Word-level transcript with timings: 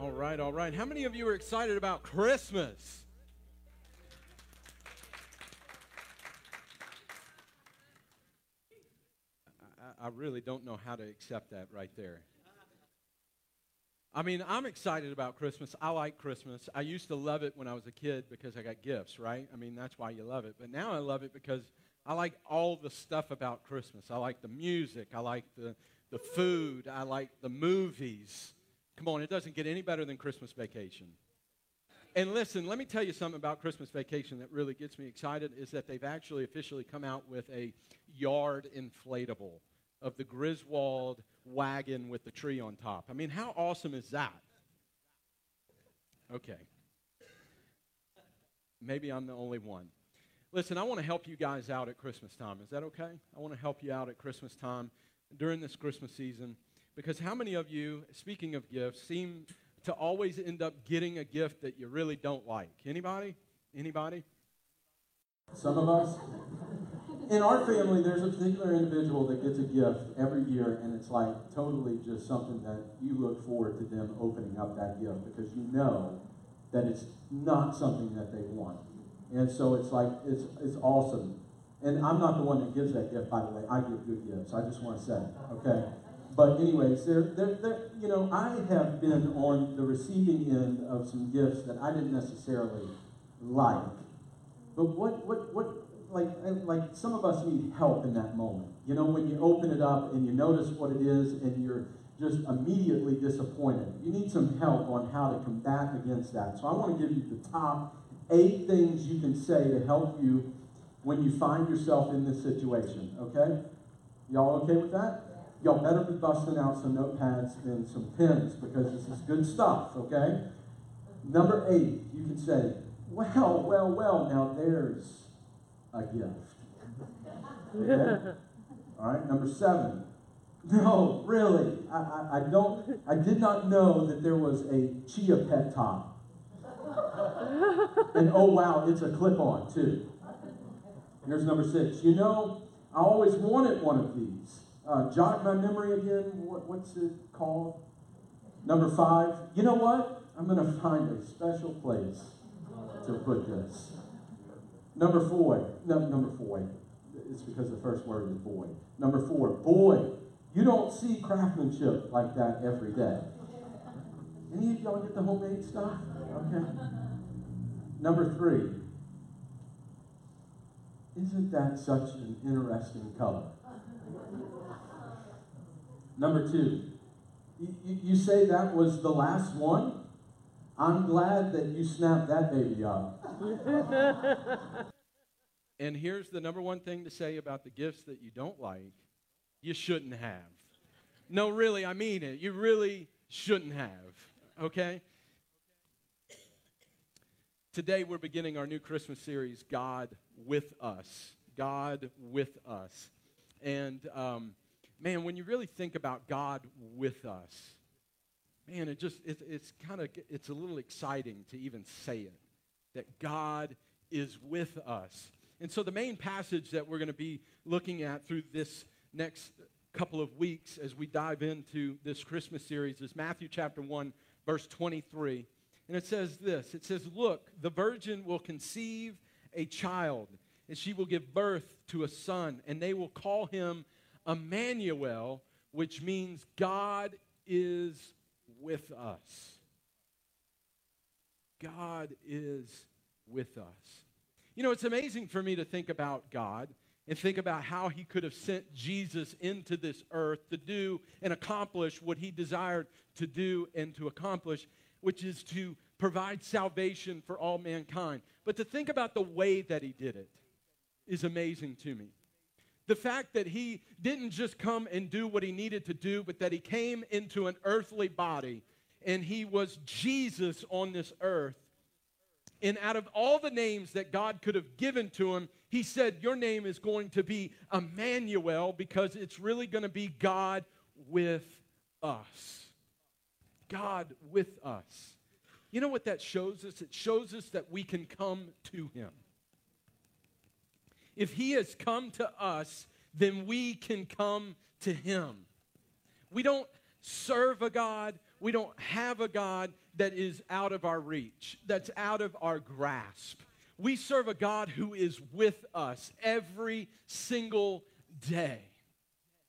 All 0.00 0.12
right, 0.12 0.38
all 0.38 0.52
right. 0.52 0.72
How 0.72 0.84
many 0.84 1.04
of 1.04 1.16
you 1.16 1.26
are 1.26 1.34
excited 1.34 1.76
about 1.76 2.04
Christmas? 2.04 3.02
I, 10.00 10.08
really 10.14 10.40
don't 10.40 10.64
know 10.64 10.78
how 10.84 10.94
to 10.94 11.02
accept 11.02 11.50
that 11.50 11.66
right 11.72 11.90
there. 11.96 12.20
I 14.14 14.22
mean, 14.22 14.44
I'm 14.46 14.66
excited 14.66 15.10
about 15.10 15.36
Christmas. 15.36 15.74
I 15.82 15.90
like 15.90 16.16
Christmas. 16.16 16.68
I 16.72 16.82
used 16.82 17.08
to 17.08 17.16
love 17.16 17.42
it 17.42 17.54
when 17.56 17.66
I 17.66 17.74
was 17.74 17.88
a 17.88 17.92
kid 17.92 18.26
because 18.30 18.56
I 18.56 18.62
got 18.62 18.82
gifts, 18.82 19.18
right? 19.18 19.48
I 19.52 19.56
mean, 19.56 19.74
that's 19.74 19.98
why 19.98 20.10
you 20.10 20.22
love 20.22 20.44
it. 20.44 20.54
But 20.60 20.70
now 20.70 20.92
I 20.92 20.98
love 20.98 21.24
it 21.24 21.32
because 21.32 21.62
I 22.06 22.14
like 22.14 22.34
all 22.48 22.76
the 22.76 22.90
stuff 22.90 23.32
about 23.32 23.64
Christmas. 23.64 24.12
I 24.12 24.16
like 24.18 24.42
the 24.42 24.48
music. 24.48 25.08
I 25.12 25.18
like 25.18 25.44
the, 25.56 25.74
the 26.12 26.20
food. 26.20 26.86
I 26.86 27.02
like 27.02 27.30
the 27.42 27.48
movies. 27.48 28.54
Come 28.98 29.06
on, 29.06 29.22
it 29.22 29.30
doesn't 29.30 29.54
get 29.54 29.68
any 29.68 29.80
better 29.80 30.04
than 30.04 30.16
Christmas 30.16 30.50
vacation. 30.50 31.06
And 32.16 32.34
listen, 32.34 32.66
let 32.66 32.78
me 32.78 32.84
tell 32.84 33.02
you 33.04 33.12
something 33.12 33.38
about 33.38 33.60
Christmas 33.60 33.90
vacation 33.90 34.40
that 34.40 34.50
really 34.50 34.74
gets 34.74 34.98
me 34.98 35.06
excited 35.06 35.52
is 35.56 35.70
that 35.70 35.86
they've 35.86 36.02
actually 36.02 36.42
officially 36.42 36.82
come 36.82 37.04
out 37.04 37.22
with 37.30 37.48
a 37.50 37.72
yard 38.12 38.68
inflatable 38.76 39.60
of 40.02 40.16
the 40.16 40.24
Griswold 40.24 41.22
wagon 41.44 42.08
with 42.08 42.24
the 42.24 42.32
tree 42.32 42.58
on 42.58 42.74
top. 42.74 43.04
I 43.08 43.12
mean, 43.12 43.30
how 43.30 43.54
awesome 43.56 43.94
is 43.94 44.08
that? 44.10 44.34
Okay. 46.34 46.58
Maybe 48.82 49.10
I'm 49.10 49.28
the 49.28 49.34
only 49.34 49.60
one. 49.60 49.86
Listen, 50.50 50.76
I 50.76 50.82
want 50.82 50.98
to 50.98 51.06
help 51.06 51.28
you 51.28 51.36
guys 51.36 51.70
out 51.70 51.88
at 51.88 51.98
Christmas 51.98 52.34
time. 52.34 52.58
Is 52.64 52.70
that 52.70 52.82
okay? 52.82 53.12
I 53.36 53.38
want 53.38 53.54
to 53.54 53.60
help 53.60 53.80
you 53.80 53.92
out 53.92 54.08
at 54.08 54.18
Christmas 54.18 54.56
time 54.56 54.90
during 55.36 55.60
this 55.60 55.76
Christmas 55.76 56.10
season 56.10 56.56
because 56.98 57.20
how 57.20 57.32
many 57.32 57.54
of 57.54 57.70
you, 57.70 58.02
speaking 58.10 58.56
of 58.56 58.68
gifts, 58.72 59.00
seem 59.00 59.46
to 59.84 59.92
always 59.92 60.36
end 60.36 60.62
up 60.62 60.74
getting 60.84 61.18
a 61.18 61.24
gift 61.24 61.62
that 61.62 61.78
you 61.78 61.86
really 61.86 62.16
don't 62.16 62.44
like? 62.44 62.72
Anybody? 62.84 63.36
Anybody? 63.72 64.24
Some 65.54 65.78
of 65.78 65.88
us 65.88 66.18
in 67.30 67.40
our 67.40 67.64
family, 67.64 68.02
there's 68.02 68.24
a 68.24 68.36
particular 68.36 68.74
individual 68.74 69.28
that 69.28 69.44
gets 69.44 69.60
a 69.60 69.62
gift 69.62 70.18
every 70.18 70.42
year, 70.50 70.80
and 70.82 70.92
it's 70.92 71.08
like 71.08 71.28
totally 71.54 72.00
just 72.04 72.26
something 72.26 72.64
that 72.64 72.82
you 73.00 73.14
look 73.16 73.46
forward 73.46 73.78
to 73.78 73.84
them 73.84 74.16
opening 74.20 74.58
up 74.58 74.74
that 74.76 75.00
gift 75.00 75.24
because 75.24 75.54
you 75.54 75.68
know 75.70 76.20
that 76.72 76.84
it's 76.84 77.04
not 77.30 77.76
something 77.76 78.12
that 78.16 78.32
they 78.32 78.42
want. 78.48 78.80
And 79.32 79.48
so 79.48 79.76
it's 79.76 79.92
like, 79.92 80.10
it's, 80.26 80.42
it's 80.60 80.76
awesome. 80.82 81.38
And 81.80 82.04
I'm 82.04 82.18
not 82.18 82.38
the 82.38 82.42
one 82.42 82.58
that 82.58 82.74
gives 82.74 82.92
that 82.94 83.12
gift, 83.12 83.30
by 83.30 83.38
the 83.38 83.46
way. 83.46 83.62
I 83.70 83.82
give 83.82 84.04
good 84.04 84.26
gifts. 84.26 84.52
I 84.52 84.62
just 84.62 84.82
want 84.82 84.98
to 84.98 85.04
say, 85.04 85.20
okay? 85.52 85.84
But 86.38 86.60
anyways, 86.60 87.04
there, 87.04 87.22
there, 87.34 87.90
you 88.00 88.06
know, 88.06 88.28
I 88.30 88.50
have 88.72 89.00
been 89.00 89.34
on 89.34 89.74
the 89.74 89.82
receiving 89.82 90.46
end 90.48 90.86
of 90.88 91.08
some 91.08 91.32
gifts 91.32 91.64
that 91.64 91.78
I 91.82 91.90
didn't 91.90 92.12
necessarily 92.12 92.86
like. 93.42 93.82
But 94.76 94.84
what, 94.84 95.26
what, 95.26 95.52
what, 95.52 95.66
like, 96.10 96.28
like 96.62 96.82
some 96.92 97.12
of 97.12 97.24
us 97.24 97.44
need 97.44 97.72
help 97.76 98.04
in 98.04 98.14
that 98.14 98.36
moment. 98.36 98.68
You 98.86 98.94
know, 98.94 99.06
when 99.06 99.28
you 99.28 99.40
open 99.42 99.72
it 99.72 99.82
up 99.82 100.14
and 100.14 100.24
you 100.24 100.32
notice 100.32 100.68
what 100.68 100.92
it 100.92 101.02
is 101.02 101.32
and 101.42 101.60
you're 101.64 101.86
just 102.20 102.46
immediately 102.48 103.14
disappointed. 103.14 103.92
You 104.04 104.12
need 104.12 104.30
some 104.30 104.60
help 104.60 104.88
on 104.90 105.10
how 105.10 105.32
to 105.32 105.42
combat 105.42 105.88
against 105.96 106.32
that. 106.34 106.56
So 106.60 106.68
I 106.68 106.72
want 106.72 107.00
to 107.00 107.04
give 107.04 107.16
you 107.16 107.24
the 107.28 107.48
top 107.48 107.96
eight 108.30 108.68
things 108.68 109.08
you 109.08 109.20
can 109.20 109.34
say 109.34 109.64
to 109.72 109.84
help 109.86 110.22
you 110.22 110.54
when 111.02 111.24
you 111.24 111.36
find 111.36 111.68
yourself 111.68 112.14
in 112.14 112.24
this 112.24 112.40
situation. 112.44 113.16
Okay? 113.20 113.60
Y'all 114.30 114.62
okay 114.62 114.76
with 114.76 114.92
that? 114.92 115.27
Y'all 115.62 115.82
better 115.82 116.04
be 116.04 116.14
busting 116.14 116.56
out 116.56 116.76
some 116.76 116.96
notepads 116.96 117.64
and 117.64 117.86
some 117.88 118.10
pens 118.16 118.54
because 118.54 118.92
this 118.92 119.08
is 119.08 119.22
good 119.22 119.44
stuff, 119.44 119.88
okay? 119.96 120.42
Number 121.24 121.66
eight, 121.68 122.00
you 122.14 122.24
can 122.24 122.38
say, 122.38 122.74
well, 123.10 123.64
well, 123.66 123.90
well, 123.90 124.28
now 124.30 124.54
there's 124.56 125.24
a 125.92 126.02
gift. 126.02 126.58
Okay? 127.76 128.30
All 129.00 129.12
right, 129.12 129.28
number 129.28 129.48
seven. 129.48 130.04
No, 130.70 131.22
really, 131.24 131.78
I, 131.90 131.96
I, 131.96 132.28
I, 132.36 132.40
don't. 132.50 133.00
I 133.06 133.14
did 133.14 133.40
not 133.40 133.68
know 133.68 134.06
that 134.06 134.22
there 134.22 134.36
was 134.36 134.62
a 134.62 134.92
chia 135.08 135.36
pet 135.36 135.74
top. 135.74 136.16
And 138.14 138.32
oh 138.34 138.46
wow, 138.46 138.86
it's 138.88 139.02
a 139.02 139.10
clip-on 139.10 139.72
too. 139.72 140.10
Here's 141.26 141.44
number 141.44 141.62
six. 141.62 142.02
You 142.02 142.14
know, 142.14 142.62
I 142.94 143.00
always 143.00 143.34
wanted 143.34 143.82
one 143.82 143.98
of 144.00 144.14
these. 144.16 144.60
Uh, 144.88 145.12
jog 145.12 145.44
my 145.44 145.52
memory 145.52 145.92
again. 146.00 146.32
What, 146.34 146.66
what's 146.66 146.96
it 146.96 147.12
called? 147.32 147.82
Number 148.64 148.88
five. 148.96 149.34
You 149.54 149.62
know 149.62 149.74
what? 149.74 150.22
I'm 150.38 150.46
going 150.46 150.64
to 150.74 150.80
find 150.80 151.10
a 151.10 151.26
special 151.26 151.74
place 151.74 152.22
to 153.06 153.12
put 153.14 153.46
this. 153.46 153.92
Number 154.96 155.28
four, 155.28 155.74
no, 155.84 155.98
number 156.00 156.36
four, 156.36 156.68
it's 157.30 157.42
because 157.42 157.70
the 157.70 157.76
first 157.76 158.04
word 158.04 158.30
is 158.30 158.36
boy. 158.38 158.66
Number 158.98 159.24
four, 159.24 159.50
boy, 159.50 160.10
you 160.54 160.64
don't 160.64 160.92
see 160.92 161.20
craftsmanship 161.22 162.10
like 162.10 162.34
that 162.34 162.62
every 162.64 162.92
day. 162.92 163.18
Any 164.52 164.72
of 164.72 164.80
y'all 164.80 165.00
get 165.00 165.14
the 165.14 165.22
homemade 165.22 165.62
stuff? 165.62 165.92
Okay. 166.34 166.66
Number 168.00 168.34
three, 168.34 168.70
isn't 171.22 171.52
that 171.52 171.78
such 171.78 172.14
an 172.14 172.36
interesting 172.44 173.14
color? 173.16 173.44
Number 176.18 176.50
two, 176.50 176.82
you, 177.60 177.74
you 177.84 178.16
say 178.16 178.46
that 178.46 178.74
was 178.74 179.02
the 179.02 179.10
last 179.10 179.54
one? 179.54 180.00
I'm 180.76 181.06
glad 181.06 181.52
that 181.52 181.66
you 181.66 181.84
snapped 181.84 182.28
that 182.28 182.52
baby 182.52 182.84
up. 182.84 183.24
and 185.80 185.96
here's 185.96 186.28
the 186.28 186.40
number 186.40 186.60
one 186.60 186.80
thing 186.80 187.04
to 187.04 187.10
say 187.10 187.36
about 187.36 187.64
the 187.64 187.70
gifts 187.70 188.02
that 188.04 188.20
you 188.20 188.30
don't 188.34 188.60
like 188.60 188.92
you 189.60 189.74
shouldn't 189.74 190.14
have. 190.14 190.42
No, 191.28 191.48
really, 191.48 191.84
I 191.84 191.92
mean 191.92 192.22
it. 192.22 192.40
You 192.40 192.52
really 192.52 193.08
shouldn't 193.28 193.74
have, 193.74 193.90
okay? 194.62 195.00
Today, 197.72 198.02
we're 198.02 198.18
beginning 198.18 198.56
our 198.56 198.66
new 198.66 198.78
Christmas 198.78 199.18
series, 199.20 199.64
God 199.70 200.08
with 200.46 200.72
Us. 200.80 201.32
God 201.56 202.10
with 202.18 202.56
Us. 202.66 203.10
And 203.62 204.00
um, 204.14 204.52
man, 205.00 205.24
when 205.24 205.36
you 205.36 205.44
really 205.44 205.66
think 205.66 205.94
about 205.94 206.26
God 206.28 206.62
with 206.96 207.24
us, 207.24 207.74
man, 208.66 208.88
it 208.88 208.98
just, 208.98 209.20
it, 209.24 209.38
it's 209.48 209.72
kind 209.86 210.00
of, 210.00 210.08
it's 210.28 210.48
a 210.48 210.54
little 210.54 210.78
exciting 210.78 211.44
to 211.50 211.58
even 211.58 211.84
say 212.04 212.20
it 212.20 212.40
that 212.94 213.18
God 213.18 213.76
is 214.10 214.38
with 214.42 214.78
us. 214.86 215.30
And 215.60 215.70
so 215.70 215.82
the 215.82 215.92
main 215.92 216.16
passage 216.16 216.70
that 216.70 216.88
we're 216.88 216.98
going 216.98 217.08
to 217.08 217.14
be 217.14 217.40
looking 217.64 218.02
at 218.02 218.26
through 218.26 218.42
this 218.52 218.84
next 219.12 219.52
couple 219.92 220.20
of 220.20 220.36
weeks 220.36 220.78
as 220.78 220.94
we 220.94 221.06
dive 221.06 221.42
into 221.42 221.96
this 222.04 222.22
Christmas 222.22 222.64
series 222.64 223.00
is 223.00 223.16
Matthew 223.16 223.48
chapter 223.48 223.82
1, 223.82 224.12
verse 224.46 224.66
23. 224.66 225.46
And 225.88 225.96
it 225.96 226.06
says 226.06 226.36
this 226.36 226.74
It 226.74 226.84
says, 226.84 227.02
Look, 227.14 227.48
the 227.60 227.70
virgin 227.70 228.24
will 228.24 228.38
conceive 228.38 229.16
a 229.54 229.64
child, 229.64 230.28
and 230.68 230.76
she 230.76 230.92
will 230.92 231.06
give 231.06 231.34
birth 231.34 231.64
to 231.88 232.04
a 232.04 232.08
son, 232.08 232.62
and 232.66 232.80
they 232.80 232.94
will 232.94 233.08
call 233.08 233.46
him 233.46 233.84
Emmanuel, 234.28 235.42
which 235.72 236.02
means 236.02 236.44
God 236.56 237.16
is 237.46 237.96
with 238.60 238.92
us. 238.92 239.58
God 241.62 242.14
is 242.26 242.86
with 243.26 243.56
us. 243.58 244.04
You 244.54 244.62
know, 244.62 244.70
it's 244.70 244.84
amazing 244.84 245.28
for 245.28 245.42
me 245.42 245.56
to 245.56 245.64
think 245.64 245.88
about 245.88 246.30
God 246.30 246.68
and 247.08 247.18
think 247.18 247.38
about 247.38 247.62
how 247.62 247.88
he 247.88 248.04
could 248.04 248.22
have 248.22 248.34
sent 248.34 248.72
Jesus 248.74 249.34
into 249.40 249.76
this 249.76 250.04
earth 250.10 250.48
to 250.50 250.56
do 250.56 251.00
and 251.22 251.32
accomplish 251.32 252.02
what 252.02 252.18
he 252.18 252.30
desired 252.30 252.86
to 253.16 253.26
do 253.26 253.68
and 253.74 253.94
to 253.96 254.08
accomplish, 254.08 254.68
which 255.00 255.24
is 255.24 255.42
to 255.44 255.74
provide 255.98 256.44
salvation 256.44 257.22
for 257.26 257.38
all 257.38 257.58
mankind. 257.58 258.20
But 258.44 258.56
to 258.56 258.64
think 258.64 258.88
about 258.88 259.14
the 259.14 259.22
way 259.22 259.62
that 259.62 259.82
he 259.82 259.92
did 259.92 260.16
it 260.16 260.28
is 261.06 261.24
amazing 261.24 261.76
to 261.82 261.94
me. 261.94 262.10
The 262.88 262.96
fact 262.96 263.34
that 263.34 263.46
he 263.46 263.82
didn't 264.00 264.30
just 264.30 264.58
come 264.58 264.88
and 264.90 265.08
do 265.08 265.28
what 265.28 265.42
he 265.42 265.52
needed 265.52 265.84
to 265.86 265.94
do, 265.94 266.24
but 266.24 266.40
that 266.40 266.52
he 266.52 266.58
came 266.58 267.04
into 267.10 267.46
an 267.46 267.56
earthly 267.64 268.08
body 268.08 268.64
and 269.04 269.22
he 269.22 269.44
was 269.44 269.78
Jesus 269.84 270.64
on 270.70 270.92
this 270.92 271.12
earth. 271.20 271.54
And 272.60 272.78
out 272.82 272.96
of 272.96 273.06
all 273.14 273.38
the 273.38 273.50
names 273.50 273.92
that 273.92 274.10
God 274.10 274.40
could 274.42 274.54
have 274.54 274.76
given 274.76 275.10
to 275.10 275.36
him, 275.36 275.48
he 275.68 275.82
said, 275.82 276.16
Your 276.22 276.34
name 276.34 276.66
is 276.66 276.78
going 276.78 277.10
to 277.10 277.22
be 277.22 277.52
Emmanuel 277.72 278.72
because 278.72 279.14
it's 279.14 279.38
really 279.38 279.66
going 279.66 279.82
to 279.82 279.88
be 279.88 280.08
God 280.18 280.64
with 281.08 281.44
us. 282.02 282.66
God 283.68 284.14
with 284.30 284.58
us. 284.64 285.16
You 285.70 285.82
know 285.82 285.88
what 285.88 286.06
that 286.06 286.22
shows 286.22 286.64
us? 286.64 286.80
It 286.80 286.92
shows 286.92 287.34
us 287.34 287.50
that 287.50 287.70
we 287.70 287.84
can 287.84 288.06
come 288.06 288.48
to 288.72 288.90
him. 288.94 289.10
If 291.18 291.32
he 291.32 291.50
has 291.52 291.74
come 291.74 292.12
to 292.12 292.30
us, 292.40 292.86
then 293.12 293.44
we 293.44 293.74
can 293.74 294.06
come 294.06 294.54
to 294.82 294.92
him. 294.94 295.34
We 296.30 296.44
don't 296.44 296.68
serve 297.00 297.60
a 297.60 297.70
God, 297.70 298.14
we 298.38 298.52
don't 298.52 298.78
have 298.78 299.20
a 299.20 299.26
God 299.26 299.72
that 299.96 300.14
is 300.14 300.40
out 300.48 300.72
of 300.72 300.84
our 300.84 301.00
reach, 301.00 301.58
that's 301.66 301.90
out 301.96 302.20
of 302.20 302.36
our 302.40 302.60
grasp. 302.60 303.40
We 303.78 303.96
serve 303.96 304.28
a 304.28 304.34
God 304.34 304.68
who 304.68 304.94
is 304.94 305.20
with 305.32 305.64
us 305.74 306.12
every 306.22 306.88
single 307.06 307.84
day. 308.28 308.60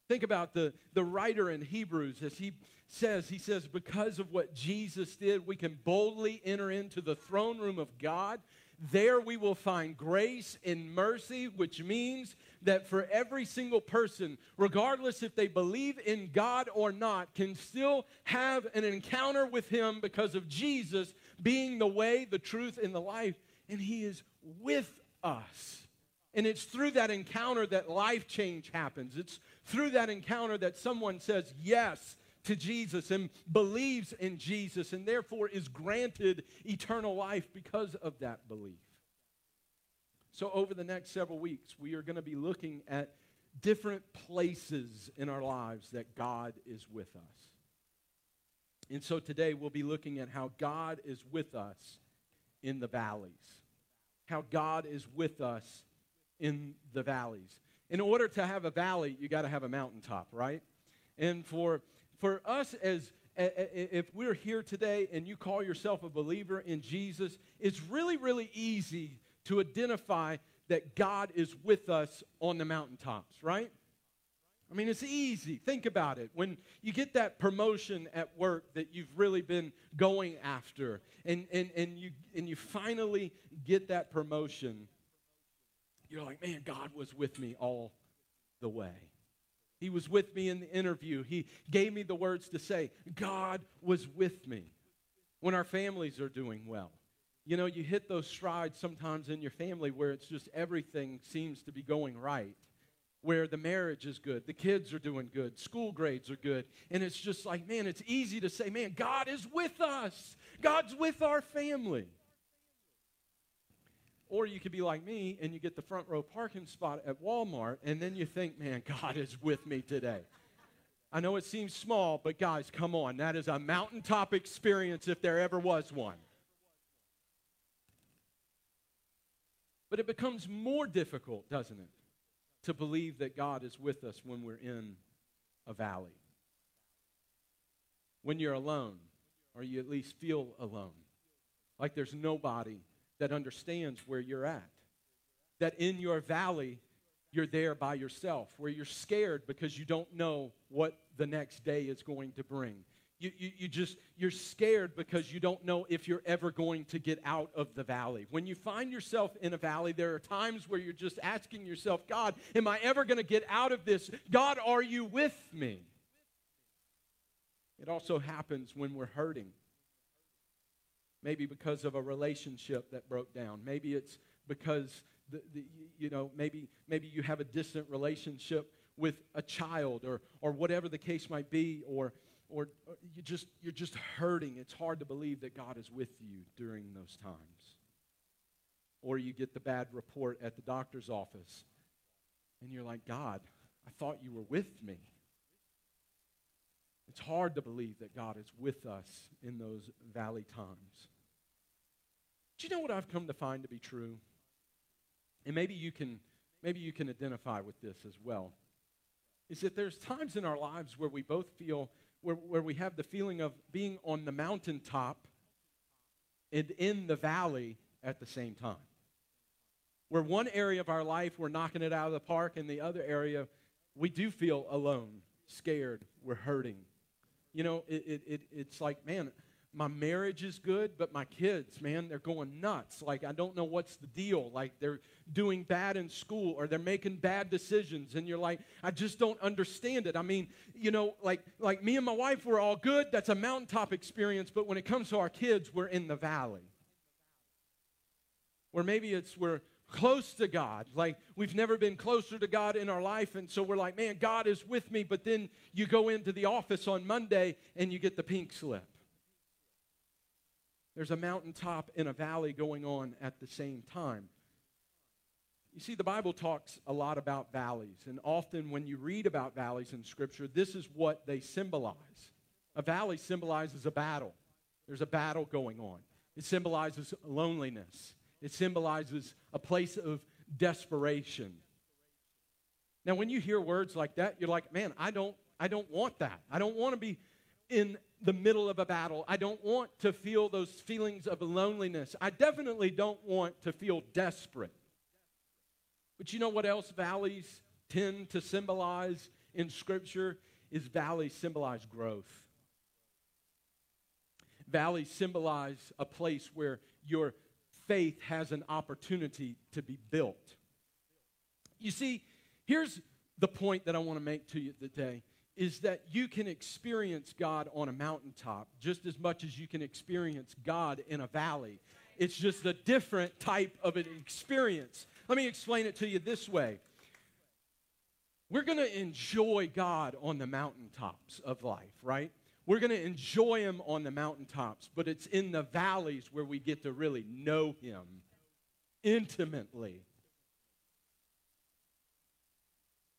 Think 0.07 0.23
about 0.23 0.55
the, 0.55 0.73
the 0.93 1.03
writer 1.03 1.51
in 1.51 1.61
Hebrews 1.61 2.23
as 2.23 2.33
he 2.33 2.53
says, 2.87 3.29
he 3.29 3.37
says, 3.37 3.67
because 3.67 4.17
of 4.17 4.31
what 4.31 4.55
Jesus 4.55 5.15
did, 5.15 5.45
we 5.45 5.55
can 5.55 5.77
boldly 5.83 6.41
enter 6.43 6.71
into 6.71 7.01
the 7.01 7.15
throne 7.15 7.59
room 7.59 7.77
of 7.77 7.99
God. 7.99 8.39
There 8.91 9.19
we 9.19 9.35
will 9.35 9.55
find 9.55 9.97
grace 9.97 10.57
and 10.63 10.93
mercy, 10.93 11.47
which 11.47 11.83
means 11.83 12.35
that 12.61 12.87
for 12.87 13.07
every 13.11 13.43
single 13.43 13.81
person, 13.81 14.37
regardless 14.57 15.21
if 15.21 15.35
they 15.35 15.47
believe 15.47 15.99
in 16.05 16.29
God 16.31 16.69
or 16.73 16.91
not, 16.91 17.33
can 17.35 17.55
still 17.55 18.05
have 18.23 18.67
an 18.73 18.85
encounter 18.85 19.45
with 19.45 19.67
Him 19.67 19.99
because 20.01 20.33
of 20.33 20.47
Jesus 20.47 21.13
being 21.41 21.77
the 21.77 21.87
way, 21.87 22.25
the 22.25 22.39
truth, 22.39 22.79
and 22.81 22.95
the 22.95 23.01
life. 23.01 23.35
And 23.67 23.81
He 23.81 24.05
is 24.05 24.23
with 24.61 24.89
us. 25.23 25.81
And 26.33 26.47
it's 26.47 26.63
through 26.63 26.91
that 26.91 27.11
encounter 27.11 27.65
that 27.67 27.89
life 27.89 28.27
change 28.27 28.69
happens. 28.73 29.17
It's 29.17 29.39
through 29.65 29.91
that 29.91 30.09
encounter 30.09 30.57
that 30.57 30.77
someone 30.77 31.19
says 31.19 31.53
yes 31.61 32.15
to 32.49 32.55
Jesus 32.55 33.11
and 33.11 33.29
believes 33.51 34.11
in 34.13 34.39
Jesus 34.39 34.91
and 34.91 35.05
therefore 35.05 35.47
is 35.47 35.67
granted 35.67 36.45
eternal 36.65 37.15
life 37.15 37.47
because 37.53 37.93
of 37.93 38.17
that 38.21 38.47
belief. 38.47 38.79
So, 40.31 40.49
over 40.51 40.73
the 40.73 40.83
next 40.83 41.11
several 41.11 41.37
weeks, 41.37 41.75
we 41.77 41.93
are 41.93 42.01
going 42.01 42.15
to 42.15 42.23
be 42.23 42.35
looking 42.35 42.81
at 42.87 43.13
different 43.61 44.01
places 44.13 45.11
in 45.15 45.29
our 45.29 45.43
lives 45.43 45.89
that 45.91 46.15
God 46.15 46.53
is 46.65 46.87
with 46.91 47.15
us. 47.15 47.49
And 48.89 49.03
so 49.03 49.19
today 49.19 49.53
we'll 49.53 49.69
be 49.69 49.83
looking 49.83 50.17
at 50.17 50.29
how 50.29 50.49
God 50.57 50.99
is 51.05 51.23
with 51.31 51.53
us 51.53 51.99
in 52.63 52.79
the 52.79 52.87
valleys. 52.87 53.31
How 54.25 54.43
God 54.49 54.87
is 54.87 55.07
with 55.13 55.39
us 55.39 55.83
in 56.39 56.73
the 56.93 57.03
valleys. 57.03 57.59
In 57.91 58.01
order 58.01 58.27
to 58.27 58.47
have 58.47 58.65
a 58.65 58.71
valley, 58.71 59.15
you 59.19 59.27
got 59.27 59.43
to 59.43 59.49
have 59.49 59.61
a 59.61 59.69
mountaintop, 59.69 60.27
right? 60.31 60.63
And 61.19 61.45
for 61.45 61.81
for 62.19 62.41
us 62.45 62.73
as 62.75 63.11
if 63.35 64.13
we're 64.13 64.33
here 64.33 64.61
today 64.61 65.07
and 65.13 65.25
you 65.27 65.37
call 65.37 65.63
yourself 65.63 66.03
a 66.03 66.09
believer 66.09 66.59
in 66.59 66.81
Jesus, 66.81 67.37
it's 67.59 67.81
really, 67.83 68.17
really 68.17 68.49
easy 68.53 69.19
to 69.45 69.61
identify 69.61 70.37
that 70.67 70.95
God 70.95 71.31
is 71.35 71.55
with 71.63 71.89
us 71.89 72.23
on 72.39 72.57
the 72.57 72.65
mountaintops, 72.65 73.41
right? 73.41 73.71
I 74.71 74.75
mean, 74.75 74.87
it's 74.87 75.01
easy. 75.03 75.55
Think 75.55 75.85
about 75.85 76.19
it. 76.19 76.29
When 76.35 76.57
you 76.83 76.93
get 76.93 77.13
that 77.13 77.39
promotion 77.39 78.07
at 78.13 78.37
work 78.37 78.73
that 78.75 78.89
you've 78.93 79.17
really 79.17 79.41
been 79.41 79.71
going 79.95 80.35
after, 80.43 81.01
and, 81.25 81.47
and, 81.51 81.71
and, 81.75 81.97
you, 81.97 82.11
and 82.35 82.47
you 82.47 82.55
finally 82.55 83.33
get 83.65 83.87
that 83.87 84.11
promotion, 84.11 84.87
you're 86.09 86.23
like, 86.23 86.45
man, 86.45 86.61
God 86.63 86.91
was 86.93 87.13
with 87.15 87.39
me 87.39 87.55
all 87.59 87.93
the 88.61 88.69
way. 88.69 89.08
He 89.79 89.89
was 89.89 90.09
with 90.09 90.35
me 90.35 90.49
in 90.49 90.59
the 90.59 90.71
interview. 90.71 91.23
He 91.23 91.45
gave 91.69 91.93
me 91.93 92.03
the 92.03 92.15
words 92.15 92.49
to 92.49 92.59
say, 92.59 92.91
God 93.15 93.61
was 93.81 94.07
with 94.07 94.47
me 94.47 94.65
when 95.39 95.55
our 95.55 95.63
families 95.63 96.19
are 96.19 96.29
doing 96.29 96.63
well. 96.65 96.91
You 97.45 97.57
know, 97.57 97.65
you 97.65 97.83
hit 97.83 98.07
those 98.07 98.27
strides 98.27 98.77
sometimes 98.77 99.29
in 99.29 99.41
your 99.41 99.51
family 99.51 99.89
where 99.89 100.11
it's 100.11 100.27
just 100.27 100.49
everything 100.53 101.19
seems 101.23 101.63
to 101.63 101.71
be 101.71 101.81
going 101.81 102.17
right, 102.19 102.55
where 103.21 103.47
the 103.47 103.57
marriage 103.57 104.05
is 104.05 104.19
good, 104.19 104.45
the 104.45 104.53
kids 104.53 104.93
are 104.93 104.99
doing 104.99 105.29
good, 105.33 105.57
school 105.57 105.91
grades 105.91 106.29
are 106.29 106.35
good. 106.35 106.65
And 106.91 107.01
it's 107.01 107.19
just 107.19 107.45
like, 107.45 107.67
man, 107.67 107.87
it's 107.87 108.03
easy 108.05 108.39
to 108.41 108.49
say, 108.49 108.69
man, 108.69 108.93
God 108.95 109.27
is 109.27 109.47
with 109.51 109.79
us, 109.81 110.35
God's 110.61 110.95
with 110.95 111.21
our 111.21 111.41
family. 111.41 112.05
Or 114.29 114.45
you 114.45 114.59
could 114.59 114.71
be 114.71 114.81
like 114.81 115.03
me 115.03 115.37
and 115.41 115.51
you 115.53 115.59
get 115.59 115.75
the 115.75 115.81
front 115.81 116.07
row 116.07 116.21
parking 116.21 116.67
spot 116.67 117.01
at 117.05 117.21
Walmart 117.21 117.77
and 117.83 117.99
then 117.99 118.15
you 118.15 118.25
think, 118.25 118.59
man, 118.59 118.83
God 119.01 119.17
is 119.17 119.41
with 119.41 119.65
me 119.65 119.81
today. 119.81 120.21
I 121.11 121.19
know 121.19 121.35
it 121.37 121.45
seems 121.45 121.75
small, 121.75 122.21
but 122.23 122.37
guys, 122.37 122.69
come 122.71 122.93
on. 122.93 123.17
That 123.17 123.35
is 123.35 123.47
a 123.47 123.57
mountaintop 123.57 124.33
experience 124.33 125.07
if 125.07 125.21
there 125.21 125.39
ever 125.39 125.59
was 125.59 125.91
one. 125.91 126.17
But 129.89 129.99
it 129.99 130.05
becomes 130.05 130.47
more 130.47 130.85
difficult, 130.85 131.49
doesn't 131.49 131.79
it, 131.79 131.89
to 132.65 132.75
believe 132.75 133.17
that 133.19 133.35
God 133.35 133.63
is 133.63 133.79
with 133.79 134.03
us 134.03 134.21
when 134.23 134.43
we're 134.43 134.57
in 134.57 134.97
a 135.65 135.73
valley. 135.73 136.13
When 138.21 138.39
you're 138.39 138.53
alone, 138.53 138.97
or 139.55 139.63
you 139.63 139.79
at 139.79 139.89
least 139.89 140.15
feel 140.19 140.49
alone, 140.59 140.91
like 141.79 141.95
there's 141.95 142.13
nobody 142.13 142.81
that 143.19 143.31
understands 143.31 144.01
where 144.05 144.19
you're 144.19 144.45
at. 144.45 144.69
That 145.59 145.75
in 145.79 145.99
your 145.99 146.21
valley, 146.21 146.79
you're 147.31 147.45
there 147.45 147.75
by 147.75 147.95
yourself, 147.95 148.49
where 148.57 148.71
you're 148.71 148.85
scared 148.85 149.43
because 149.45 149.77
you 149.77 149.85
don't 149.85 150.11
know 150.13 150.51
what 150.69 150.97
the 151.17 151.27
next 151.27 151.63
day 151.63 151.83
is 151.83 152.01
going 152.01 152.31
to 152.33 152.43
bring. 152.43 152.75
You, 153.19 153.31
you, 153.37 153.51
you, 153.57 153.67
just, 153.67 153.97
you're 154.15 154.31
scared 154.31 154.95
because 154.95 155.33
you 155.33 155.41
don't 155.41 155.65
know 155.65 155.85
if 155.89 156.07
you're 156.07 156.21
ever 156.25 156.51
going 156.51 156.85
to 156.85 156.99
get 156.99 157.21
out 157.25 157.51
of 157.53 157.75
the 157.75 157.83
valley. 157.83 158.25
When 158.31 158.47
you 158.47 158.55
find 158.55 158.93
yourself 158.93 159.35
in 159.41 159.53
a 159.53 159.57
valley, 159.57 159.91
there 159.91 160.15
are 160.15 160.19
times 160.19 160.69
where 160.69 160.79
you're 160.79 160.93
just 160.93 161.19
asking 161.21 161.65
yourself, 161.65 162.07
God, 162.07 162.35
am 162.55 162.65
I 162.65 162.79
ever 162.81 163.03
going 163.03 163.17
to 163.17 163.23
get 163.23 163.43
out 163.49 163.73
of 163.73 163.83
this? 163.83 164.09
God, 164.31 164.57
are 164.65 164.81
you 164.81 165.03
with 165.03 165.35
me? 165.51 165.81
It 167.81 167.89
also 167.89 168.19
happens 168.19 168.71
when 168.73 168.93
we're 168.93 169.07
hurting. 169.07 169.51
Maybe 171.23 171.45
because 171.45 171.83
of 171.85 171.95
a 171.95 172.01
relationship 172.01 172.91
that 172.91 173.09
broke 173.09 173.33
down. 173.33 173.61
Maybe 173.65 173.93
it's 173.93 174.19
because 174.47 175.03
the, 175.31 175.41
the, 175.53 175.63
you 175.97 176.09
know 176.09 176.31
maybe 176.35 176.69
maybe 176.87 177.07
you 177.07 177.21
have 177.21 177.39
a 177.39 177.43
distant 177.43 177.87
relationship 177.89 178.71
with 178.97 179.15
a 179.35 179.41
child 179.41 180.05
or 180.05 180.21
or 180.41 180.51
whatever 180.51 180.89
the 180.89 180.97
case 180.97 181.29
might 181.29 181.49
be 181.49 181.83
or 181.87 182.13
or, 182.49 182.69
or 182.87 182.97
you 183.15 183.21
just 183.21 183.47
you're 183.61 183.71
just 183.71 183.95
hurting. 183.95 184.55
It's 184.57 184.73
hard 184.73 184.99
to 184.99 185.05
believe 185.05 185.41
that 185.41 185.55
God 185.55 185.77
is 185.77 185.91
with 185.91 186.09
you 186.19 186.41
during 186.57 186.93
those 186.93 187.17
times. 187.21 187.35
Or 189.01 189.17
you 189.17 189.31
get 189.31 189.53
the 189.53 189.61
bad 189.61 189.87
report 189.93 190.39
at 190.43 190.55
the 190.55 190.61
doctor's 190.61 191.09
office 191.09 191.63
and 192.61 192.71
you're 192.71 192.83
like, 192.83 193.05
"God, 193.05 193.41
I 193.87 193.91
thought 193.91 194.19
you 194.21 194.33
were 194.33 194.45
with 194.49 194.69
me." 194.83 194.97
It's 197.07 197.19
hard 197.19 197.55
to 197.55 197.61
believe 197.61 197.97
that 197.99 198.15
God 198.15 198.37
is 198.37 198.51
with 198.59 198.85
us 198.85 199.29
in 199.41 199.57
those 199.57 199.89
valley 200.13 200.45
times. 200.55 201.07
Do 202.59 202.67
you 202.67 202.75
know 202.75 202.81
what 202.81 202.91
I've 202.91 203.07
come 203.07 203.25
to 203.27 203.33
find 203.33 203.63
to 203.63 203.69
be 203.69 203.79
true? 203.79 204.17
And 205.45 205.55
maybe 205.55 205.73
you 205.73 205.91
can 205.91 206.19
maybe 206.61 206.81
you 206.81 206.91
can 206.91 207.09
identify 207.09 207.61
with 207.61 207.79
this 207.81 207.95
as 208.05 208.13
well. 208.23 208.51
Is 209.49 209.61
that 209.61 209.75
there's 209.75 209.97
times 209.97 210.35
in 210.35 210.43
our 210.43 210.57
lives 210.57 210.99
where 210.99 211.09
we 211.09 211.21
both 211.21 211.47
feel 211.57 211.89
where, 212.21 212.35
where 212.35 212.61
we 212.61 212.73
have 212.73 212.97
the 212.97 213.03
feeling 213.03 213.39
of 213.39 213.53
being 213.71 213.97
on 214.03 214.25
the 214.25 214.33
mountaintop 214.33 215.25
and 216.51 216.69
in 216.71 217.07
the 217.07 217.15
valley 217.15 217.77
at 218.03 218.19
the 218.19 218.25
same 218.25 218.55
time. 218.55 218.75
Where 220.09 220.21
one 220.21 220.49
area 220.53 220.81
of 220.81 220.89
our 220.89 221.03
life 221.03 221.39
we're 221.39 221.47
knocking 221.47 221.81
it 221.81 221.93
out 221.93 222.07
of 222.07 222.13
the 222.13 222.19
park, 222.19 222.57
and 222.57 222.69
the 222.69 222.81
other 222.81 223.03
area 223.07 223.47
we 223.95 224.09
do 224.09 224.31
feel 224.31 224.65
alone, 224.69 225.21
scared, 225.47 226.01
we're 226.23 226.35
hurting, 226.35 226.77
you 227.53 227.63
know, 227.63 227.83
it, 227.87 228.03
it, 228.05 228.21
it, 228.27 228.41
it's 228.51 228.81
like, 228.81 229.05
man, 229.05 229.31
my 229.73 229.87
marriage 229.87 230.43
is 230.43 230.57
good, 230.57 230.91
but 230.97 231.13
my 231.13 231.25
kids, 231.25 231.81
man, 231.81 232.07
they're 232.07 232.17
going 232.17 232.59
nuts. 232.59 233.01
Like, 233.01 233.23
I 233.23 233.31
don't 233.31 233.55
know 233.55 233.63
what's 233.63 233.97
the 233.97 234.07
deal. 234.07 234.49
Like, 234.51 234.73
they're 234.79 234.99
doing 235.31 235.63
bad 235.63 235.95
in 235.95 236.09
school 236.09 236.55
or 236.57 236.67
they're 236.67 236.79
making 236.79 237.17
bad 237.17 237.49
decisions. 237.49 238.15
And 238.15 238.27
you're 238.27 238.39
like, 238.39 238.59
I 238.83 238.91
just 238.91 239.19
don't 239.19 239.39
understand 239.41 240.07
it. 240.07 240.15
I 240.15 240.23
mean, 240.23 240.47
you 240.73 240.89
know, 240.89 241.15
like, 241.21 241.41
like 241.59 241.83
me 241.83 241.97
and 241.97 242.05
my 242.05 242.13
wife, 242.13 242.45
we're 242.45 242.59
all 242.59 242.75
good. 242.75 243.07
That's 243.11 243.29
a 243.29 243.35
mountaintop 243.35 243.93
experience. 243.93 244.49
But 244.49 244.65
when 244.65 244.77
it 244.77 244.85
comes 244.85 245.09
to 245.09 245.19
our 245.19 245.29
kids, 245.29 245.71
we're 245.73 245.87
in 245.87 246.07
the 246.07 246.15
valley. 246.15 246.71
Or 248.73 248.83
maybe 248.83 249.13
it's 249.13 249.37
we're 249.37 249.61
close 249.91 250.33
to 250.35 250.47
God. 250.47 250.87
Like 250.95 251.17
we've 251.35 251.55
never 251.55 251.77
been 251.77 251.95
closer 251.95 252.39
to 252.39 252.47
God 252.47 252.75
in 252.75 252.89
our 252.89 253.01
life. 253.01 253.35
And 253.35 253.49
so 253.49 253.61
we're 253.63 253.77
like, 253.77 253.97
man, 253.97 254.17
God 254.19 254.47
is 254.47 254.67
with 254.67 254.91
me. 254.91 255.03
But 255.03 255.23
then 255.23 255.49
you 255.73 255.85
go 255.85 256.09
into 256.09 256.31
the 256.31 256.45
office 256.45 256.87
on 256.87 257.05
Monday 257.05 257.55
and 257.75 257.91
you 257.93 257.99
get 257.99 258.15
the 258.15 258.23
pink 258.23 258.51
slip. 258.51 258.85
There's 260.99 261.11
a 261.11 261.15
mountaintop 261.15 261.91
and 261.95 262.09
a 262.09 262.11
valley 262.11 262.51
going 262.51 262.83
on 262.83 263.15
at 263.21 263.39
the 263.39 263.47
same 263.47 263.83
time. 263.93 264.27
You 265.73 265.79
see, 265.79 265.95
the 265.95 266.03
Bible 266.03 266.33
talks 266.33 266.77
a 266.85 266.91
lot 266.91 267.17
about 267.17 267.53
valleys. 267.53 267.99
And 268.05 268.19
often 268.21 268.69
when 268.69 268.85
you 268.85 268.97
read 268.97 269.25
about 269.25 269.55
valleys 269.55 269.93
in 269.93 270.03
Scripture, 270.03 270.45
this 270.45 270.75
is 270.75 270.89
what 270.93 271.25
they 271.25 271.39
symbolize. 271.39 271.95
A 272.75 272.81
valley 272.81 273.15
symbolizes 273.15 273.85
a 273.85 273.91
battle. 273.91 274.33
There's 274.89 274.99
a 274.99 275.05
battle 275.05 275.45
going 275.45 275.79
on. 275.79 275.99
It 276.35 276.43
symbolizes 276.43 277.13
loneliness. 277.23 278.13
It 278.41 278.51
symbolizes 278.51 279.35
a 279.53 279.59
place 279.59 279.95
of 279.95 280.19
desperation. 280.57 281.53
Now, 283.05 283.15
when 283.15 283.29
you 283.29 283.39
hear 283.39 283.61
words 283.61 283.95
like 283.95 284.15
that, 284.15 284.35
you're 284.37 284.49
like, 284.49 284.73
man, 284.73 284.93
I 284.97 285.11
don't, 285.11 285.37
I 285.61 285.69
don't 285.69 285.89
want 285.89 286.19
that. 286.19 286.41
I 286.51 286.59
don't 286.59 286.75
want 286.75 286.91
to 286.91 286.97
be 286.97 287.19
in 287.69 287.97
the 288.21 288.33
middle 288.33 288.69
of 288.69 288.79
a 288.79 288.85
battle. 288.85 289.23
I 289.27 289.37
don't 289.37 289.63
want 289.63 289.89
to 289.99 290.11
feel 290.11 290.49
those 290.49 290.69
feelings 290.69 291.27
of 291.27 291.41
loneliness. 291.41 292.15
I 292.19 292.29
definitely 292.29 292.91
don't 292.91 293.19
want 293.25 293.61
to 293.63 293.71
feel 293.71 294.03
desperate. 294.13 294.73
But 296.17 296.33
you 296.33 296.39
know 296.39 296.49
what 296.49 296.65
else 296.65 296.91
valleys 296.91 297.61
tend 297.89 298.29
to 298.31 298.41
symbolize 298.41 299.29
in 299.53 299.69
Scripture? 299.69 300.37
Is 300.71 300.85
valleys 300.85 301.33
symbolize 301.33 301.85
growth. 301.85 302.29
Valleys 304.69 305.09
symbolize 305.09 305.91
a 305.97 306.05
place 306.05 306.51
where 306.53 306.79
your 307.03 307.33
faith 307.87 308.21
has 308.27 308.51
an 308.51 308.63
opportunity 308.69 309.55
to 309.71 309.81
be 309.81 309.97
built. 310.11 310.55
You 311.79 311.89
see, 311.89 312.23
here's 312.65 313.01
the 313.39 313.47
point 313.47 313.85
that 313.85 313.95
I 313.95 313.99
want 313.99 314.19
to 314.19 314.23
make 314.23 314.47
to 314.49 314.59
you 314.59 314.73
today 314.73 315.23
is 315.59 315.79
that 315.79 316.01
you 316.09 316.29
can 316.29 316.47
experience 316.47 317.35
God 317.37 317.69
on 317.73 317.89
a 317.89 317.91
mountaintop 317.91 318.69
just 318.79 319.05
as 319.05 319.19
much 319.19 319.43
as 319.43 319.59
you 319.59 319.67
can 319.67 319.81
experience 319.81 320.55
God 320.65 321.03
in 321.09 321.19
a 321.19 321.27
valley. 321.27 321.81
It's 322.17 322.35
just 322.35 322.65
a 322.65 322.71
different 322.71 323.37
type 323.41 323.77
of 323.83 323.97
an 323.97 324.05
experience. 324.21 325.05
Let 325.27 325.37
me 325.37 325.47
explain 325.47 325.85
it 325.85 325.97
to 325.97 326.07
you 326.07 326.19
this 326.19 326.47
way. 326.47 326.79
We're 328.49 328.63
going 328.63 328.77
to 328.77 328.99
enjoy 328.99 329.69
God 329.75 330.15
on 330.21 330.37
the 330.37 330.47
mountaintops 330.47 331.39
of 331.39 331.61
life, 331.61 331.91
right? 332.01 332.31
We're 332.65 332.79
going 332.79 332.91
to 332.91 333.05
enjoy 333.05 333.59
Him 333.59 333.81
on 333.85 334.03
the 334.03 334.11
mountaintops, 334.11 334.89
but 334.95 335.09
it's 335.09 335.25
in 335.25 335.51
the 335.51 335.63
valleys 335.63 336.29
where 336.31 336.45
we 336.45 336.59
get 336.59 336.83
to 336.83 336.93
really 336.93 337.25
know 337.29 337.75
Him 337.81 338.03
intimately. 339.03 340.03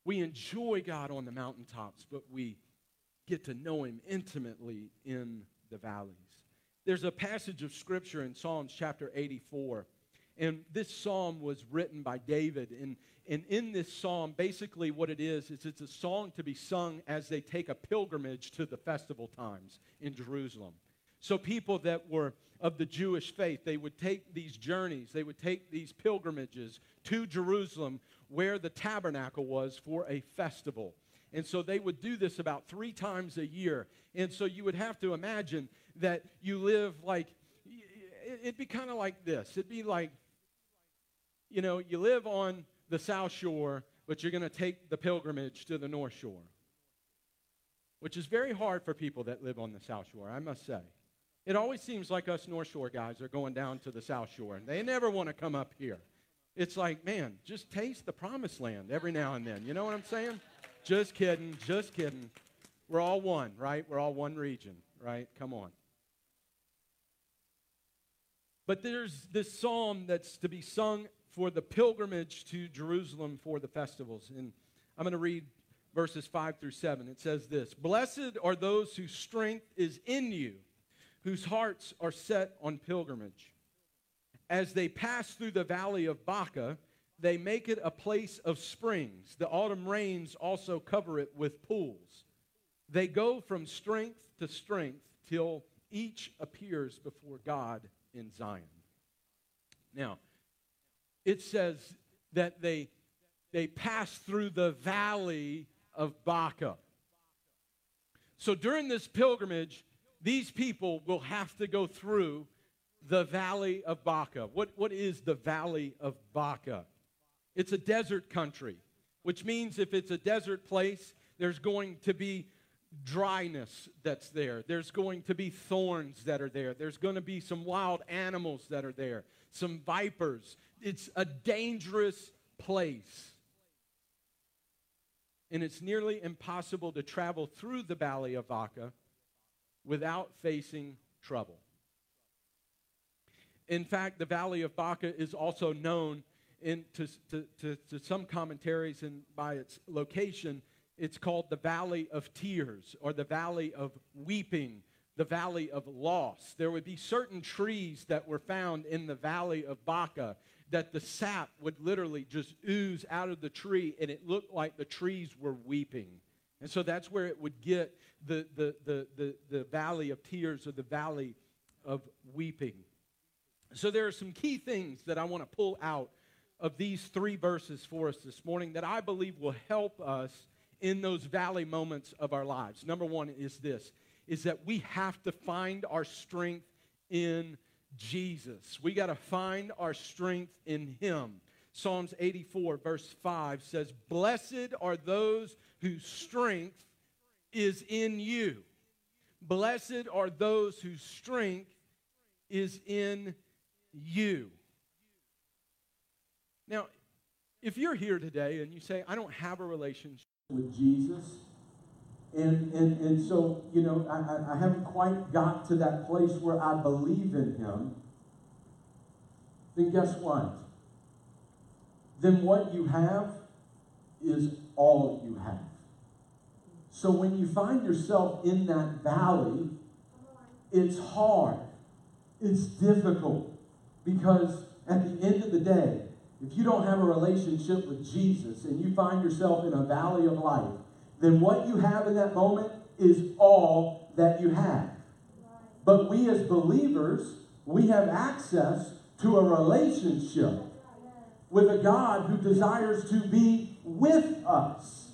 We 0.05 0.21
enjoy 0.21 0.83
God 0.87 1.11
on 1.11 1.25
the 1.25 1.33
mountaintops, 1.33 2.07
but 2.11 2.23
we 2.31 2.57
get 3.27 3.45
to 3.45 3.55
know 3.55 3.85
Him 3.85 4.01
intimately 4.09 4.91
in 5.05 5.43
the 5.71 5.79
valleys. 5.79 6.17
There's 6.85 7.05
a 7.05 7.13
passage 7.13 7.63
of 7.63 7.75
Scripture 7.75 8.23
in 8.23 8.35
Psalms 8.35 8.75
chapter 8.77 9.13
84, 9.15 9.87
and 10.39 10.65
this 10.73 10.95
psalm 10.95 11.41
was 11.41 11.65
written 11.71 12.03
by 12.03 12.19
David. 12.19 12.71
And, 12.71 12.97
and 13.29 13.45
in 13.49 13.73
this 13.73 13.93
psalm, 13.93 14.35
basically 14.37 14.91
what 14.91 15.11
it 15.11 15.21
is, 15.21 15.51
is 15.51 15.67
it's 15.67 15.83
a 15.83 15.87
song 15.87 16.33
to 16.37 16.43
be 16.43 16.55
sung 16.55 17.03
as 17.07 17.29
they 17.29 17.43
take 17.43 17.69
a 17.69 17.75
pilgrimage 17.75 18.51
to 18.53 18.65
the 18.65 18.79
festival 18.79 19.29
times 19.37 19.81
in 20.01 20.15
Jerusalem. 20.15 20.73
So 21.21 21.37
people 21.37 21.79
that 21.81 22.09
were 22.09 22.33
of 22.61 22.79
the 22.79 22.87
Jewish 22.87 23.35
faith, 23.35 23.65
they 23.65 23.77
would 23.77 23.99
take 23.99 24.35
these 24.35 24.57
journeys, 24.57 25.11
they 25.13 25.23
would 25.23 25.39
take 25.39 25.71
these 25.71 25.93
pilgrimages 25.93 26.81
to 27.05 27.27
Jerusalem 27.27 28.01
where 28.31 28.59
the 28.59 28.71
tabernacle 28.71 29.45
was 29.45 29.81
for 29.85 30.07
a 30.09 30.21
festival. 30.37 30.95
And 31.33 31.47
so 31.47 31.63
they 31.63 31.79
would 31.79 32.01
do 32.01 32.17
this 32.17 32.39
about 32.39 32.69
three 32.69 32.93
times 32.93 33.39
a 33.39 33.47
year. 33.47 33.87
And 34.15 34.33
so 34.33 34.45
you 34.45 34.65
would 34.65 34.75
have 34.75 34.99
to 35.01 35.15
imagine 35.15 35.69
that 35.97 36.23
you 36.41 36.59
live 36.59 36.95
like, 37.03 37.29
it'd 38.43 38.57
be 38.57 38.67
kind 38.67 38.91
of 38.91 38.97
like 38.97 39.25
this. 39.25 39.51
It'd 39.53 39.69
be 39.69 39.83
like, 39.83 40.11
you 41.51 41.63
know, 41.63 41.79
you 41.79 41.99
live 41.99 42.27
on 42.27 42.65
the 42.89 42.99
South 42.99 43.33
Shore, 43.33 43.85
but 44.07 44.23
you're 44.23 44.33
going 44.33 44.43
to 44.43 44.49
take 44.49 44.89
the 44.89 44.97
pilgrimage 44.97 45.67
to 45.67 45.79
the 45.79 45.89
North 45.89 46.15
Shore, 46.15 46.43
which 48.01 48.17
is 48.17 48.27
very 48.27 48.53
hard 48.53 48.85
for 48.85 48.95
people 48.95 49.25
that 49.25 49.43
live 49.43 49.59
on 49.59 49.73
the 49.73 49.81
South 49.81 50.07
Shore, 50.13 50.31
I 50.31 50.39
must 50.39 50.67
say. 50.67 50.81
It 51.47 51.57
always 51.57 51.81
seems 51.81 52.11
like 52.11 52.29
us 52.29 52.47
North 52.47 52.69
Shore 52.69 52.91
guys 52.91 53.21
are 53.21 53.29
going 53.29 53.55
down 53.55 53.79
to 53.81 53.91
the 53.91 54.03
South 54.03 54.31
Shore, 54.37 54.57
and 54.57 54.67
they 54.67 54.83
never 54.83 55.11
want 55.11 55.29
to 55.29 55.33
come 55.33 55.55
up 55.55 55.73
here. 55.79 55.99
It's 56.61 56.77
like, 56.77 57.07
man, 57.07 57.39
just 57.43 57.71
taste 57.71 58.05
the 58.05 58.13
promised 58.13 58.61
land 58.61 58.91
every 58.91 59.13
now 59.13 59.33
and 59.33 59.47
then. 59.47 59.65
You 59.65 59.73
know 59.73 59.87
what 59.87 59.95
I'm 59.95 60.05
saying? 60.05 60.39
Just 60.85 61.15
kidding, 61.15 61.57
just 61.67 61.95
kidding. 61.95 62.29
We're 62.87 63.01
all 63.01 63.23
one, 63.23 63.53
right? 63.57 63.87
We're 63.89 63.99
all 63.99 64.13
one 64.13 64.37
region, 64.37 64.75
right? 65.03 65.27
Come 65.39 65.55
on. 65.55 65.71
But 68.67 68.83
there's 68.83 69.27
this 69.33 69.59
psalm 69.59 70.05
that's 70.07 70.37
to 70.37 70.51
be 70.51 70.61
sung 70.61 71.09
for 71.35 71.49
the 71.49 71.63
pilgrimage 71.63 72.45
to 72.51 72.69
Jerusalem 72.69 73.41
for 73.43 73.59
the 73.59 73.67
festivals. 73.67 74.31
And 74.37 74.53
I'm 74.99 75.05
going 75.05 75.13
to 75.13 75.19
read 75.19 75.47
verses 75.95 76.27
5 76.27 76.59
through 76.59 76.73
7. 76.73 77.09
It 77.09 77.23
says 77.23 77.47
this 77.47 77.73
Blessed 77.73 78.37
are 78.45 78.55
those 78.55 78.95
whose 78.95 79.13
strength 79.13 79.65
is 79.79 79.99
in 80.05 80.31
you, 80.31 80.57
whose 81.23 81.43
hearts 81.43 81.95
are 82.03 82.13
set 82.13 82.57
on 82.63 82.77
pilgrimage. 82.77 83.55
As 84.51 84.73
they 84.73 84.89
pass 84.89 85.31
through 85.31 85.53
the 85.53 85.65
valley 85.65 86.07
of 86.07 86.27
Baca, 86.27 86.77
they 87.21 87.39
make 87.39 87.69
it 87.69 87.79
a 87.83 87.91
place 87.91 88.39
of 88.39 88.59
springs. 88.59 89.37
The 89.39 89.49
autumn 89.49 89.87
rains 89.87 90.35
also 90.35 90.81
cover 90.81 91.21
it 91.21 91.31
with 91.37 91.63
pools. 91.63 92.25
They 92.89 93.07
go 93.07 93.41
from 93.41 93.65
strength 93.65 94.19
to 94.41 94.49
strength 94.49 94.99
till 95.29 95.65
each 95.93 96.33
appears 96.41 96.99
before 96.99 97.39
God 97.47 97.83
in 98.13 98.33
Zion. 98.37 98.65
Now, 99.95 100.19
it 101.25 101.43
says 101.43 101.77
that 102.33 102.61
they, 102.61 102.89
they 103.53 103.69
pass 103.69 104.11
through 104.11 104.51
the 104.51 104.73
valley 104.73 105.69
of 105.95 106.25
Baca. 106.25 106.77
So 108.39 108.57
during 108.57 108.89
this 108.89 109.07
pilgrimage, 109.07 109.85
these 110.21 110.51
people 110.51 111.03
will 111.07 111.21
have 111.21 111.57
to 111.59 111.69
go 111.69 111.87
through 111.87 112.47
the 113.07 113.25
valley 113.25 113.83
of 113.85 114.05
Baca. 114.05 114.49
What, 114.53 114.71
what 114.77 114.93
is 114.93 115.23
the 115.23 115.35
valley 115.35 115.95
of 116.01 116.17
Baca? 116.33 116.85
It's 117.55 117.73
a 117.73 117.79
desert 117.79 118.31
country, 118.31 118.77
which 119.23 119.45
means 119.45 119.79
if 119.79 119.95
it's 119.95 120.11
a 120.11 120.19
desert 120.19 120.67
place, 120.67 121.15
there's 121.39 121.59
going 121.59 121.97
to 122.03 122.15
be 122.15 122.47
dryness 123.05 123.89
that's 124.03 124.31
there. 124.31 124.65
There's 124.67 124.91
going 124.91 125.23
to 125.23 125.35
be 125.35 125.51
thorns 125.51 126.25
that 126.25 126.43
are 126.43 126.49
there. 126.49 126.75
There's 126.75 126.99
going 126.99 127.15
to 127.15 127.21
be 127.21 127.41
some 127.41 127.65
wild 127.65 128.03
animals 128.09 128.67
that 128.71 128.85
are 128.85 128.93
there, 128.93 129.25
some 129.53 129.81
vipers. 129.85 130.57
It's 130.81 131.09
a 131.17 131.25
dangerous 131.25 132.33
place. 132.59 133.33
And 135.51 135.63
it's 135.63 135.83
nearly 135.83 136.23
impossible 136.23 136.93
to 136.93 137.03
travel 137.03 137.47
through 137.47 137.83
the 137.83 137.97
valley 137.97 138.35
of 138.35 138.47
Baca 138.47 138.93
without 139.85 140.31
facing 140.43 140.97
trouble. 141.23 141.59
In 143.71 143.85
fact, 143.85 144.19
the 144.19 144.27
Valley 144.27 144.63
of 144.63 144.75
Baca 144.75 145.17
is 145.17 145.33
also 145.33 145.73
known 145.73 146.25
in, 146.61 146.85
to, 146.95 147.07
to, 147.31 147.47
to, 147.61 147.77
to 147.89 148.01
some 148.01 148.25
commentaries 148.25 149.05
and 149.05 149.23
by 149.37 149.55
its 149.55 149.79
location. 149.87 150.61
It's 150.99 151.19
called 151.19 151.49
the 151.51 151.57
Valley 151.57 152.09
of 152.13 152.35
Tears 152.35 152.97
or 153.01 153.13
the 153.13 153.23
Valley 153.23 153.73
of 153.73 153.93
Weeping, 154.13 154.83
the 155.17 155.25
Valley 155.25 155.71
of 155.71 155.87
Loss. 155.87 156.57
There 156.59 156.73
would 156.73 156.85
be 156.85 156.97
certain 156.97 157.43
trees 157.43 158.07
that 158.09 158.27
were 158.27 158.41
found 158.41 158.87
in 158.87 159.07
the 159.07 159.15
Valley 159.15 159.65
of 159.65 159.85
Baca 159.85 160.37
that 160.71 160.93
the 160.93 161.01
sap 161.01 161.51
would 161.61 161.77
literally 161.79 162.27
just 162.29 162.57
ooze 162.69 163.05
out 163.09 163.29
of 163.29 163.41
the 163.41 163.49
tree 163.49 163.95
and 164.01 164.11
it 164.11 164.27
looked 164.27 164.53
like 164.53 164.79
the 164.79 164.85
trees 164.85 165.31
were 165.39 165.55
weeping. 165.55 166.11
And 166.61 166.69
so 166.69 166.83
that's 166.83 167.09
where 167.09 167.27
it 167.29 167.41
would 167.41 167.61
get 167.61 167.97
the, 168.27 168.49
the, 168.57 168.75
the, 168.85 169.07
the, 169.17 169.37
the 169.49 169.65
Valley 169.65 170.11
of 170.11 170.25
Tears 170.25 170.67
or 170.67 170.73
the 170.73 170.83
Valley 170.83 171.37
of 171.85 172.03
Weeping. 172.35 172.75
So 173.75 173.91
there 173.91 174.07
are 174.07 174.13
some 174.13 174.33
key 174.33 174.59
things 174.59 175.03
that 175.05 175.19
I 175.19 175.25
want 175.25 175.49
to 175.49 175.57
pull 175.57 175.79
out 175.81 176.11
of 176.59 176.77
these 176.77 177.03
three 177.05 177.37
verses 177.37 177.87
for 177.89 178.09
us 178.09 178.17
this 178.19 178.45
morning 178.45 178.75
that 178.75 178.85
I 178.85 179.01
believe 179.01 179.39
will 179.39 179.55
help 179.69 180.01
us 180.01 180.33
in 180.81 181.01
those 181.01 181.23
valley 181.23 181.65
moments 181.65 182.13
of 182.19 182.33
our 182.33 182.45
lives. 182.45 182.85
Number 182.85 183.05
one 183.05 183.29
is 183.29 183.59
this 183.59 183.93
is 184.27 184.45
that 184.45 184.65
we 184.65 184.79
have 184.91 185.21
to 185.25 185.33
find 185.33 185.85
our 185.91 186.05
strength 186.05 186.67
in 187.09 187.57
Jesus. 187.97 188.79
We 188.81 188.93
got 188.95 189.07
to 189.07 189.17
find 189.17 189.73
our 189.79 189.93
strength 189.93 190.53
in 190.67 190.97
him. 191.01 191.41
Psalms 191.73 192.15
84 192.19 192.77
verse 192.77 193.15
5 193.23 193.63
says, 193.63 193.93
"Blessed 194.09 194.75
are 194.81 194.97
those 194.97 195.57
whose 195.81 196.05
strength 196.05 196.85
is 197.53 197.85
in 197.89 198.21
you. 198.21 198.63
Blessed 199.43 200.07
are 200.13 200.31
those 200.31 200.79
whose 200.81 201.03
strength 201.03 201.75
is 202.49 202.81
in 202.87 203.35
you. 203.93 204.51
Now, 206.69 206.87
if 207.63 207.77
you're 207.77 207.95
here 207.95 208.19
today 208.19 208.61
and 208.61 208.73
you 208.73 208.81
say, 208.81 209.05
I 209.07 209.15
don't 209.15 209.33
have 209.33 209.61
a 209.61 209.65
relationship 209.65 210.27
with 210.49 210.75
Jesus, 210.75 211.25
and, 212.37 212.73
and, 212.73 213.01
and 213.01 213.29
so, 213.29 213.65
you 213.75 213.83
know, 213.83 214.07
I, 214.09 214.53
I 214.55 214.59
haven't 214.59 214.85
quite 214.85 215.33
got 215.33 215.67
to 215.69 215.77
that 215.77 216.07
place 216.07 216.33
where 216.41 216.63
I 216.63 216.81
believe 216.81 217.35
in 217.35 217.57
him, 217.57 217.97
then 219.77 219.91
guess 219.91 220.17
what? 220.17 220.55
Then 222.21 222.43
what 222.43 222.73
you 222.73 222.87
have 222.87 223.33
is 224.23 224.55
all 224.77 225.23
you 225.27 225.41
have. 225.45 225.59
So 226.91 227.11
when 227.11 227.39
you 227.39 227.47
find 227.47 227.85
yourself 227.85 228.45
in 228.45 228.67
that 228.67 229.03
valley, 229.03 229.71
it's 230.73 230.99
hard. 230.99 231.57
It's 232.41 232.65
difficult. 232.65 233.50
Because 234.15 234.65
at 234.89 235.05
the 235.05 235.27
end 235.27 235.43
of 235.43 235.53
the 235.53 235.61
day, 235.61 236.03
if 236.45 236.57
you 236.57 236.65
don't 236.65 236.87
have 236.87 236.99
a 236.99 237.05
relationship 237.05 237.87
with 237.87 238.11
Jesus 238.11 238.65
and 238.65 238.83
you 238.83 238.95
find 238.95 239.23
yourself 239.23 239.65
in 239.65 239.73
a 239.73 239.83
valley 239.85 240.27
of 240.27 240.39
life, 240.39 240.73
then 241.21 241.41
what 241.41 241.67
you 241.67 241.77
have 241.77 242.07
in 242.07 242.15
that 242.15 242.35
moment 242.35 242.73
is 242.99 243.35
all 243.39 244.11
that 244.17 244.41
you 244.41 244.51
have. 244.51 244.91
But 245.85 246.11
we 246.11 246.29
as 246.31 246.43
believers, 246.43 247.35
we 247.67 247.89
have 247.89 248.09
access 248.09 248.93
to 249.21 249.39
a 249.39 249.45
relationship 249.45 250.63
with 251.51 251.69
a 251.71 251.79
God 251.79 252.31
who 252.31 252.37
desires 252.37 253.11
to 253.11 253.21
be 253.27 253.79
with 253.85 254.45
us. 254.47 255.11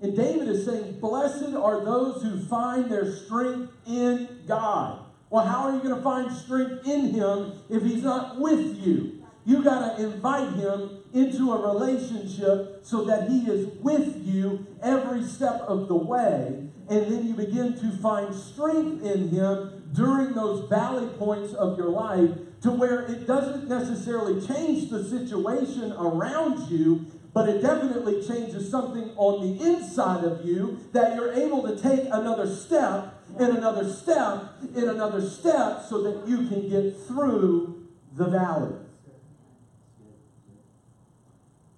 And 0.00 0.16
David 0.16 0.48
is 0.48 0.64
saying, 0.64 1.00
Blessed 1.00 1.54
are 1.54 1.84
those 1.84 2.22
who 2.22 2.44
find 2.46 2.90
their 2.90 3.10
strength 3.10 3.72
in 3.86 4.40
God. 4.46 5.04
Well, 5.30 5.46
how 5.46 5.68
are 5.68 5.76
you 5.76 5.80
going 5.80 5.94
to 5.94 6.02
find 6.02 6.32
strength 6.32 6.84
in 6.86 7.14
Him 7.14 7.52
if 7.70 7.84
He's 7.84 8.02
not 8.02 8.40
with 8.40 8.76
you? 8.84 9.24
You 9.46 9.62
got 9.62 9.96
to 9.96 10.04
invite 10.04 10.54
Him 10.54 10.98
into 11.14 11.52
a 11.52 11.72
relationship 11.72 12.80
so 12.82 13.04
that 13.04 13.28
He 13.28 13.48
is 13.48 13.68
with 13.80 14.26
you 14.26 14.66
every 14.82 15.22
step 15.22 15.62
of 15.62 15.86
the 15.86 15.94
way. 15.94 16.66
And 16.88 17.12
then 17.12 17.28
you 17.28 17.34
begin 17.34 17.78
to 17.78 17.96
find 17.98 18.34
strength 18.34 19.04
in 19.04 19.28
Him 19.28 19.88
during 19.92 20.34
those 20.34 20.68
valley 20.68 21.06
points 21.16 21.54
of 21.54 21.78
your 21.78 21.90
life 21.90 22.30
to 22.62 22.72
where 22.72 23.02
it 23.02 23.28
doesn't 23.28 23.68
necessarily 23.68 24.44
change 24.44 24.90
the 24.90 25.04
situation 25.04 25.92
around 25.92 26.68
you, 26.68 27.06
but 27.32 27.48
it 27.48 27.62
definitely 27.62 28.26
changes 28.26 28.70
something 28.70 29.12
on 29.16 29.56
the 29.56 29.64
inside 29.64 30.24
of 30.24 30.44
you 30.44 30.80
that 30.92 31.14
you're 31.14 31.32
able 31.32 31.62
to 31.62 31.80
take 31.80 32.06
another 32.06 32.52
step 32.52 33.22
and 33.38 33.56
another 33.56 33.88
step 33.88 34.54
and 34.62 34.84
another 34.84 35.20
step 35.20 35.82
so 35.88 36.02
that 36.02 36.28
you 36.28 36.48
can 36.48 36.68
get 36.68 36.96
through 37.06 37.86
the 38.16 38.26
valley. 38.26 38.74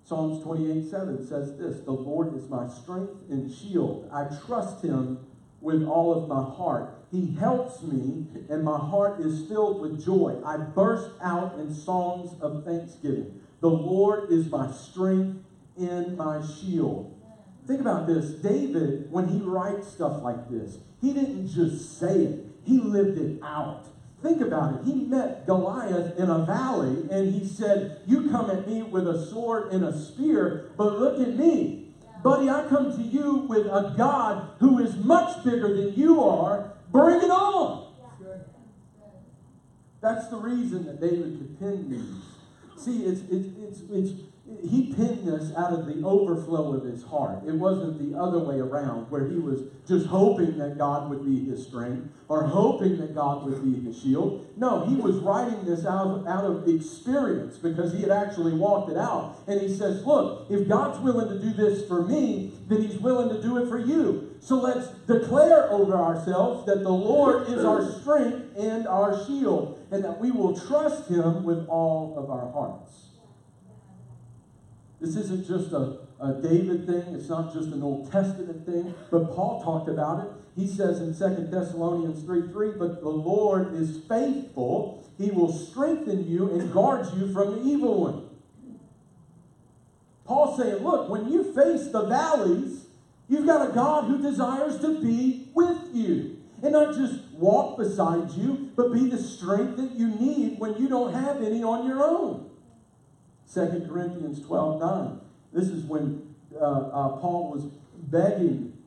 Psalms 0.05 0.43
28 0.43 0.91
7 0.91 1.27
says 1.27 1.57
this 1.59 1.81
The 1.85 1.93
Lord 1.93 2.35
is 2.35 2.49
my 2.49 2.69
strength 2.69 3.15
and 3.31 3.53
shield. 3.53 4.09
I 4.13 4.25
trust 4.47 4.85
him 4.85 5.27
with 5.61 5.85
all 5.85 6.13
of 6.15 6.29
my 6.29 6.43
heart. 6.43 6.99
He 7.11 7.35
helps 7.37 7.83
me, 7.83 8.27
and 8.49 8.65
my 8.65 8.79
heart 8.79 9.21
is 9.21 9.47
filled 9.47 9.81
with 9.81 10.05
joy. 10.05 10.41
I 10.45 10.57
burst 10.57 11.11
out 11.23 11.59
in 11.59 11.75
songs 11.75 12.39
of 12.41 12.65
thanksgiving. 12.65 13.42
The 13.63 13.71
Lord 13.71 14.33
is 14.33 14.51
my 14.51 14.73
strength 14.73 15.45
and 15.79 16.19
my 16.19 16.45
shield. 16.45 17.17
Think 17.65 17.81
about 17.81 18.09
this. 18.09 18.33
David, 18.33 19.11
when 19.13 19.29
he 19.29 19.39
writes 19.39 19.87
stuff 19.87 20.21
like 20.21 20.51
this, 20.51 20.79
he 21.01 21.15
didn't 21.15 21.47
just 21.47 22.01
say 22.01 22.25
it, 22.25 22.47
he 22.65 22.81
lived 22.81 23.19
it 23.19 23.41
out. 23.41 23.87
Think 24.21 24.41
about 24.41 24.81
it. 24.81 24.85
He 24.85 25.05
met 25.05 25.47
Goliath 25.47 26.19
in 26.19 26.29
a 26.29 26.45
valley 26.45 27.07
and 27.11 27.33
he 27.33 27.47
said, 27.47 28.01
You 28.05 28.31
come 28.31 28.51
at 28.51 28.67
me 28.67 28.83
with 28.83 29.07
a 29.07 29.27
sword 29.27 29.73
and 29.73 29.85
a 29.85 29.97
spear, 29.97 30.73
but 30.77 30.99
look 30.99 31.21
at 31.21 31.37
me. 31.37 31.95
Buddy, 32.25 32.49
I 32.49 32.67
come 32.69 32.97
to 32.97 33.03
you 33.03 33.47
with 33.49 33.67
a 33.67 33.95
God 33.97 34.51
who 34.59 34.81
is 34.81 34.97
much 34.97 35.45
bigger 35.45 35.73
than 35.77 35.95
you 35.95 36.23
are. 36.23 36.73
Bring 36.91 37.21
it 37.21 37.31
on. 37.31 37.95
That's 40.01 40.27
the 40.29 40.37
reason 40.37 40.85
that 40.87 41.01
David 41.01 41.39
could 41.39 41.61
pen 41.61 41.91
these. 41.91 42.32
See, 42.77 43.05
it's, 43.05 43.21
it's, 43.31 43.49
it's, 43.59 43.81
it's 43.91 44.13
he 44.61 44.93
penned 44.93 45.27
this 45.27 45.55
out 45.57 45.73
of 45.73 45.87
the 45.87 46.05
overflow 46.05 46.75
of 46.75 46.85
his 46.85 47.03
heart. 47.05 47.45
It 47.47 47.55
wasn't 47.55 47.99
the 47.99 48.19
other 48.19 48.39
way 48.41 48.59
around, 48.59 49.11
where 49.11 49.29
he 49.29 49.37
was 49.37 49.63
just 49.87 50.07
hoping 50.07 50.59
that 50.59 50.79
God 50.79 51.11
would 51.11 51.25
be 51.25 51.45
his 51.45 51.67
strength 51.67 52.09
or 52.29 52.45
hoping 52.45 52.99
that 52.99 53.15
God 53.15 53.45
would 53.45 53.63
be 53.63 53.81
his 53.81 54.01
shield. 54.01 54.47
No, 54.57 54.85
he 54.87 54.97
was 54.97 55.17
writing 55.17 55.65
this 55.65 55.87
out 55.87 56.27
out 56.27 56.45
of 56.45 56.69
experience 56.69 57.57
because 57.59 57.93
he 57.93 58.01
had 58.01 58.11
actually 58.11 58.53
walked 58.53 58.91
it 58.91 58.97
out. 58.97 59.39
And 59.47 59.61
he 59.61 59.69
says, 59.69 60.05
Look, 60.05 60.47
if 60.51 60.69
God's 60.69 60.99
willing 61.01 61.29
to 61.29 61.39
do 61.39 61.53
this 61.53 61.87
for 61.87 62.03
me, 62.03 62.53
then 62.69 62.83
he's 62.83 62.99
willing 62.99 63.29
to 63.35 63.41
do 63.41 63.59
it 63.59 63.69
for 63.69 63.79
you. 63.79 64.35
So 64.41 64.57
let's 64.57 64.89
declare 65.07 65.71
over 65.71 65.97
ourselves 65.97 66.67
that 66.67 66.83
the 66.83 66.91
Lord 66.91 67.49
is 67.49 67.65
our 67.65 67.89
strength 68.01 68.57
and 68.57 68.89
our 68.89 69.25
shield, 69.25 69.82
and 69.93 70.03
that 70.03 70.19
we 70.19 70.31
will 70.31 70.59
trust 70.59 71.09
him 71.09 71.45
with 71.45 71.69
all 71.69 72.15
of 72.17 72.31
our 72.31 72.51
hearts. 72.51 73.11
This 75.01 75.17
isn't 75.17 75.47
just 75.47 75.73
a, 75.73 75.99
a 76.19 76.33
David 76.41 76.87
thing, 76.87 77.15
it's 77.15 77.29
not 77.29 77.53
just 77.53 77.69
an 77.69 77.83
Old 77.83 78.11
Testament 78.11 78.65
thing, 78.65 78.95
but 79.11 79.35
Paul 79.35 79.63
talked 79.63 79.91
about 79.91 80.25
it. 80.25 80.33
He 80.57 80.67
says 80.67 81.01
in 81.01 81.15
2 81.15 81.49
Thessalonians 81.51 82.25
3 82.25 82.49
3, 82.51 82.71
but 82.79 83.03
the 83.03 83.09
Lord 83.09 83.75
is 83.75 83.99
faithful. 84.09 85.07
He 85.19 85.31
will 85.31 85.53
strengthen 85.53 86.27
you 86.27 86.51
and 86.51 86.73
guard 86.73 87.07
you 87.15 87.31
from 87.33 87.57
the 87.57 87.71
evil 87.71 88.01
one. 88.01 88.29
Paul's 90.25 90.59
saying, 90.59 90.77
look, 90.77 91.11
when 91.11 91.31
you 91.31 91.53
face 91.53 91.89
the 91.89 92.05
valleys, 92.05 92.87
you've 93.29 93.47
got 93.47 93.69
a 93.69 93.73
God 93.73 94.05
who 94.05 94.23
desires 94.23 94.81
to 94.81 95.01
be 95.03 95.51
with 95.55 95.79
you. 95.93 96.32
And 96.63 96.73
not 96.73 96.95
just 96.95 97.25
walk 97.33 97.77
beside 97.77 98.31
you, 98.31 98.71
but 98.77 98.93
be 98.93 99.09
the 99.09 99.21
strength 99.21 99.77
that 99.79 99.93
you 99.93 100.09
need 100.09 100.61
when 100.61 100.81
you 100.81 100.89
don't 100.89 101.13
have 101.13 101.43
any 101.43 101.63
on 101.65 101.87
your 101.87 102.05
own. 102.05 102.51
2 103.53 103.87
Corinthians 103.89 104.41
12 104.47 104.81
9. 104.81 105.21
This 105.53 105.69
is 105.69 105.85
when 105.85 106.35
uh, 106.55 106.65
uh, 106.65 107.09
Paul 107.17 107.51
was 107.53 107.65
begging, 107.97 108.79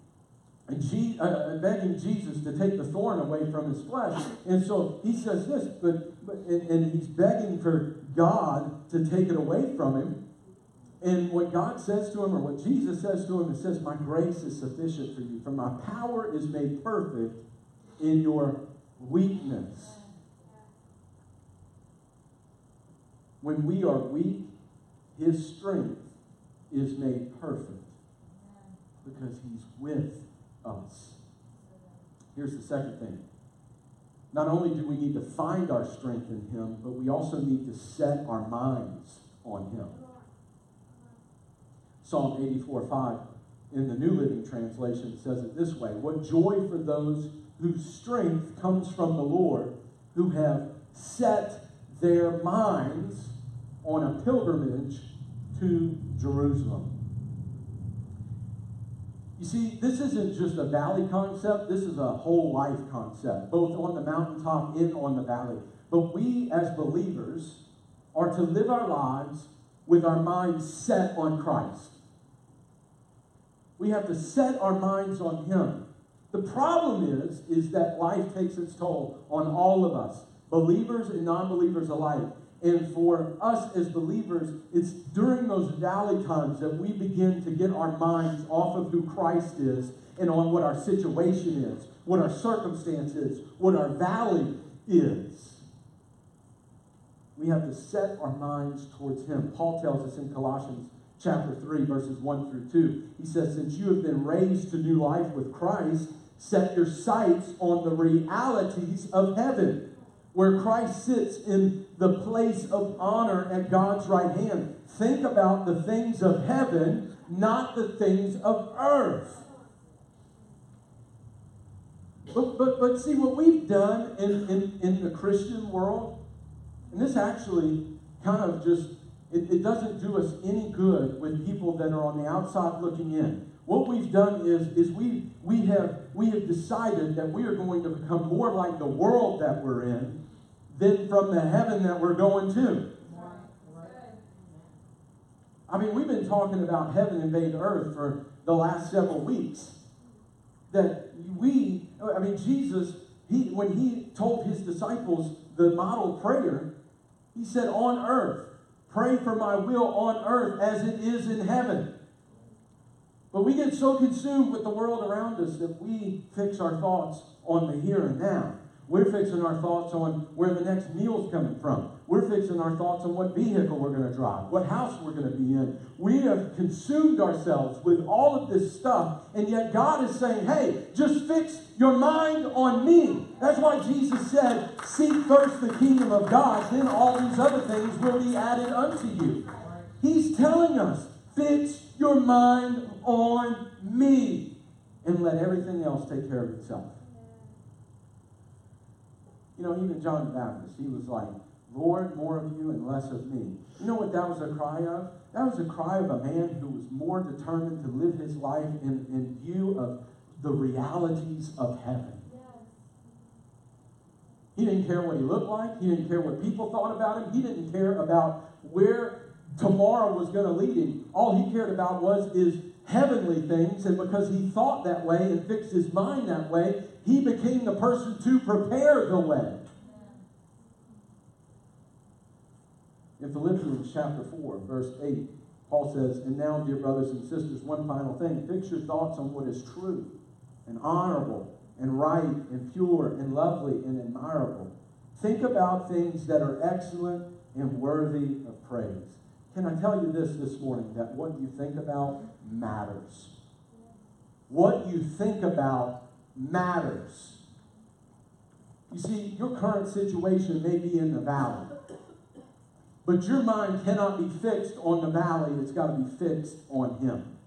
uh, 0.70 1.24
uh, 1.24 1.58
begging 1.58 2.00
Jesus 2.00 2.44
to 2.44 2.58
take 2.58 2.78
the 2.78 2.86
thorn 2.86 3.20
away 3.20 3.52
from 3.52 3.74
his 3.74 3.84
flesh. 3.84 4.24
And 4.48 4.66
so 4.66 5.02
he 5.04 5.16
says 5.16 5.46
this, 5.48 5.66
but, 5.66 6.26
but 6.26 6.38
and, 6.48 6.70
and 6.70 6.92
he's 6.94 7.08
begging 7.08 7.62
for 7.62 7.98
God 8.16 8.90
to 8.92 9.06
take 9.06 9.28
it 9.30 9.36
away 9.36 9.76
from 9.76 9.98
him. 9.98 10.22
And 11.02 11.30
what 11.30 11.52
God 11.52 11.80
says 11.80 12.12
to 12.14 12.24
him, 12.24 12.34
or 12.34 12.40
what 12.40 12.64
Jesus 12.64 13.02
says 13.02 13.28
to 13.28 13.42
him, 13.42 13.52
it 13.52 13.58
says, 13.58 13.82
My 13.82 13.96
grace 13.96 14.38
is 14.38 14.58
sufficient 14.60 15.14
for 15.16 15.22
you, 15.22 15.42
for 15.44 15.52
my 15.52 15.70
power 15.86 16.36
is 16.36 16.48
made 16.48 16.84
perfect 16.84 17.36
in 18.00 18.22
your 18.22 18.62
weakness. 19.00 20.00
When 23.42 23.66
we 23.66 23.84
are 23.84 24.00
weak, 24.00 24.42
his 25.20 25.56
strength 25.56 26.02
is 26.72 26.98
made 26.98 27.40
perfect 27.40 27.84
because 29.06 29.38
he's 29.44 29.62
with 29.80 30.24
us. 30.66 31.12
Here's 32.36 32.56
the 32.56 32.62
second 32.62 33.00
thing. 33.00 33.24
Not 34.34 34.48
only 34.48 34.76
do 34.76 34.86
we 34.86 34.98
need 34.98 35.14
to 35.14 35.22
find 35.22 35.72
our 35.72 35.86
strength 35.86 36.30
in 36.30 36.50
him, 36.52 36.78
but 36.84 36.90
we 36.90 37.10
also 37.10 37.40
need 37.40 37.66
to 37.72 37.78
set 37.78 38.26
our 38.28 38.48
minds 38.50 39.20
on 39.46 39.72
him. 39.72 39.88
Psalm 42.04 42.46
84 42.46 42.88
5 42.88 43.18
in 43.74 43.88
the 43.88 43.96
New 43.96 44.12
Living 44.12 44.46
Translation 44.48 45.18
says 45.24 45.44
it 45.44 45.56
this 45.56 45.76
way 45.76 45.92
What 45.92 46.24
joy 46.24 46.68
for 46.70 46.78
those 46.78 47.30
whose 47.62 47.86
strength 47.86 48.62
comes 48.62 48.94
from 48.94 49.16
the 49.16 49.24
Lord, 49.24 49.78
who 50.16 50.30
have 50.32 50.70
set 50.94 51.66
their 52.02 52.44
minds 52.44 53.30
on 53.84 54.04
a 54.04 54.22
pilgrimage 54.24 55.00
to 55.60 55.98
Jerusalem. 56.20 56.92
You 59.40 59.46
see, 59.46 59.78
this 59.82 60.00
isn't 60.00 60.38
just 60.38 60.58
a 60.58 60.66
valley 60.66 61.08
concept, 61.10 61.70
this 61.70 61.82
is 61.82 61.98
a 61.98 62.14
whole 62.14 62.54
life 62.54 62.80
concept, 62.92 63.52
both 63.52 63.78
on 63.78 63.96
the 63.96 64.02
mountaintop 64.02 64.76
and 64.78 64.94
on 64.96 65.16
the 65.16 65.24
valley. 65.24 65.58
But 65.92 66.16
we 66.16 66.52
as 66.52 66.76
believers 66.76 67.64
are 68.16 68.34
to 68.36 68.42
live 68.42 68.70
our 68.70 68.88
lives 68.88 69.48
with 69.86 70.06
our 70.06 70.22
minds 70.22 70.72
set 70.74 71.18
on 71.18 71.44
Christ. 71.44 71.92
We 73.78 73.90
have 73.90 74.08
to 74.08 74.16
set 74.16 74.60
our 74.62 74.80
minds 74.80 75.20
on 75.20 75.46
Him. 75.46 75.86
The 76.36 76.52
problem 76.52 77.22
is, 77.22 77.44
is 77.48 77.72
that 77.72 77.98
life 77.98 78.36
takes 78.36 78.58
its 78.58 78.76
toll 78.76 79.26
on 79.30 79.48
all 79.48 79.86
of 79.86 79.96
us, 79.96 80.26
believers 80.50 81.08
and 81.08 81.24
non-believers 81.24 81.88
alike. 81.88 82.28
And 82.62 82.94
for 82.94 83.38
us 83.42 83.74
as 83.74 83.88
believers, 83.88 84.50
it's 84.74 84.90
during 84.90 85.48
those 85.48 85.72
valley 85.76 86.26
times 86.26 86.60
that 86.60 86.76
we 86.76 86.92
begin 86.92 87.42
to 87.46 87.52
get 87.52 87.72
our 87.72 87.98
minds 87.98 88.46
off 88.50 88.76
of 88.76 88.92
who 88.92 89.04
Christ 89.04 89.60
is 89.60 89.92
and 90.20 90.30
on 90.30 90.52
what 90.52 90.64
our 90.64 90.78
situation 90.78 91.64
is, 91.64 91.88
what 92.04 92.20
our 92.20 92.30
circumstance 92.30 93.16
is, 93.16 93.40
what 93.58 93.76
our 93.78 93.90
valley 93.90 94.56
is. 94.90 95.54
We 97.38 97.48
have 97.48 97.64
to 97.64 97.74
set 97.74 98.18
our 98.20 98.36
minds 98.36 98.88
towards 98.98 99.26
Him. 99.26 99.54
Paul 99.56 99.82
tells 99.82 100.12
us 100.12 100.18
in 100.18 100.34
Colossians 100.34 100.90
chapter 101.24 101.56
3, 101.56 101.86
verses 101.86 102.18
1 102.20 102.52
through 102.52 102.70
2. 102.72 103.10
He 103.22 103.26
says, 103.26 103.56
Since 103.56 103.76
you 103.76 103.88
have 103.88 104.04
been 104.04 104.26
raised 104.26 104.72
to 104.72 104.78
new 104.78 105.02
life 105.02 105.32
with 105.32 105.54
Christ, 105.54 106.10
set 106.38 106.76
your 106.76 106.86
sights 106.86 107.52
on 107.60 107.84
the 107.84 107.96
realities 107.96 109.10
of 109.12 109.38
heaven 109.38 109.96
where 110.36 110.62
Christ 110.62 111.06
sits 111.06 111.38
in 111.38 111.86
the 111.98 112.20
place 112.20 112.66
of 112.70 112.98
honor 113.00 113.50
at 113.54 113.72
God's 113.72 114.06
right 114.08 114.36
hand. 114.36 114.76
Think 114.86 115.24
about 115.24 115.66
the 115.66 115.82
things 115.82 116.22
of 116.22 116.46
heaven, 116.46 117.16
not 117.30 117.74
the 117.74 117.88
things 117.88 118.42
of 118.42 118.76
earth. 118.78 119.44
But, 122.34 122.58
but, 122.58 122.82
but 122.82 122.98
see, 122.98 123.16
what 123.16 123.38
we've 123.38 123.66
done 123.66 124.18
in, 124.20 124.50
in, 124.50 124.80
in 124.84 125.04
the 125.06 125.10
Christian 125.10 125.72
world, 125.72 126.22
and 126.92 127.02
this 127.02 127.16
actually 127.16 127.88
kind 128.22 128.44
of 128.44 128.62
just, 128.62 128.90
it, 129.32 129.50
it 129.50 129.64
doesn't 129.64 130.02
do 130.02 130.18
us 130.18 130.34
any 130.44 130.70
good 130.70 131.22
with 131.22 131.46
people 131.46 131.78
that 131.78 131.94
are 131.94 132.04
on 132.04 132.22
the 132.22 132.30
outside 132.30 132.82
looking 132.82 133.14
in. 133.14 133.50
What 133.66 133.88
we've 133.88 134.12
done 134.12 134.46
is, 134.46 134.68
is 134.78 134.92
we, 134.92 135.24
we, 135.44 135.66
have, 135.66 136.00
we 136.14 136.30
have 136.30 136.48
decided 136.48 137.16
that 137.16 137.32
we 137.32 137.44
are 137.44 137.56
going 137.56 137.84
to 137.84 137.90
become 137.90 138.28
more 138.28 138.52
like 138.52 138.78
the 138.78 138.86
world 138.86 139.42
that 139.42 139.64
we're 139.64 139.84
in 139.84 140.24
than 140.78 141.08
from 141.08 141.34
the 141.34 141.42
heaven 141.42 141.84
that 141.84 142.00
we're 142.00 142.14
going 142.14 142.54
to. 142.54 142.92
I 145.68 145.78
mean, 145.80 145.96
we've 145.96 146.08
been 146.08 146.28
talking 146.28 146.64
about 146.64 146.94
heaven 146.94 147.22
invade 147.22 147.56
earth 147.56 147.96
for 147.96 148.28
the 148.46 148.54
last 148.54 148.92
several 148.92 149.20
weeks. 149.20 149.72
That 150.72 151.12
we, 151.36 151.90
I 152.16 152.20
mean, 152.20 152.38
Jesus, 152.38 152.94
he, 153.30 153.50
when 153.50 153.76
he 153.76 154.12
told 154.16 154.46
his 154.46 154.60
disciples 154.60 155.38
the 155.56 155.72
model 155.72 156.14
prayer, 156.14 156.76
he 157.36 157.44
said, 157.44 157.68
On 157.70 158.06
earth, 158.06 158.48
pray 158.90 159.18
for 159.18 159.36
my 159.36 159.56
will 159.56 159.88
on 159.96 160.24
earth 160.26 160.62
as 160.62 160.88
it 160.88 161.00
is 161.00 161.28
in 161.28 161.48
heaven. 161.48 161.95
But 163.36 163.44
we 163.44 163.54
get 163.54 163.74
so 163.74 163.98
consumed 163.98 164.54
with 164.54 164.64
the 164.64 164.70
world 164.70 165.04
around 165.04 165.46
us 165.46 165.58
that 165.58 165.82
we 165.82 166.24
fix 166.38 166.62
our 166.62 166.80
thoughts 166.80 167.22
on 167.44 167.70
the 167.70 167.86
here 167.86 168.06
and 168.06 168.18
now. 168.18 168.60
We're 168.88 169.12
fixing 169.12 169.46
our 169.46 169.62
thoughts 169.62 169.94
on 169.94 170.30
where 170.36 170.54
the 170.54 170.64
next 170.64 170.96
meal's 170.96 171.30
coming 171.34 171.60
from. 171.60 171.92
We're 172.08 172.30
fixing 172.30 172.62
our 172.62 172.78
thoughts 172.78 173.04
on 173.04 173.14
what 173.14 173.36
vehicle 173.36 173.78
we're 173.78 173.90
going 173.90 174.10
to 174.10 174.16
drive, 174.16 174.52
what 174.52 174.68
house 174.68 175.02
we're 175.02 175.12
going 175.12 175.30
to 175.30 175.38
be 175.38 175.52
in. 175.52 175.78
We 175.98 176.22
have 176.22 176.56
consumed 176.56 177.20
ourselves 177.20 177.84
with 177.84 178.08
all 178.08 178.38
of 178.38 178.50
this 178.50 178.74
stuff, 178.74 179.24
and 179.34 179.50
yet 179.50 179.74
God 179.74 180.10
is 180.10 180.18
saying, 180.18 180.46
hey, 180.46 180.86
just 180.96 181.28
fix 181.28 181.60
your 181.78 181.98
mind 181.98 182.46
on 182.46 182.86
me. 182.86 183.28
That's 183.42 183.60
why 183.60 183.84
Jesus 183.84 184.32
said, 184.32 184.70
Seek 184.86 185.26
first 185.26 185.60
the 185.60 185.74
kingdom 185.74 186.14
of 186.14 186.30
God, 186.30 186.72
then 186.72 186.88
all 186.88 187.20
these 187.20 187.38
other 187.38 187.68
things 187.68 188.00
will 188.00 188.24
be 188.24 188.38
added 188.38 188.70
unto 188.70 189.08
you. 189.22 189.50
He's 190.02 190.38
telling 190.38 190.80
us, 190.80 191.08
Fix 191.36 191.82
your 191.98 192.20
mind 192.20 192.90
on 193.04 193.72
me 193.84 194.58
and 195.06 195.22
let 195.22 195.38
everything 195.38 195.84
else 195.84 196.10
take 196.10 196.28
care 196.30 196.44
of 196.44 196.50
itself. 196.52 196.86
You 199.58 199.64
know, 199.64 199.76
even 199.76 200.02
John 200.02 200.26
the 200.26 200.32
Baptist, 200.32 200.74
he 200.78 200.88
was 200.88 201.08
like, 201.08 201.28
Lord, 201.74 202.16
more 202.16 202.38
of 202.38 202.58
you 202.58 202.72
and 202.72 202.86
less 202.88 203.06
of 203.12 203.28
me. 203.28 203.58
You 203.80 203.86
know 203.86 203.96
what 203.96 204.12
that 204.14 204.28
was 204.28 204.42
a 204.42 204.54
cry 204.56 204.80
of? 204.80 205.12
That 205.34 205.46
was 205.46 205.60
a 205.60 205.66
cry 205.66 205.98
of 205.98 206.10
a 206.10 206.24
man 206.24 206.58
who 206.60 206.68
was 206.68 206.86
more 206.90 207.22
determined 207.22 207.84
to 207.84 207.90
live 207.90 208.18
his 208.18 208.36
life 208.38 208.66
in, 208.82 209.06
in 209.10 209.38
view 209.42 209.78
of 209.78 210.06
the 210.42 210.52
realities 210.52 211.52
of 211.58 211.84
heaven. 211.84 212.14
He 214.56 214.64
didn't 214.64 214.88
care 214.88 215.02
what 215.02 215.18
he 215.18 215.22
looked 215.22 215.50
like. 215.50 215.82
He 215.82 215.90
didn't 215.90 216.08
care 216.08 216.22
what 216.22 216.42
people 216.42 216.72
thought 216.72 216.96
about 216.96 217.24
him. 217.24 217.34
He 217.34 217.42
didn't 217.42 217.74
care 217.74 218.02
about 218.02 218.54
where 218.62 219.25
tomorrow 219.58 220.14
was 220.14 220.30
going 220.30 220.46
to 220.46 220.52
lead 220.52 220.78
him. 220.78 221.06
All 221.14 221.46
he 221.46 221.52
cared 221.52 221.72
about 221.72 222.02
was 222.02 222.34
his 222.36 222.58
heavenly 222.88 223.42
things, 223.48 223.86
and 223.86 223.98
because 223.98 224.30
he 224.30 224.50
thought 224.50 224.84
that 224.84 225.06
way 225.06 225.18
and 225.18 225.48
fixed 225.48 225.72
his 225.72 225.92
mind 225.94 226.30
that 226.30 226.50
way, 226.50 226.84
he 227.06 227.22
became 227.22 227.66
the 227.66 227.76
person 227.76 228.22
to 228.24 228.40
prepare 228.40 229.08
the 229.08 229.20
way. 229.20 229.54
In 233.22 233.32
Philippians 233.32 233.92
chapter 233.94 234.24
4, 234.24 234.60
verse 234.68 234.94
8, 235.02 235.18
Paul 235.70 235.94
says, 235.94 236.18
And 236.20 236.38
now, 236.38 236.60
dear 236.60 236.76
brothers 236.76 237.10
and 237.10 237.24
sisters, 237.24 237.62
one 237.64 237.88
final 237.88 238.18
thing. 238.20 238.48
Fix 238.48 238.72
your 238.72 238.82
thoughts 238.82 239.18
on 239.18 239.34
what 239.34 239.48
is 239.48 239.64
true 239.74 240.12
and 240.68 240.80
honorable 240.82 241.58
and 241.80 242.00
right 242.00 242.24
and 242.24 242.72
pure 242.74 243.16
and 243.20 243.34
lovely 243.34 243.74
and 243.74 244.00
admirable. 244.00 244.72
Think 245.22 245.42
about 245.42 245.90
things 245.90 246.28
that 246.28 246.42
are 246.42 246.62
excellent 246.64 247.26
and 247.56 247.80
worthy 247.80 248.48
of 248.48 248.64
praise. 248.70 249.16
Can 249.56 249.66
I 249.66 249.80
tell 249.80 250.04
you 250.04 250.12
this 250.12 250.36
this 250.36 250.60
morning 250.60 250.94
that 250.98 251.16
what 251.16 251.40
you 251.40 251.50
think 251.58 251.78
about 251.78 252.26
matters? 252.52 253.30
What 254.50 254.88
you 254.88 255.02
think 255.02 255.44
about 255.44 256.10
matters. 256.36 257.38
You 258.92 259.00
see, 259.00 259.36
your 259.40 259.58
current 259.58 259.88
situation 259.88 260.62
may 260.62 260.78
be 260.78 261.00
in 261.00 261.14
the 261.14 261.22
valley, 261.22 261.68
but 263.06 263.24
your 263.24 263.44
mind 263.44 263.86
cannot 263.86 264.20
be 264.20 264.28
fixed 264.40 264.74
on 264.84 265.00
the 265.02 265.10
valley, 265.18 265.58
it's 265.62 265.72
got 265.72 265.88
to 265.88 265.94
be 265.94 266.10
fixed 266.18 266.58
on 266.70 266.98
Him. 266.98 267.38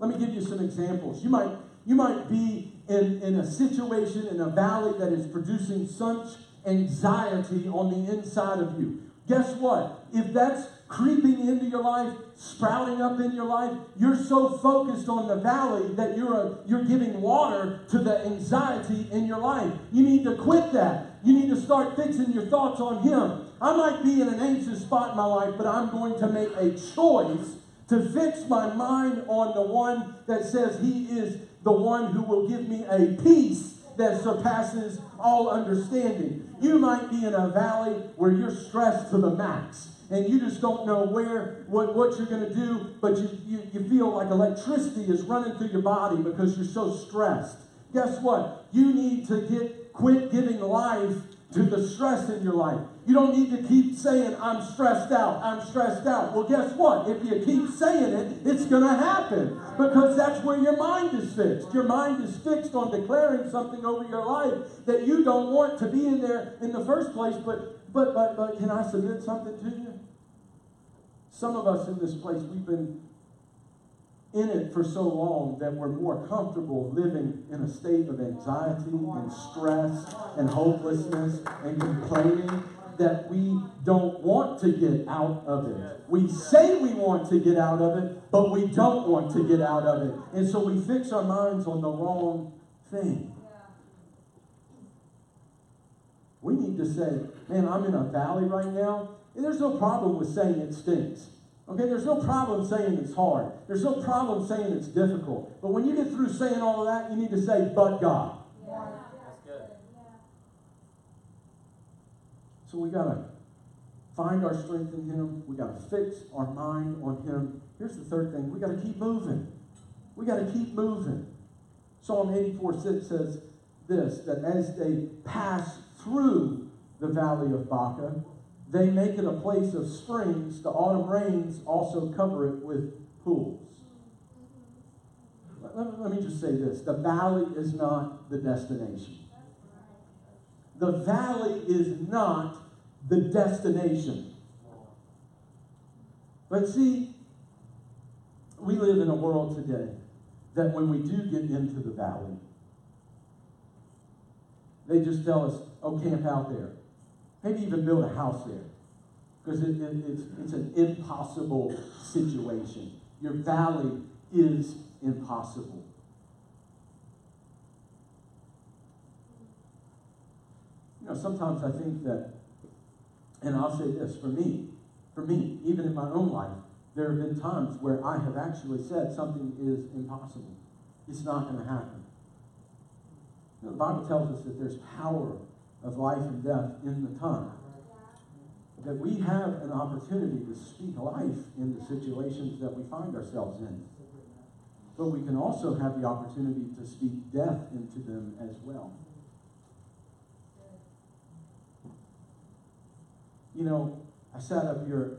Let 0.00 0.10
me 0.10 0.24
give 0.24 0.34
you 0.34 0.40
some 0.40 0.64
examples. 0.64 1.22
You 1.22 1.28
might, 1.28 1.50
you 1.84 1.94
might 1.94 2.30
be 2.30 2.72
in, 2.88 3.20
in 3.20 3.34
a 3.34 3.46
situation 3.46 4.26
in 4.28 4.40
a 4.40 4.48
valley 4.48 4.98
that 4.98 5.12
is 5.12 5.26
producing 5.26 5.86
such 5.86 6.28
anxiety 6.66 7.68
on 7.68 7.90
the 7.90 8.10
inside 8.10 8.60
of 8.60 8.80
you. 8.80 9.02
Guess 9.28 9.56
what? 9.56 10.06
If 10.14 10.32
that's 10.32 10.77
creeping 10.88 11.46
into 11.46 11.66
your 11.66 11.82
life, 11.82 12.12
sprouting 12.36 13.02
up 13.02 13.20
in 13.20 13.32
your 13.32 13.44
life, 13.44 13.76
you're 13.98 14.16
so 14.16 14.56
focused 14.58 15.08
on 15.08 15.28
the 15.28 15.36
valley 15.36 15.94
that 15.94 16.16
you're, 16.16 16.32
a, 16.32 16.58
you're 16.66 16.84
giving 16.84 17.20
water 17.20 17.80
to 17.90 17.98
the 17.98 18.24
anxiety 18.24 19.06
in 19.12 19.26
your 19.26 19.38
life. 19.38 19.72
You 19.92 20.02
need 20.02 20.24
to 20.24 20.36
quit 20.36 20.72
that. 20.72 21.18
You 21.22 21.34
need 21.34 21.50
to 21.50 21.60
start 21.60 21.96
fixing 21.96 22.32
your 22.32 22.46
thoughts 22.46 22.80
on 22.80 23.02
Him. 23.02 23.46
I 23.60 23.76
might 23.76 24.02
be 24.02 24.22
in 24.22 24.28
an 24.28 24.40
anxious 24.40 24.80
spot 24.80 25.10
in 25.10 25.16
my 25.16 25.26
life, 25.26 25.54
but 25.58 25.66
I'm 25.66 25.90
going 25.90 26.18
to 26.20 26.28
make 26.28 26.50
a 26.56 26.70
choice 26.94 27.56
to 27.88 28.08
fix 28.10 28.48
my 28.48 28.72
mind 28.74 29.24
on 29.28 29.54
the 29.54 29.62
one 29.62 30.14
that 30.26 30.44
says 30.44 30.80
He 30.80 31.06
is 31.06 31.38
the 31.64 31.72
one 31.72 32.12
who 32.12 32.22
will 32.22 32.48
give 32.48 32.68
me 32.68 32.84
a 32.88 33.20
peace 33.22 33.74
that 33.96 34.22
surpasses 34.22 35.00
all 35.18 35.50
understanding. 35.50 36.54
You 36.60 36.78
might 36.78 37.10
be 37.10 37.26
in 37.26 37.34
a 37.34 37.48
valley 37.48 37.94
where 38.16 38.30
you're 38.30 38.54
stressed 38.54 39.10
to 39.10 39.18
the 39.18 39.30
max 39.30 39.88
and 40.10 40.28
you 40.28 40.40
just 40.40 40.60
don't 40.60 40.86
know 40.86 41.04
where, 41.04 41.64
what, 41.66 41.94
what 41.94 42.16
you're 42.16 42.26
going 42.26 42.48
to 42.48 42.54
do, 42.54 42.94
but 43.00 43.16
you, 43.18 43.30
you, 43.46 43.62
you 43.72 43.88
feel 43.88 44.10
like 44.10 44.30
electricity 44.30 45.02
is 45.02 45.22
running 45.22 45.56
through 45.58 45.68
your 45.68 45.82
body 45.82 46.22
because 46.22 46.56
you're 46.56 46.66
so 46.66 46.96
stressed. 46.96 47.58
Guess 47.92 48.20
what? 48.20 48.66
You 48.72 48.92
need 48.94 49.28
to 49.28 49.46
get 49.48 49.92
quit 49.92 50.30
giving 50.30 50.60
life 50.60 51.14
to 51.52 51.62
the 51.62 51.86
stress 51.88 52.28
in 52.28 52.42
your 52.42 52.54
life. 52.54 52.80
You 53.06 53.14
don't 53.14 53.36
need 53.36 53.50
to 53.50 53.66
keep 53.66 53.96
saying, 53.96 54.36
I'm 54.40 54.62
stressed 54.62 55.12
out, 55.12 55.42
I'm 55.42 55.66
stressed 55.66 56.06
out. 56.06 56.34
Well, 56.34 56.44
guess 56.44 56.74
what? 56.74 57.08
If 57.08 57.24
you 57.24 57.42
keep 57.44 57.70
saying 57.70 58.12
it, 58.12 58.46
it's 58.46 58.66
going 58.66 58.82
to 58.82 58.94
happen 58.94 59.58
because 59.78 60.16
that's 60.16 60.44
where 60.44 60.58
your 60.58 60.76
mind 60.76 61.18
is 61.18 61.32
fixed. 61.34 61.72
Your 61.72 61.84
mind 61.84 62.22
is 62.22 62.36
fixed 62.36 62.74
on 62.74 62.90
declaring 62.90 63.50
something 63.50 63.84
over 63.84 64.06
your 64.08 64.26
life 64.26 64.84
that 64.84 65.06
you 65.06 65.24
don't 65.24 65.52
want 65.52 65.78
to 65.78 65.86
be 65.86 66.06
in 66.06 66.20
there 66.20 66.54
in 66.60 66.70
the 66.70 66.84
first 66.84 67.14
place. 67.14 67.36
But, 67.36 67.92
but, 67.92 68.14
but, 68.14 68.36
but 68.36 68.58
can 68.58 68.70
I 68.70 68.88
submit 68.88 69.22
something 69.22 69.58
to 69.58 69.70
you? 69.70 69.97
Some 71.38 71.54
of 71.54 71.68
us 71.68 71.86
in 71.86 72.00
this 72.00 72.16
place, 72.16 72.42
we've 72.42 72.66
been 72.66 73.00
in 74.34 74.48
it 74.50 74.72
for 74.72 74.82
so 74.82 75.02
long 75.02 75.56
that 75.60 75.72
we're 75.72 75.86
more 75.86 76.26
comfortable 76.26 76.90
living 76.92 77.44
in 77.52 77.62
a 77.62 77.68
state 77.68 78.08
of 78.08 78.18
anxiety 78.18 78.90
and 78.90 79.32
stress 79.32 80.16
and 80.36 80.50
hopelessness 80.50 81.40
and 81.62 81.80
complaining 81.80 82.64
that 82.98 83.30
we 83.30 83.56
don't 83.84 84.18
want 84.18 84.60
to 84.62 84.72
get 84.72 85.06
out 85.06 85.44
of 85.46 85.70
it. 85.70 86.00
We 86.08 86.26
say 86.26 86.76
we 86.80 86.92
want 86.94 87.30
to 87.30 87.38
get 87.38 87.56
out 87.56 87.80
of 87.80 88.02
it, 88.02 88.32
but 88.32 88.50
we 88.50 88.66
don't 88.66 89.06
want 89.06 89.32
to 89.34 89.46
get 89.46 89.60
out 89.60 89.84
of 89.84 90.08
it. 90.08 90.14
And 90.32 90.50
so 90.50 90.68
we 90.68 90.84
fix 90.84 91.12
our 91.12 91.22
minds 91.22 91.68
on 91.68 91.82
the 91.82 91.88
wrong 91.88 92.52
thing. 92.90 93.32
We 96.42 96.54
need 96.54 96.76
to 96.78 96.84
say, 96.84 97.20
man, 97.48 97.68
I'm 97.68 97.84
in 97.84 97.94
a 97.94 98.02
valley 98.02 98.48
right 98.48 98.72
now, 98.72 99.17
there's 99.44 99.60
no 99.60 99.78
problem 99.78 100.18
with 100.18 100.34
saying 100.34 100.58
it 100.60 100.72
stinks. 100.74 101.26
Okay, 101.68 101.84
there's 101.84 102.06
no 102.06 102.16
problem 102.16 102.66
saying 102.66 102.98
it's 102.98 103.14
hard. 103.14 103.52
There's 103.66 103.84
no 103.84 104.02
problem 104.02 104.46
saying 104.46 104.72
it's 104.72 104.88
difficult. 104.88 105.60
But 105.60 105.68
when 105.68 105.86
you 105.86 105.94
get 105.94 106.08
through 106.08 106.32
saying 106.32 106.62
all 106.62 106.80
of 106.80 106.86
that, 106.86 107.10
you 107.10 107.16
need 107.16 107.30
to 107.30 107.40
say, 107.40 107.70
but 107.74 107.98
God. 107.98 108.38
Yeah. 108.66 108.86
That's 109.22 109.40
good. 109.44 109.68
So 112.70 112.78
we 112.78 112.88
got 112.88 113.04
to 113.04 113.24
find 114.16 114.44
our 114.44 114.54
strength 114.54 114.94
in 114.94 115.10
Him. 115.10 115.46
We 115.46 115.56
got 115.56 115.78
to 115.78 115.86
fix 115.88 116.22
our 116.34 116.46
mind 116.46 117.02
on 117.04 117.22
Him. 117.22 117.60
Here's 117.78 117.96
the 117.96 118.04
third 118.04 118.32
thing 118.32 118.50
we 118.50 118.58
got 118.58 118.74
to 118.74 118.82
keep 118.82 118.96
moving. 118.96 119.46
We 120.16 120.24
got 120.24 120.38
to 120.38 120.50
keep 120.50 120.72
moving. 120.72 121.26
Psalm 122.00 122.34
84 122.34 122.80
6 122.80 123.06
says 123.06 123.40
this 123.86 124.18
that 124.20 124.42
as 124.42 124.76
they 124.76 125.06
pass 125.24 125.78
through 126.02 126.70
the 127.00 127.08
valley 127.08 127.52
of 127.52 127.68
Baca, 127.68 128.24
they 128.70 128.86
make 128.90 129.12
it 129.12 129.24
a 129.24 129.32
place 129.32 129.74
of 129.74 129.90
springs. 129.90 130.62
The 130.62 130.70
autumn 130.70 131.08
rains 131.08 131.62
also 131.64 132.12
cover 132.12 132.48
it 132.48 132.64
with 132.64 132.92
pools. 133.24 133.64
Let, 135.74 136.00
let 136.00 136.12
me 136.12 136.22
just 136.22 136.40
say 136.40 136.52
this 136.52 136.82
the 136.82 136.94
valley 136.94 137.46
is 137.56 137.74
not 137.74 138.30
the 138.30 138.38
destination. 138.38 139.18
The 140.76 140.92
valley 140.92 141.60
is 141.66 142.08
not 142.08 142.56
the 143.08 143.22
destination. 143.22 144.34
But 146.48 146.68
see, 146.68 147.14
we 148.58 148.74
live 148.74 148.98
in 148.98 149.08
a 149.08 149.14
world 149.14 149.56
today 149.56 149.92
that 150.54 150.72
when 150.74 150.88
we 150.88 150.98
do 150.98 151.16
get 151.30 151.50
into 151.50 151.80
the 151.80 151.90
valley, 151.90 152.36
they 154.88 155.04
just 155.04 155.24
tell 155.24 155.44
us, 155.46 155.68
oh, 155.82 155.98
camp 155.98 156.26
out 156.26 156.50
there. 156.50 156.70
Maybe 157.42 157.62
even 157.62 157.84
build 157.84 158.04
a 158.04 158.14
house 158.14 158.44
there. 158.44 158.64
Because 159.44 159.62
it, 159.62 159.80
it, 159.80 159.96
it's, 160.08 160.22
it's 160.42 160.52
an 160.52 160.72
impossible 160.76 161.78
situation. 162.02 162.92
Your 163.22 163.32
valley 163.32 164.02
is 164.34 164.76
impossible. 165.02 165.84
You 171.00 171.08
know, 171.08 171.14
sometimes 171.14 171.64
I 171.64 171.70
think 171.70 172.04
that, 172.04 172.34
and 173.42 173.56
I'll 173.56 173.76
say 173.76 173.90
this 173.92 174.18
for 174.18 174.26
me, 174.26 174.68
for 175.14 175.22
me, 175.22 175.58
even 175.64 175.86
in 175.86 175.94
my 175.94 176.10
own 176.10 176.30
life, 176.30 176.50
there 176.94 177.08
have 177.10 177.18
been 177.18 177.40
times 177.40 177.80
where 177.80 178.04
I 178.04 178.22
have 178.22 178.36
actually 178.36 178.82
said 178.82 179.14
something 179.14 179.52
is 179.60 179.86
impossible. 179.94 180.56
It's 181.08 181.24
not 181.24 181.44
going 181.44 181.58
to 181.58 181.68
happen. 181.68 182.04
You 183.62 183.68
know, 183.68 183.72
the 183.72 183.78
Bible 183.78 184.06
tells 184.06 184.36
us 184.36 184.44
that 184.44 184.58
there's 184.58 184.76
power 185.00 185.38
of 185.84 185.96
life 185.96 186.18
and 186.18 186.42
death 186.42 186.72
in 186.84 187.02
the 187.02 187.18
tongue. 187.18 187.52
That 188.84 188.94
we 188.94 189.20
have 189.20 189.62
an 189.62 189.72
opportunity 189.72 190.44
to 190.46 190.54
speak 190.54 190.96
life 190.96 191.38
into 191.58 191.84
situations 191.84 192.60
that 192.60 192.72
we 192.72 192.88
find 192.88 193.14
ourselves 193.16 193.60
in. 193.60 193.84
But 194.96 195.06
we 195.06 195.24
can 195.24 195.36
also 195.36 195.74
have 195.74 196.00
the 196.00 196.06
opportunity 196.06 196.66
to 196.78 196.86
speak 196.86 197.32
death 197.32 197.70
into 197.72 197.98
them 198.00 198.34
as 198.40 198.56
well. 198.64 198.92
You 203.54 203.64
know, 203.64 204.00
I 204.34 204.38
sat 204.38 204.64
up 204.64 204.86
here 204.86 205.18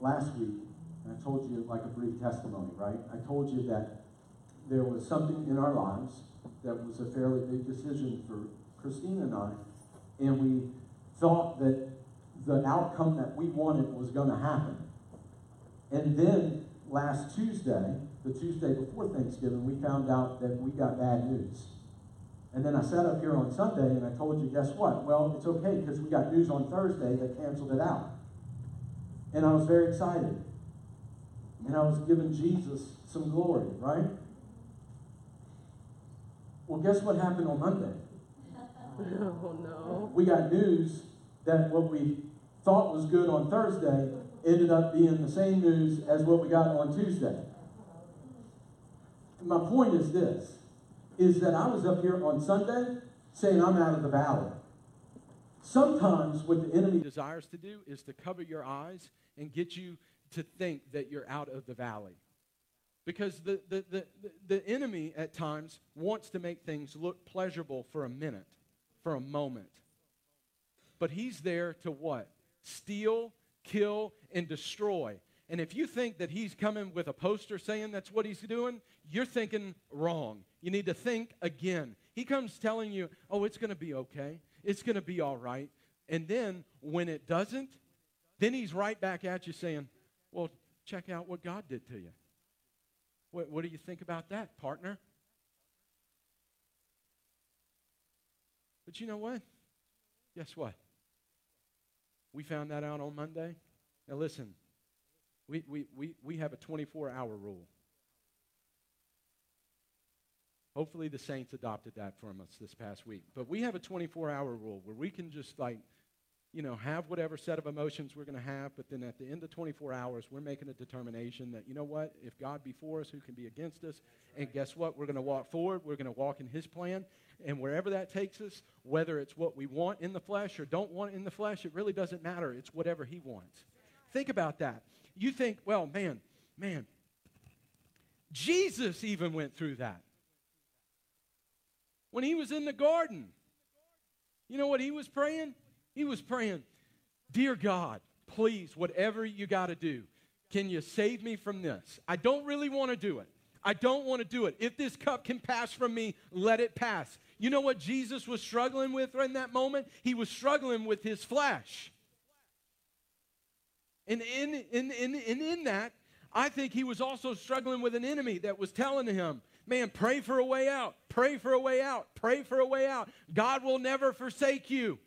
last 0.00 0.34
week 0.36 0.56
and 1.04 1.16
I 1.16 1.22
told 1.22 1.50
you 1.50 1.64
like 1.68 1.82
a 1.82 1.88
brief 1.88 2.20
testimony, 2.20 2.70
right? 2.76 2.96
I 3.12 3.26
told 3.26 3.50
you 3.50 3.68
that 3.68 4.02
there 4.68 4.82
was 4.82 5.06
something 5.06 5.46
in 5.48 5.58
our 5.58 5.72
lives 5.72 6.20
that 6.64 6.74
was 6.74 7.00
a 7.00 7.04
fairly 7.06 7.40
big 7.40 7.66
decision 7.66 8.24
for 8.26 8.48
Christine 8.80 9.20
and 9.22 9.34
I, 9.34 9.50
and 10.18 10.38
we 10.38 10.70
thought 11.18 11.58
that 11.60 11.88
the 12.46 12.64
outcome 12.66 13.16
that 13.16 13.34
we 13.36 13.46
wanted 13.46 13.92
was 13.94 14.10
going 14.10 14.28
to 14.28 14.36
happen. 14.36 14.76
And 15.90 16.18
then 16.18 16.66
last 16.88 17.34
Tuesday, 17.34 17.96
the 18.24 18.32
Tuesday 18.32 18.72
before 18.72 19.08
Thanksgiving, 19.08 19.64
we 19.64 19.80
found 19.80 20.10
out 20.10 20.40
that 20.40 20.60
we 20.60 20.70
got 20.70 20.98
bad 20.98 21.30
news. 21.30 21.66
And 22.54 22.64
then 22.64 22.74
I 22.74 22.82
sat 22.82 23.04
up 23.04 23.20
here 23.20 23.36
on 23.36 23.52
Sunday 23.52 23.82
and 23.82 24.06
I 24.06 24.16
told 24.16 24.40
you, 24.40 24.48
guess 24.48 24.70
what? 24.70 25.04
Well, 25.04 25.34
it's 25.36 25.46
okay 25.46 25.78
because 25.80 26.00
we 26.00 26.08
got 26.08 26.32
news 26.32 26.48
on 26.48 26.70
Thursday 26.70 27.14
that 27.16 27.36
canceled 27.36 27.72
it 27.72 27.80
out. 27.80 28.10
And 29.34 29.44
I 29.44 29.52
was 29.52 29.66
very 29.66 29.88
excited. 29.88 30.42
And 31.66 31.76
I 31.76 31.82
was 31.82 31.98
giving 32.00 32.34
Jesus 32.34 32.80
some 33.06 33.30
glory, 33.30 33.66
right? 33.78 34.06
Well, 36.66 36.80
guess 36.80 37.02
what 37.02 37.16
happened 37.16 37.48
on 37.48 37.60
Monday? 37.60 37.92
Oh, 38.98 39.58
no. 39.62 40.10
We 40.14 40.24
got 40.24 40.52
news 40.52 41.02
that 41.44 41.70
what 41.70 41.90
we 41.90 42.18
thought 42.64 42.94
was 42.94 43.06
good 43.06 43.28
on 43.28 43.50
Thursday 43.50 44.12
ended 44.46 44.70
up 44.70 44.92
being 44.94 45.24
the 45.24 45.30
same 45.30 45.60
news 45.60 46.06
as 46.08 46.22
what 46.22 46.40
we 46.40 46.48
got 46.48 46.68
on 46.68 46.94
Tuesday. 46.94 47.36
My 49.42 49.58
point 49.58 49.94
is 49.94 50.12
this 50.12 50.58
is 51.18 51.40
that 51.40 51.54
I 51.54 51.68
was 51.68 51.86
up 51.86 52.02
here 52.02 52.24
on 52.24 52.40
Sunday 52.40 52.98
saying 53.32 53.62
I'm 53.62 53.76
out 53.76 53.94
of 53.94 54.02
the 54.02 54.08
valley. 54.08 54.50
Sometimes 55.62 56.42
what 56.42 56.62
the 56.62 56.76
enemy 56.76 57.00
desires 57.00 57.46
to 57.46 57.56
do 57.56 57.80
is 57.86 58.02
to 58.02 58.12
cover 58.12 58.42
your 58.42 58.64
eyes 58.64 59.10
and 59.36 59.52
get 59.52 59.76
you 59.76 59.96
to 60.32 60.42
think 60.42 60.82
that 60.92 61.10
you're 61.10 61.28
out 61.28 61.48
of 61.48 61.66
the 61.66 61.74
valley. 61.74 62.16
Because 63.04 63.40
the, 63.40 63.60
the, 63.68 63.84
the, 63.90 64.06
the, 64.48 64.66
enemy 64.66 65.12
at 65.16 65.32
times 65.32 65.78
wants 65.94 66.28
to 66.30 66.40
make 66.40 66.62
things 66.62 66.96
look 66.96 67.24
pleasurable 67.24 67.86
for 67.92 68.04
a 68.04 68.08
minute, 68.08 68.46
for 69.06 69.14
a 69.14 69.20
moment. 69.20 69.68
But 70.98 71.12
he's 71.12 71.38
there 71.38 71.74
to 71.84 71.92
what? 71.92 72.28
Steal, 72.64 73.32
kill, 73.62 74.14
and 74.32 74.48
destroy. 74.48 75.20
And 75.48 75.60
if 75.60 75.76
you 75.76 75.86
think 75.86 76.18
that 76.18 76.28
he's 76.28 76.56
coming 76.56 76.92
with 76.92 77.06
a 77.06 77.12
poster 77.12 77.56
saying 77.56 77.92
that's 77.92 78.10
what 78.10 78.26
he's 78.26 78.40
doing, 78.40 78.80
you're 79.08 79.24
thinking 79.24 79.76
wrong. 79.92 80.40
You 80.60 80.72
need 80.72 80.86
to 80.86 80.94
think 80.94 81.36
again. 81.40 81.94
He 82.14 82.24
comes 82.24 82.58
telling 82.58 82.90
you, 82.90 83.08
oh, 83.30 83.44
it's 83.44 83.58
going 83.58 83.70
to 83.70 83.76
be 83.76 83.94
okay. 83.94 84.40
It's 84.64 84.82
going 84.82 84.96
to 84.96 85.02
be 85.02 85.20
all 85.20 85.36
right. 85.36 85.70
And 86.08 86.26
then 86.26 86.64
when 86.80 87.08
it 87.08 87.28
doesn't, 87.28 87.70
then 88.40 88.54
he's 88.54 88.74
right 88.74 89.00
back 89.00 89.24
at 89.24 89.46
you 89.46 89.52
saying, 89.52 89.86
well, 90.32 90.50
check 90.84 91.08
out 91.08 91.28
what 91.28 91.44
God 91.44 91.62
did 91.68 91.86
to 91.90 91.94
you. 91.94 92.10
What, 93.30 93.50
what 93.50 93.62
do 93.62 93.68
you 93.68 93.78
think 93.78 94.00
about 94.00 94.30
that, 94.30 94.58
partner? 94.58 94.98
But 98.86 99.00
you 99.00 99.06
know 99.06 99.18
what? 99.18 99.42
Guess 100.36 100.56
what? 100.56 100.74
We 102.32 102.42
found 102.42 102.70
that 102.70 102.84
out 102.84 103.00
on 103.00 103.14
Monday. 103.14 103.56
Now, 104.08 104.16
listen, 104.16 104.54
we, 105.48 105.62
we, 105.66 105.84
we, 105.96 106.14
we 106.22 106.36
have 106.38 106.52
a 106.52 106.56
24 106.56 107.10
hour 107.10 107.36
rule. 107.36 107.66
Hopefully, 110.74 111.08
the 111.08 111.18
Saints 111.18 111.54
adopted 111.54 111.94
that 111.96 112.20
from 112.20 112.40
us 112.40 112.50
this 112.60 112.74
past 112.74 113.06
week. 113.06 113.22
But 113.34 113.48
we 113.48 113.62
have 113.62 113.74
a 113.74 113.78
24 113.78 114.30
hour 114.30 114.54
rule 114.54 114.82
where 114.84 114.94
we 114.94 115.10
can 115.10 115.30
just 115.30 115.58
like, 115.58 115.78
you 116.52 116.60
know, 116.60 116.76
have 116.76 117.08
whatever 117.08 117.38
set 117.38 117.58
of 117.58 117.66
emotions 117.66 118.14
we're 118.14 118.24
going 118.24 118.36
to 118.38 118.44
have, 118.44 118.72
but 118.76 118.88
then 118.90 119.02
at 119.02 119.18
the 119.18 119.26
end 119.26 119.42
of 119.42 119.50
24 119.50 119.94
hours, 119.94 120.26
we're 120.30 120.40
making 120.40 120.68
a 120.68 120.74
determination 120.74 121.50
that, 121.52 121.64
you 121.66 121.74
know 121.74 121.84
what, 121.84 122.14
if 122.22 122.38
God 122.38 122.62
be 122.62 122.72
for 122.72 123.00
us, 123.00 123.08
who 123.08 123.20
can 123.20 123.34
be 123.34 123.46
against 123.46 123.84
us? 123.84 124.02
And 124.36 124.52
guess 124.52 124.76
what? 124.76 124.98
We're 124.98 125.06
going 125.06 125.16
to 125.16 125.22
walk 125.22 125.50
forward. 125.50 125.80
We're 125.84 125.96
going 125.96 126.12
to 126.12 126.18
walk 126.18 126.40
in 126.40 126.46
His 126.46 126.66
plan. 126.66 127.06
And 127.44 127.60
wherever 127.60 127.90
that 127.90 128.12
takes 128.12 128.40
us, 128.40 128.62
whether 128.82 129.18
it's 129.18 129.36
what 129.36 129.56
we 129.56 129.66
want 129.66 130.00
in 130.00 130.12
the 130.12 130.20
flesh 130.20 130.58
or 130.58 130.64
don't 130.64 130.90
want 130.90 131.14
in 131.14 131.24
the 131.24 131.30
flesh, 131.30 131.64
it 131.64 131.74
really 131.74 131.92
doesn't 131.92 132.22
matter. 132.22 132.52
It's 132.52 132.72
whatever 132.72 133.04
He 133.04 133.20
wants. 133.22 133.64
Think 134.12 134.28
about 134.28 134.60
that. 134.60 134.82
You 135.16 135.30
think, 135.30 135.58
well, 135.64 135.86
man, 135.86 136.20
man, 136.58 136.86
Jesus 138.32 139.04
even 139.04 139.32
went 139.32 139.56
through 139.56 139.76
that 139.76 140.00
when 142.10 142.24
he 142.24 142.34
was 142.34 142.50
in 142.50 142.64
the 142.64 142.72
garden. 142.72 143.28
You 144.48 144.58
know 144.58 144.68
what 144.68 144.80
he 144.80 144.90
was 144.90 145.08
praying? 145.08 145.54
He 145.94 146.04
was 146.04 146.22
praying, 146.22 146.62
Dear 147.30 147.56
God, 147.56 148.00
please, 148.26 148.76
whatever 148.76 149.24
you 149.24 149.46
got 149.46 149.66
to 149.66 149.74
do, 149.74 150.04
can 150.50 150.70
you 150.70 150.80
save 150.80 151.22
me 151.22 151.36
from 151.36 151.62
this? 151.62 152.00
I 152.06 152.16
don't 152.16 152.44
really 152.44 152.68
want 152.68 152.90
to 152.90 152.96
do 152.96 153.18
it. 153.18 153.28
I 153.62 153.74
don't 153.74 154.04
want 154.04 154.20
to 154.20 154.24
do 154.24 154.46
it. 154.46 154.56
If 154.58 154.76
this 154.76 154.96
cup 154.96 155.24
can 155.24 155.40
pass 155.40 155.72
from 155.72 155.92
me, 155.92 156.14
let 156.30 156.60
it 156.60 156.74
pass. 156.74 157.18
You 157.38 157.50
know 157.50 157.60
what 157.60 157.78
Jesus 157.78 158.26
was 158.26 158.40
struggling 158.40 158.92
with 158.92 159.14
in 159.14 159.34
that 159.34 159.52
moment? 159.52 159.88
He 160.02 160.14
was 160.14 160.28
struggling 160.30 160.84
with 160.84 161.02
his 161.02 161.22
flesh. 161.22 161.92
And 164.06 164.22
in, 164.22 164.64
in, 164.72 164.90
in, 164.90 165.14
in, 165.14 165.40
in 165.40 165.64
that, 165.64 165.92
I 166.32 166.48
think 166.48 166.72
he 166.72 166.84
was 166.84 167.00
also 167.00 167.34
struggling 167.34 167.82
with 167.82 167.94
an 167.94 168.04
enemy 168.04 168.38
that 168.38 168.58
was 168.58 168.72
telling 168.72 169.06
him, 169.06 169.42
Man, 169.68 169.90
pray 169.90 170.20
for 170.20 170.38
a 170.38 170.44
way 170.44 170.68
out. 170.68 170.94
Pray 171.08 171.38
for 171.38 171.52
a 171.52 171.58
way 171.58 171.82
out. 171.82 172.06
Pray 172.14 172.44
for 172.44 172.60
a 172.60 172.66
way 172.66 172.86
out. 172.86 173.10
God 173.34 173.64
will 173.64 173.80
never 173.80 174.12
forsake 174.12 174.70
you. 174.70 175.00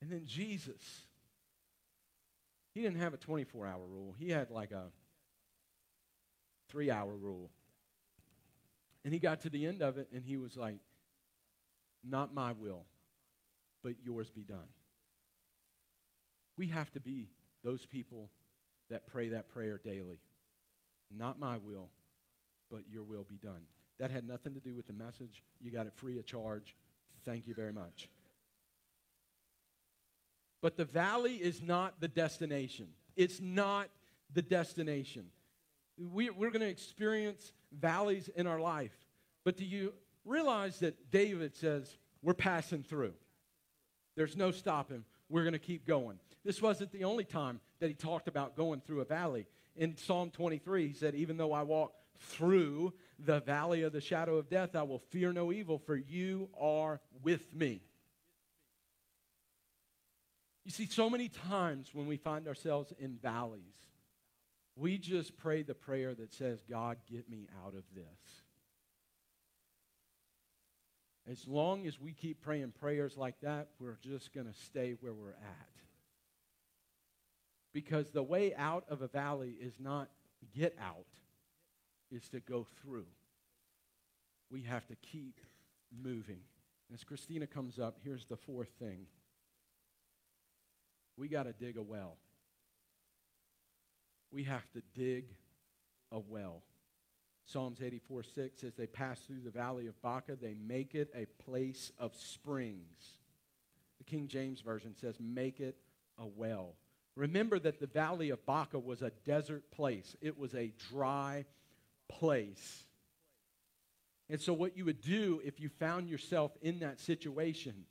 And 0.00 0.10
then 0.10 0.24
Jesus, 0.24 1.02
he 2.72 2.80
didn't 2.80 3.00
have 3.00 3.12
a 3.12 3.18
24 3.18 3.66
hour 3.66 3.86
rule, 3.86 4.14
he 4.18 4.30
had 4.30 4.50
like 4.50 4.70
a 4.70 4.86
three 6.68 6.90
hour 6.90 7.14
rule. 7.14 7.50
And 9.04 9.12
he 9.12 9.20
got 9.20 9.40
to 9.42 9.50
the 9.50 9.66
end 9.66 9.82
of 9.82 9.98
it 9.98 10.08
and 10.12 10.24
he 10.24 10.36
was 10.36 10.56
like, 10.56 10.78
Not 12.04 12.34
my 12.34 12.52
will, 12.52 12.84
but 13.82 13.94
yours 14.04 14.30
be 14.30 14.42
done. 14.42 14.68
We 16.56 16.66
have 16.68 16.90
to 16.92 17.00
be 17.00 17.28
those 17.64 17.86
people 17.86 18.30
that 18.90 19.06
pray 19.06 19.28
that 19.30 19.48
prayer 19.48 19.80
daily. 19.82 20.20
Not 21.16 21.38
my 21.38 21.56
will, 21.58 21.88
but 22.70 22.80
your 22.90 23.02
will 23.02 23.24
be 23.24 23.36
done. 23.36 23.62
That 23.98 24.10
had 24.10 24.26
nothing 24.26 24.54
to 24.54 24.60
do 24.60 24.74
with 24.74 24.86
the 24.86 24.92
message. 24.92 25.42
You 25.60 25.70
got 25.70 25.86
it 25.86 25.92
free 25.94 26.18
of 26.18 26.26
charge. 26.26 26.74
Thank 27.24 27.46
you 27.46 27.54
very 27.54 27.72
much. 27.72 28.08
But 30.60 30.76
the 30.76 30.84
valley 30.84 31.36
is 31.36 31.62
not 31.62 32.00
the 32.00 32.08
destination. 32.08 32.88
It's 33.16 33.40
not 33.40 33.88
the 34.32 34.42
destination. 34.42 35.26
We, 35.98 36.30
we're 36.30 36.50
going 36.50 36.62
to 36.62 36.68
experience 36.68 37.52
valleys 37.72 38.28
in 38.34 38.46
our 38.46 38.60
life. 38.60 38.96
But 39.44 39.56
do 39.56 39.64
you 39.64 39.92
realize 40.24 40.78
that 40.80 41.10
David 41.10 41.56
says, 41.56 41.98
we're 42.22 42.34
passing 42.34 42.82
through? 42.82 43.14
There's 44.16 44.36
no 44.36 44.50
stopping. 44.50 45.04
We're 45.28 45.42
going 45.42 45.52
to 45.52 45.58
keep 45.58 45.86
going. 45.86 46.18
This 46.44 46.62
wasn't 46.62 46.92
the 46.92 47.04
only 47.04 47.24
time 47.24 47.60
that 47.80 47.88
he 47.88 47.94
talked 47.94 48.28
about 48.28 48.56
going 48.56 48.80
through 48.80 49.00
a 49.00 49.04
valley. 49.04 49.46
In 49.76 49.96
Psalm 49.96 50.30
23, 50.30 50.88
he 50.88 50.92
said, 50.94 51.14
Even 51.14 51.36
though 51.36 51.52
I 51.52 51.62
walk 51.62 51.92
through 52.18 52.92
the 53.18 53.40
valley 53.40 53.82
of 53.82 53.92
the 53.92 54.00
shadow 54.00 54.36
of 54.36 54.48
death, 54.48 54.74
I 54.74 54.82
will 54.82 54.98
fear 54.98 55.32
no 55.32 55.52
evil, 55.52 55.78
for 55.78 55.96
you 55.96 56.48
are 56.60 57.00
with 57.22 57.54
me. 57.54 57.82
You 60.64 60.72
see, 60.72 60.86
so 60.86 61.08
many 61.08 61.28
times 61.28 61.90
when 61.94 62.06
we 62.06 62.16
find 62.16 62.46
ourselves 62.46 62.92
in 62.98 63.16
valleys, 63.22 63.62
we 64.78 64.96
just 64.96 65.36
pray 65.36 65.62
the 65.62 65.74
prayer 65.74 66.14
that 66.14 66.32
says, 66.32 66.62
God, 66.68 66.98
get 67.10 67.28
me 67.28 67.48
out 67.64 67.74
of 67.74 67.82
this. 67.94 68.42
As 71.30 71.46
long 71.46 71.86
as 71.86 72.00
we 72.00 72.12
keep 72.12 72.40
praying 72.40 72.72
prayers 72.78 73.16
like 73.16 73.40
that, 73.42 73.68
we're 73.78 73.98
just 74.00 74.32
going 74.32 74.46
to 74.46 74.54
stay 74.54 74.94
where 75.00 75.12
we're 75.12 75.30
at. 75.30 75.68
Because 77.74 78.10
the 78.10 78.22
way 78.22 78.54
out 78.54 78.84
of 78.88 79.02
a 79.02 79.08
valley 79.08 79.54
is 79.60 79.74
not 79.78 80.08
get 80.56 80.76
out, 80.80 81.06
is 82.10 82.28
to 82.30 82.40
go 82.40 82.66
through. 82.80 83.06
We 84.50 84.62
have 84.62 84.86
to 84.86 84.96
keep 84.96 85.40
moving. 86.02 86.40
As 86.94 87.04
Christina 87.04 87.46
comes 87.46 87.78
up, 87.78 87.98
here's 88.02 88.24
the 88.24 88.36
fourth 88.36 88.70
thing 88.78 89.06
we 91.18 91.26
got 91.26 91.42
to 91.42 91.52
dig 91.52 91.76
a 91.76 91.82
well. 91.82 92.16
We 94.30 94.44
have 94.44 94.70
to 94.72 94.82
dig 94.94 95.26
a 96.12 96.18
well. 96.18 96.62
Psalms 97.46 97.80
84 97.82 98.22
6 98.22 98.60
says, 98.60 98.74
They 98.74 98.86
pass 98.86 99.20
through 99.20 99.40
the 99.44 99.50
valley 99.50 99.86
of 99.86 100.00
Baca, 100.02 100.36
they 100.36 100.54
make 100.54 100.94
it 100.94 101.10
a 101.14 101.26
place 101.42 101.92
of 101.98 102.14
springs. 102.14 103.14
The 103.98 104.04
King 104.04 104.28
James 104.28 104.60
Version 104.60 104.94
says, 105.00 105.16
Make 105.18 105.60
it 105.60 105.76
a 106.18 106.26
well. 106.26 106.74
Remember 107.16 107.58
that 107.58 107.80
the 107.80 107.86
valley 107.86 108.30
of 108.30 108.44
Baca 108.46 108.78
was 108.78 109.02
a 109.02 109.12
desert 109.24 109.70
place, 109.70 110.14
it 110.20 110.38
was 110.38 110.54
a 110.54 110.72
dry 110.90 111.46
place. 112.08 112.84
And 114.30 114.40
so, 114.40 114.52
what 114.52 114.76
you 114.76 114.84
would 114.84 115.00
do 115.00 115.40
if 115.42 115.58
you 115.58 115.70
found 115.70 116.08
yourself 116.08 116.52
in 116.60 116.80
that 116.80 117.00
situation, 117.00 117.86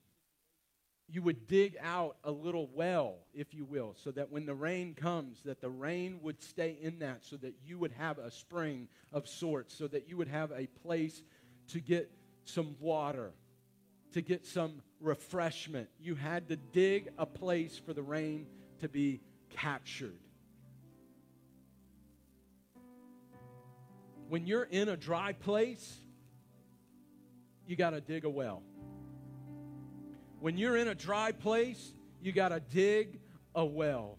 you 1.09 1.21
would 1.21 1.47
dig 1.47 1.77
out 1.81 2.17
a 2.23 2.31
little 2.31 2.69
well, 2.73 3.15
if 3.33 3.53
you 3.53 3.63
will, 3.63 3.95
so 4.03 4.11
that 4.11 4.29
when 4.29 4.45
the 4.45 4.53
rain 4.53 4.93
comes, 4.93 5.41
that 5.45 5.61
the 5.61 5.69
rain 5.69 6.19
would 6.21 6.41
stay 6.41 6.77
in 6.81 6.99
that, 6.99 7.23
so 7.23 7.37
that 7.37 7.55
you 7.65 7.77
would 7.77 7.93
have 7.93 8.17
a 8.17 8.29
spring 8.29 8.89
of 9.13 9.27
sorts, 9.27 9.73
so 9.73 9.87
that 9.87 10.09
you 10.09 10.17
would 10.17 10.27
have 10.27 10.51
a 10.51 10.67
place 10.83 11.21
to 11.69 11.79
get 11.79 12.11
some 12.43 12.75
water, 12.79 13.31
to 14.11 14.21
get 14.21 14.45
some 14.45 14.81
refreshment. 14.99 15.87
You 15.99 16.15
had 16.15 16.49
to 16.49 16.57
dig 16.57 17.09
a 17.17 17.25
place 17.25 17.79
for 17.85 17.93
the 17.93 18.03
rain 18.03 18.45
to 18.81 18.89
be 18.89 19.21
captured. 19.49 20.19
When 24.27 24.45
you're 24.45 24.63
in 24.63 24.89
a 24.89 24.97
dry 24.97 25.31
place, 25.31 26.01
you 27.65 27.77
got 27.77 27.91
to 27.91 28.01
dig 28.01 28.25
a 28.25 28.29
well. 28.29 28.61
When 30.39 30.57
you're 30.57 30.77
in 30.77 30.87
a 30.87 30.95
dry 30.95 31.31
place, 31.31 31.93
you 32.21 32.31
got 32.31 32.49
to 32.49 32.59
dig 32.59 33.19
a 33.55 33.65
well. 33.65 34.17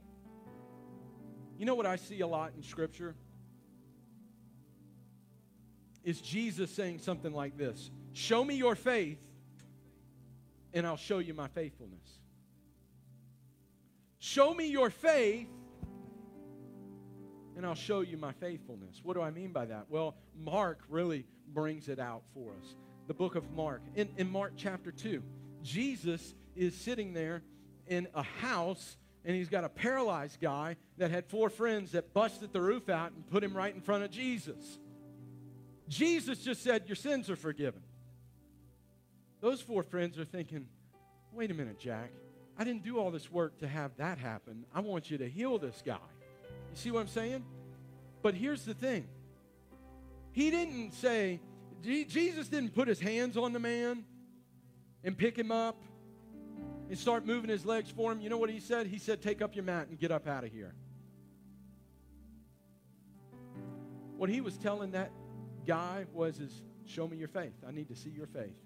You 1.56 1.66
know 1.66 1.74
what 1.74 1.86
I 1.86 1.96
see 1.96 2.20
a 2.20 2.26
lot 2.26 2.52
in 2.56 2.62
Scripture? 2.62 3.14
Is 6.04 6.20
Jesus 6.20 6.70
saying 6.70 7.00
something 7.00 7.32
like 7.32 7.56
this 7.56 7.90
Show 8.12 8.44
me 8.44 8.54
your 8.54 8.74
faith, 8.74 9.18
and 10.72 10.86
I'll 10.86 10.96
show 10.96 11.18
you 11.18 11.34
my 11.34 11.48
faithfulness. 11.48 12.18
Show 14.18 14.54
me 14.54 14.66
your 14.66 14.90
faith, 14.90 15.48
and 17.56 17.64
I'll 17.64 17.74
show 17.74 18.00
you 18.00 18.16
my 18.16 18.32
faithfulness. 18.32 19.00
What 19.02 19.14
do 19.14 19.22
I 19.22 19.30
mean 19.30 19.52
by 19.52 19.66
that? 19.66 19.86
Well, 19.88 20.16
Mark 20.36 20.80
really 20.88 21.26
brings 21.52 21.88
it 21.88 21.98
out 21.98 22.22
for 22.34 22.52
us 22.52 22.74
the 23.08 23.14
book 23.14 23.34
of 23.34 23.50
Mark. 23.52 23.80
In, 23.96 24.08
in 24.18 24.30
Mark 24.30 24.52
chapter 24.56 24.92
2, 24.92 25.22
Jesus 25.68 26.34
is 26.56 26.74
sitting 26.74 27.12
there 27.12 27.42
in 27.86 28.08
a 28.14 28.22
house 28.22 28.96
and 29.24 29.36
he's 29.36 29.50
got 29.50 29.64
a 29.64 29.68
paralyzed 29.68 30.40
guy 30.40 30.76
that 30.96 31.10
had 31.10 31.26
four 31.26 31.50
friends 31.50 31.92
that 31.92 32.14
busted 32.14 32.52
the 32.52 32.60
roof 32.60 32.88
out 32.88 33.12
and 33.12 33.28
put 33.28 33.44
him 33.44 33.54
right 33.54 33.74
in 33.74 33.82
front 33.82 34.02
of 34.02 34.10
Jesus. 34.10 34.78
Jesus 35.88 36.38
just 36.38 36.62
said, 36.62 36.84
Your 36.86 36.96
sins 36.96 37.28
are 37.28 37.36
forgiven. 37.36 37.82
Those 39.40 39.60
four 39.60 39.82
friends 39.82 40.18
are 40.18 40.24
thinking, 40.24 40.66
Wait 41.32 41.50
a 41.50 41.54
minute, 41.54 41.78
Jack. 41.78 42.10
I 42.58 42.64
didn't 42.64 42.82
do 42.82 42.98
all 42.98 43.10
this 43.10 43.30
work 43.30 43.58
to 43.58 43.68
have 43.68 43.94
that 43.98 44.18
happen. 44.18 44.64
I 44.74 44.80
want 44.80 45.10
you 45.10 45.18
to 45.18 45.28
heal 45.28 45.58
this 45.58 45.82
guy. 45.84 45.98
You 46.70 46.76
see 46.76 46.90
what 46.90 47.00
I'm 47.00 47.08
saying? 47.08 47.44
But 48.22 48.34
here's 48.34 48.64
the 48.64 48.74
thing 48.74 49.06
He 50.32 50.50
didn't 50.50 50.94
say, 50.94 51.40
Jesus 51.82 52.48
didn't 52.48 52.74
put 52.74 52.88
his 52.88 53.00
hands 53.00 53.36
on 53.36 53.52
the 53.52 53.60
man 53.60 54.04
and 55.04 55.16
pick 55.16 55.36
him 55.36 55.52
up 55.52 55.82
and 56.88 56.98
start 56.98 57.26
moving 57.26 57.50
his 57.50 57.64
legs 57.64 57.90
for 57.90 58.10
him. 58.12 58.20
You 58.20 58.30
know 58.30 58.38
what 58.38 58.50
he 58.50 58.60
said? 58.60 58.86
He 58.86 58.98
said, 58.98 59.22
Take 59.22 59.42
up 59.42 59.54
your 59.54 59.64
mat 59.64 59.88
and 59.88 59.98
get 59.98 60.10
up 60.10 60.26
out 60.26 60.44
of 60.44 60.52
here. 60.52 60.74
What 64.16 64.28
he 64.28 64.40
was 64.40 64.56
telling 64.56 64.92
that 64.92 65.12
guy 65.66 66.06
was 66.12 66.40
is 66.40 66.62
show 66.86 67.06
me 67.06 67.16
your 67.16 67.28
faith. 67.28 67.54
I 67.66 67.70
need 67.70 67.88
to 67.88 67.94
see 67.94 68.10
your 68.10 68.26
faith. 68.26 68.56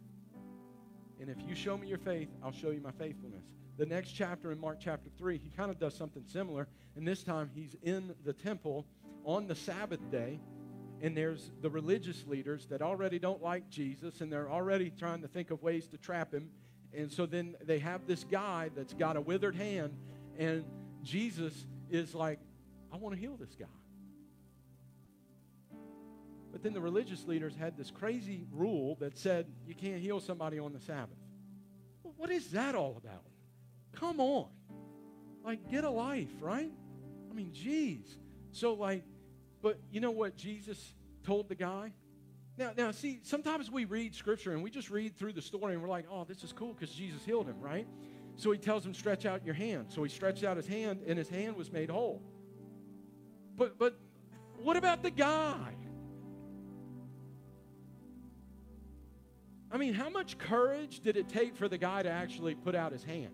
And 1.20 1.28
if 1.28 1.36
you 1.46 1.54
show 1.54 1.76
me 1.76 1.88
your 1.88 1.98
faith, 1.98 2.28
I'll 2.42 2.52
show 2.52 2.70
you 2.70 2.80
my 2.80 2.90
faithfulness. 2.92 3.44
The 3.76 3.86
next 3.86 4.12
chapter 4.12 4.52
in 4.52 4.58
Mark 4.58 4.78
chapter 4.80 5.10
3, 5.18 5.38
he 5.38 5.50
kind 5.50 5.70
of 5.70 5.78
does 5.78 5.94
something 5.94 6.24
similar. 6.26 6.68
And 6.96 7.06
this 7.06 7.22
time 7.22 7.50
he's 7.54 7.76
in 7.82 8.14
the 8.24 8.32
temple 8.32 8.86
on 9.24 9.46
the 9.46 9.54
Sabbath 9.54 10.10
day 10.10 10.40
and 11.02 11.16
there's 11.16 11.50
the 11.60 11.68
religious 11.68 12.24
leaders 12.28 12.66
that 12.66 12.80
already 12.80 13.18
don't 13.18 13.42
like 13.42 13.68
Jesus 13.68 14.20
and 14.20 14.32
they're 14.32 14.48
already 14.48 14.90
trying 14.90 15.20
to 15.22 15.28
think 15.28 15.50
of 15.50 15.60
ways 15.60 15.88
to 15.88 15.98
trap 15.98 16.32
him. 16.32 16.48
And 16.94 17.10
so 17.10 17.26
then 17.26 17.56
they 17.64 17.80
have 17.80 18.06
this 18.06 18.22
guy 18.22 18.70
that's 18.76 18.94
got 18.94 19.16
a 19.16 19.20
withered 19.20 19.56
hand, 19.56 19.96
and 20.38 20.64
Jesus 21.02 21.66
is 21.90 22.14
like, 22.14 22.38
I 22.92 22.96
want 22.96 23.14
to 23.14 23.20
heal 23.20 23.36
this 23.36 23.54
guy. 23.58 23.66
But 26.52 26.62
then 26.62 26.74
the 26.74 26.80
religious 26.80 27.26
leaders 27.26 27.56
had 27.56 27.78
this 27.78 27.90
crazy 27.90 28.46
rule 28.52 28.96
that 29.00 29.18
said 29.18 29.46
you 29.66 29.74
can't 29.74 30.00
heal 30.00 30.20
somebody 30.20 30.58
on 30.58 30.74
the 30.74 30.80
Sabbath. 30.80 31.16
Well, 32.02 32.12
what 32.18 32.30
is 32.30 32.50
that 32.50 32.74
all 32.74 33.00
about? 33.02 33.24
Come 33.92 34.20
on. 34.20 34.48
Like, 35.42 35.70
get 35.70 35.84
a 35.84 35.90
life, 35.90 36.28
right? 36.40 36.70
I 37.30 37.34
mean, 37.34 37.52
geez. 37.54 38.18
So, 38.52 38.74
like, 38.74 39.02
but 39.62 39.78
you 39.90 40.00
know 40.00 40.10
what 40.10 40.36
Jesus 40.36 40.92
told 41.24 41.48
the 41.48 41.54
guy? 41.54 41.92
Now, 42.58 42.72
now, 42.76 42.90
see, 42.90 43.20
sometimes 43.22 43.70
we 43.70 43.86
read 43.86 44.14
scripture 44.14 44.52
and 44.52 44.62
we 44.62 44.70
just 44.70 44.90
read 44.90 45.16
through 45.16 45.32
the 45.32 45.40
story 45.40 45.72
and 45.72 45.82
we're 45.82 45.88
like, 45.88 46.04
oh, 46.10 46.24
this 46.24 46.44
is 46.44 46.52
cool 46.52 46.74
because 46.74 46.94
Jesus 46.94 47.24
healed 47.24 47.46
him, 47.46 47.58
right? 47.60 47.86
So 48.36 48.50
he 48.50 48.58
tells 48.58 48.84
him, 48.84 48.92
stretch 48.92 49.24
out 49.24 49.44
your 49.44 49.54
hand. 49.54 49.86
So 49.88 50.02
he 50.02 50.10
stretched 50.10 50.44
out 50.44 50.56
his 50.56 50.66
hand 50.66 51.00
and 51.06 51.16
his 51.16 51.28
hand 51.28 51.56
was 51.56 51.72
made 51.72 51.88
whole. 51.88 52.22
But, 53.56 53.78
but 53.78 53.98
what 54.58 54.76
about 54.76 55.02
the 55.02 55.10
guy? 55.10 55.74
I 59.70 59.78
mean, 59.78 59.94
how 59.94 60.10
much 60.10 60.36
courage 60.36 61.00
did 61.00 61.16
it 61.16 61.30
take 61.30 61.56
for 61.56 61.68
the 61.68 61.78
guy 61.78 62.02
to 62.02 62.10
actually 62.10 62.54
put 62.54 62.74
out 62.74 62.92
his 62.92 63.04
hand? 63.04 63.32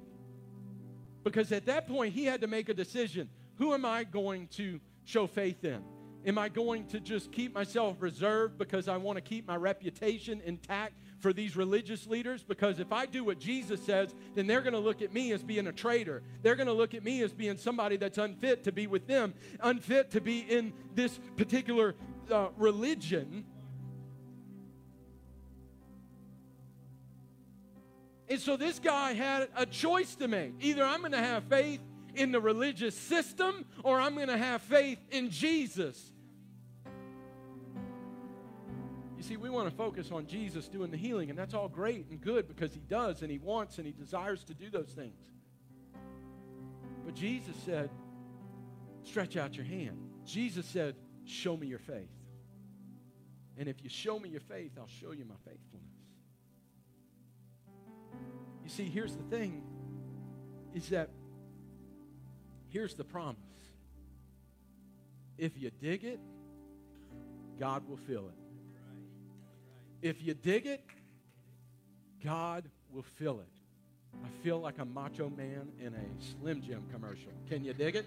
Because 1.24 1.50
at 1.50 1.66
that 1.66 1.88
point, 1.88 2.14
he 2.14 2.24
had 2.24 2.42
to 2.42 2.46
make 2.46 2.68
a 2.68 2.74
decision. 2.74 3.28
Who 3.56 3.74
am 3.74 3.84
I 3.84 4.04
going 4.04 4.46
to 4.52 4.80
show 5.04 5.26
faith 5.26 5.64
in? 5.64 5.82
Am 6.28 6.36
I 6.36 6.50
going 6.50 6.84
to 6.88 7.00
just 7.00 7.32
keep 7.32 7.54
myself 7.54 7.96
reserved 8.00 8.58
because 8.58 8.86
I 8.86 8.98
want 8.98 9.16
to 9.16 9.22
keep 9.22 9.48
my 9.48 9.56
reputation 9.56 10.42
intact 10.44 10.92
for 11.20 11.32
these 11.32 11.56
religious 11.56 12.06
leaders? 12.06 12.44
Because 12.44 12.80
if 12.80 12.92
I 12.92 13.06
do 13.06 13.24
what 13.24 13.40
Jesus 13.40 13.82
says, 13.82 14.14
then 14.34 14.46
they're 14.46 14.60
going 14.60 14.74
to 14.74 14.78
look 14.78 15.00
at 15.00 15.14
me 15.14 15.32
as 15.32 15.42
being 15.42 15.68
a 15.68 15.72
traitor. 15.72 16.22
They're 16.42 16.54
going 16.54 16.66
to 16.66 16.74
look 16.74 16.92
at 16.92 17.02
me 17.02 17.22
as 17.22 17.32
being 17.32 17.56
somebody 17.56 17.96
that's 17.96 18.18
unfit 18.18 18.62
to 18.64 18.72
be 18.72 18.86
with 18.86 19.06
them, 19.06 19.32
unfit 19.60 20.10
to 20.10 20.20
be 20.20 20.40
in 20.40 20.74
this 20.94 21.18
particular 21.38 21.94
uh, 22.30 22.48
religion. 22.58 23.46
And 28.28 28.38
so 28.38 28.58
this 28.58 28.78
guy 28.78 29.14
had 29.14 29.48
a 29.56 29.64
choice 29.64 30.14
to 30.16 30.28
make. 30.28 30.52
Either 30.60 30.84
I'm 30.84 31.00
going 31.00 31.12
to 31.12 31.18
have 31.18 31.44
faith 31.44 31.80
in 32.14 32.32
the 32.32 32.40
religious 32.40 32.94
system 32.94 33.64
or 33.82 33.98
I'm 33.98 34.14
going 34.14 34.28
to 34.28 34.36
have 34.36 34.60
faith 34.60 34.98
in 35.10 35.30
Jesus. 35.30 36.12
We 39.40 39.50
want 39.50 39.68
to 39.68 39.74
focus 39.74 40.10
on 40.10 40.26
Jesus 40.26 40.68
doing 40.68 40.90
the 40.90 40.96
healing, 40.96 41.30
and 41.30 41.38
that's 41.38 41.54
all 41.54 41.68
great 41.68 42.06
and 42.10 42.20
good 42.20 42.48
because 42.48 42.72
he 42.72 42.80
does 42.80 43.22
and 43.22 43.30
he 43.30 43.38
wants 43.38 43.78
and 43.78 43.86
he 43.86 43.92
desires 43.92 44.44
to 44.44 44.54
do 44.54 44.70
those 44.70 44.90
things. 44.90 45.20
But 47.04 47.14
Jesus 47.14 47.56
said, 47.64 47.90
stretch 49.02 49.36
out 49.36 49.54
your 49.54 49.64
hand. 49.64 49.98
Jesus 50.24 50.66
said, 50.66 50.94
show 51.24 51.56
me 51.56 51.66
your 51.66 51.78
faith. 51.78 52.10
And 53.56 53.68
if 53.68 53.82
you 53.82 53.88
show 53.88 54.18
me 54.18 54.28
your 54.28 54.40
faith, 54.40 54.72
I'll 54.78 54.86
show 54.86 55.12
you 55.12 55.24
my 55.24 55.34
faithfulness. 55.44 55.88
You 58.62 58.68
see, 58.68 58.84
here's 58.84 59.16
the 59.16 59.22
thing 59.24 59.62
is 60.74 60.90
that 60.90 61.08
Here's 62.68 62.94
the 62.94 63.04
promise 63.04 63.38
if 65.38 65.56
you 65.56 65.70
dig 65.70 66.04
it, 66.04 66.20
God 67.58 67.88
will 67.88 67.96
fill 67.96 68.28
it. 68.28 68.47
If 70.02 70.22
you 70.22 70.34
dig 70.34 70.66
it, 70.66 70.84
God 72.24 72.64
will 72.92 73.02
fill 73.02 73.40
it. 73.40 73.48
I 74.24 74.28
feel 74.42 74.60
like 74.60 74.78
a 74.78 74.84
macho 74.84 75.30
man 75.30 75.68
in 75.80 75.94
a 75.94 76.22
Slim 76.40 76.62
Jim 76.62 76.82
commercial. 76.92 77.32
Can 77.48 77.64
you 77.64 77.72
dig 77.72 77.96
it? 77.96 78.06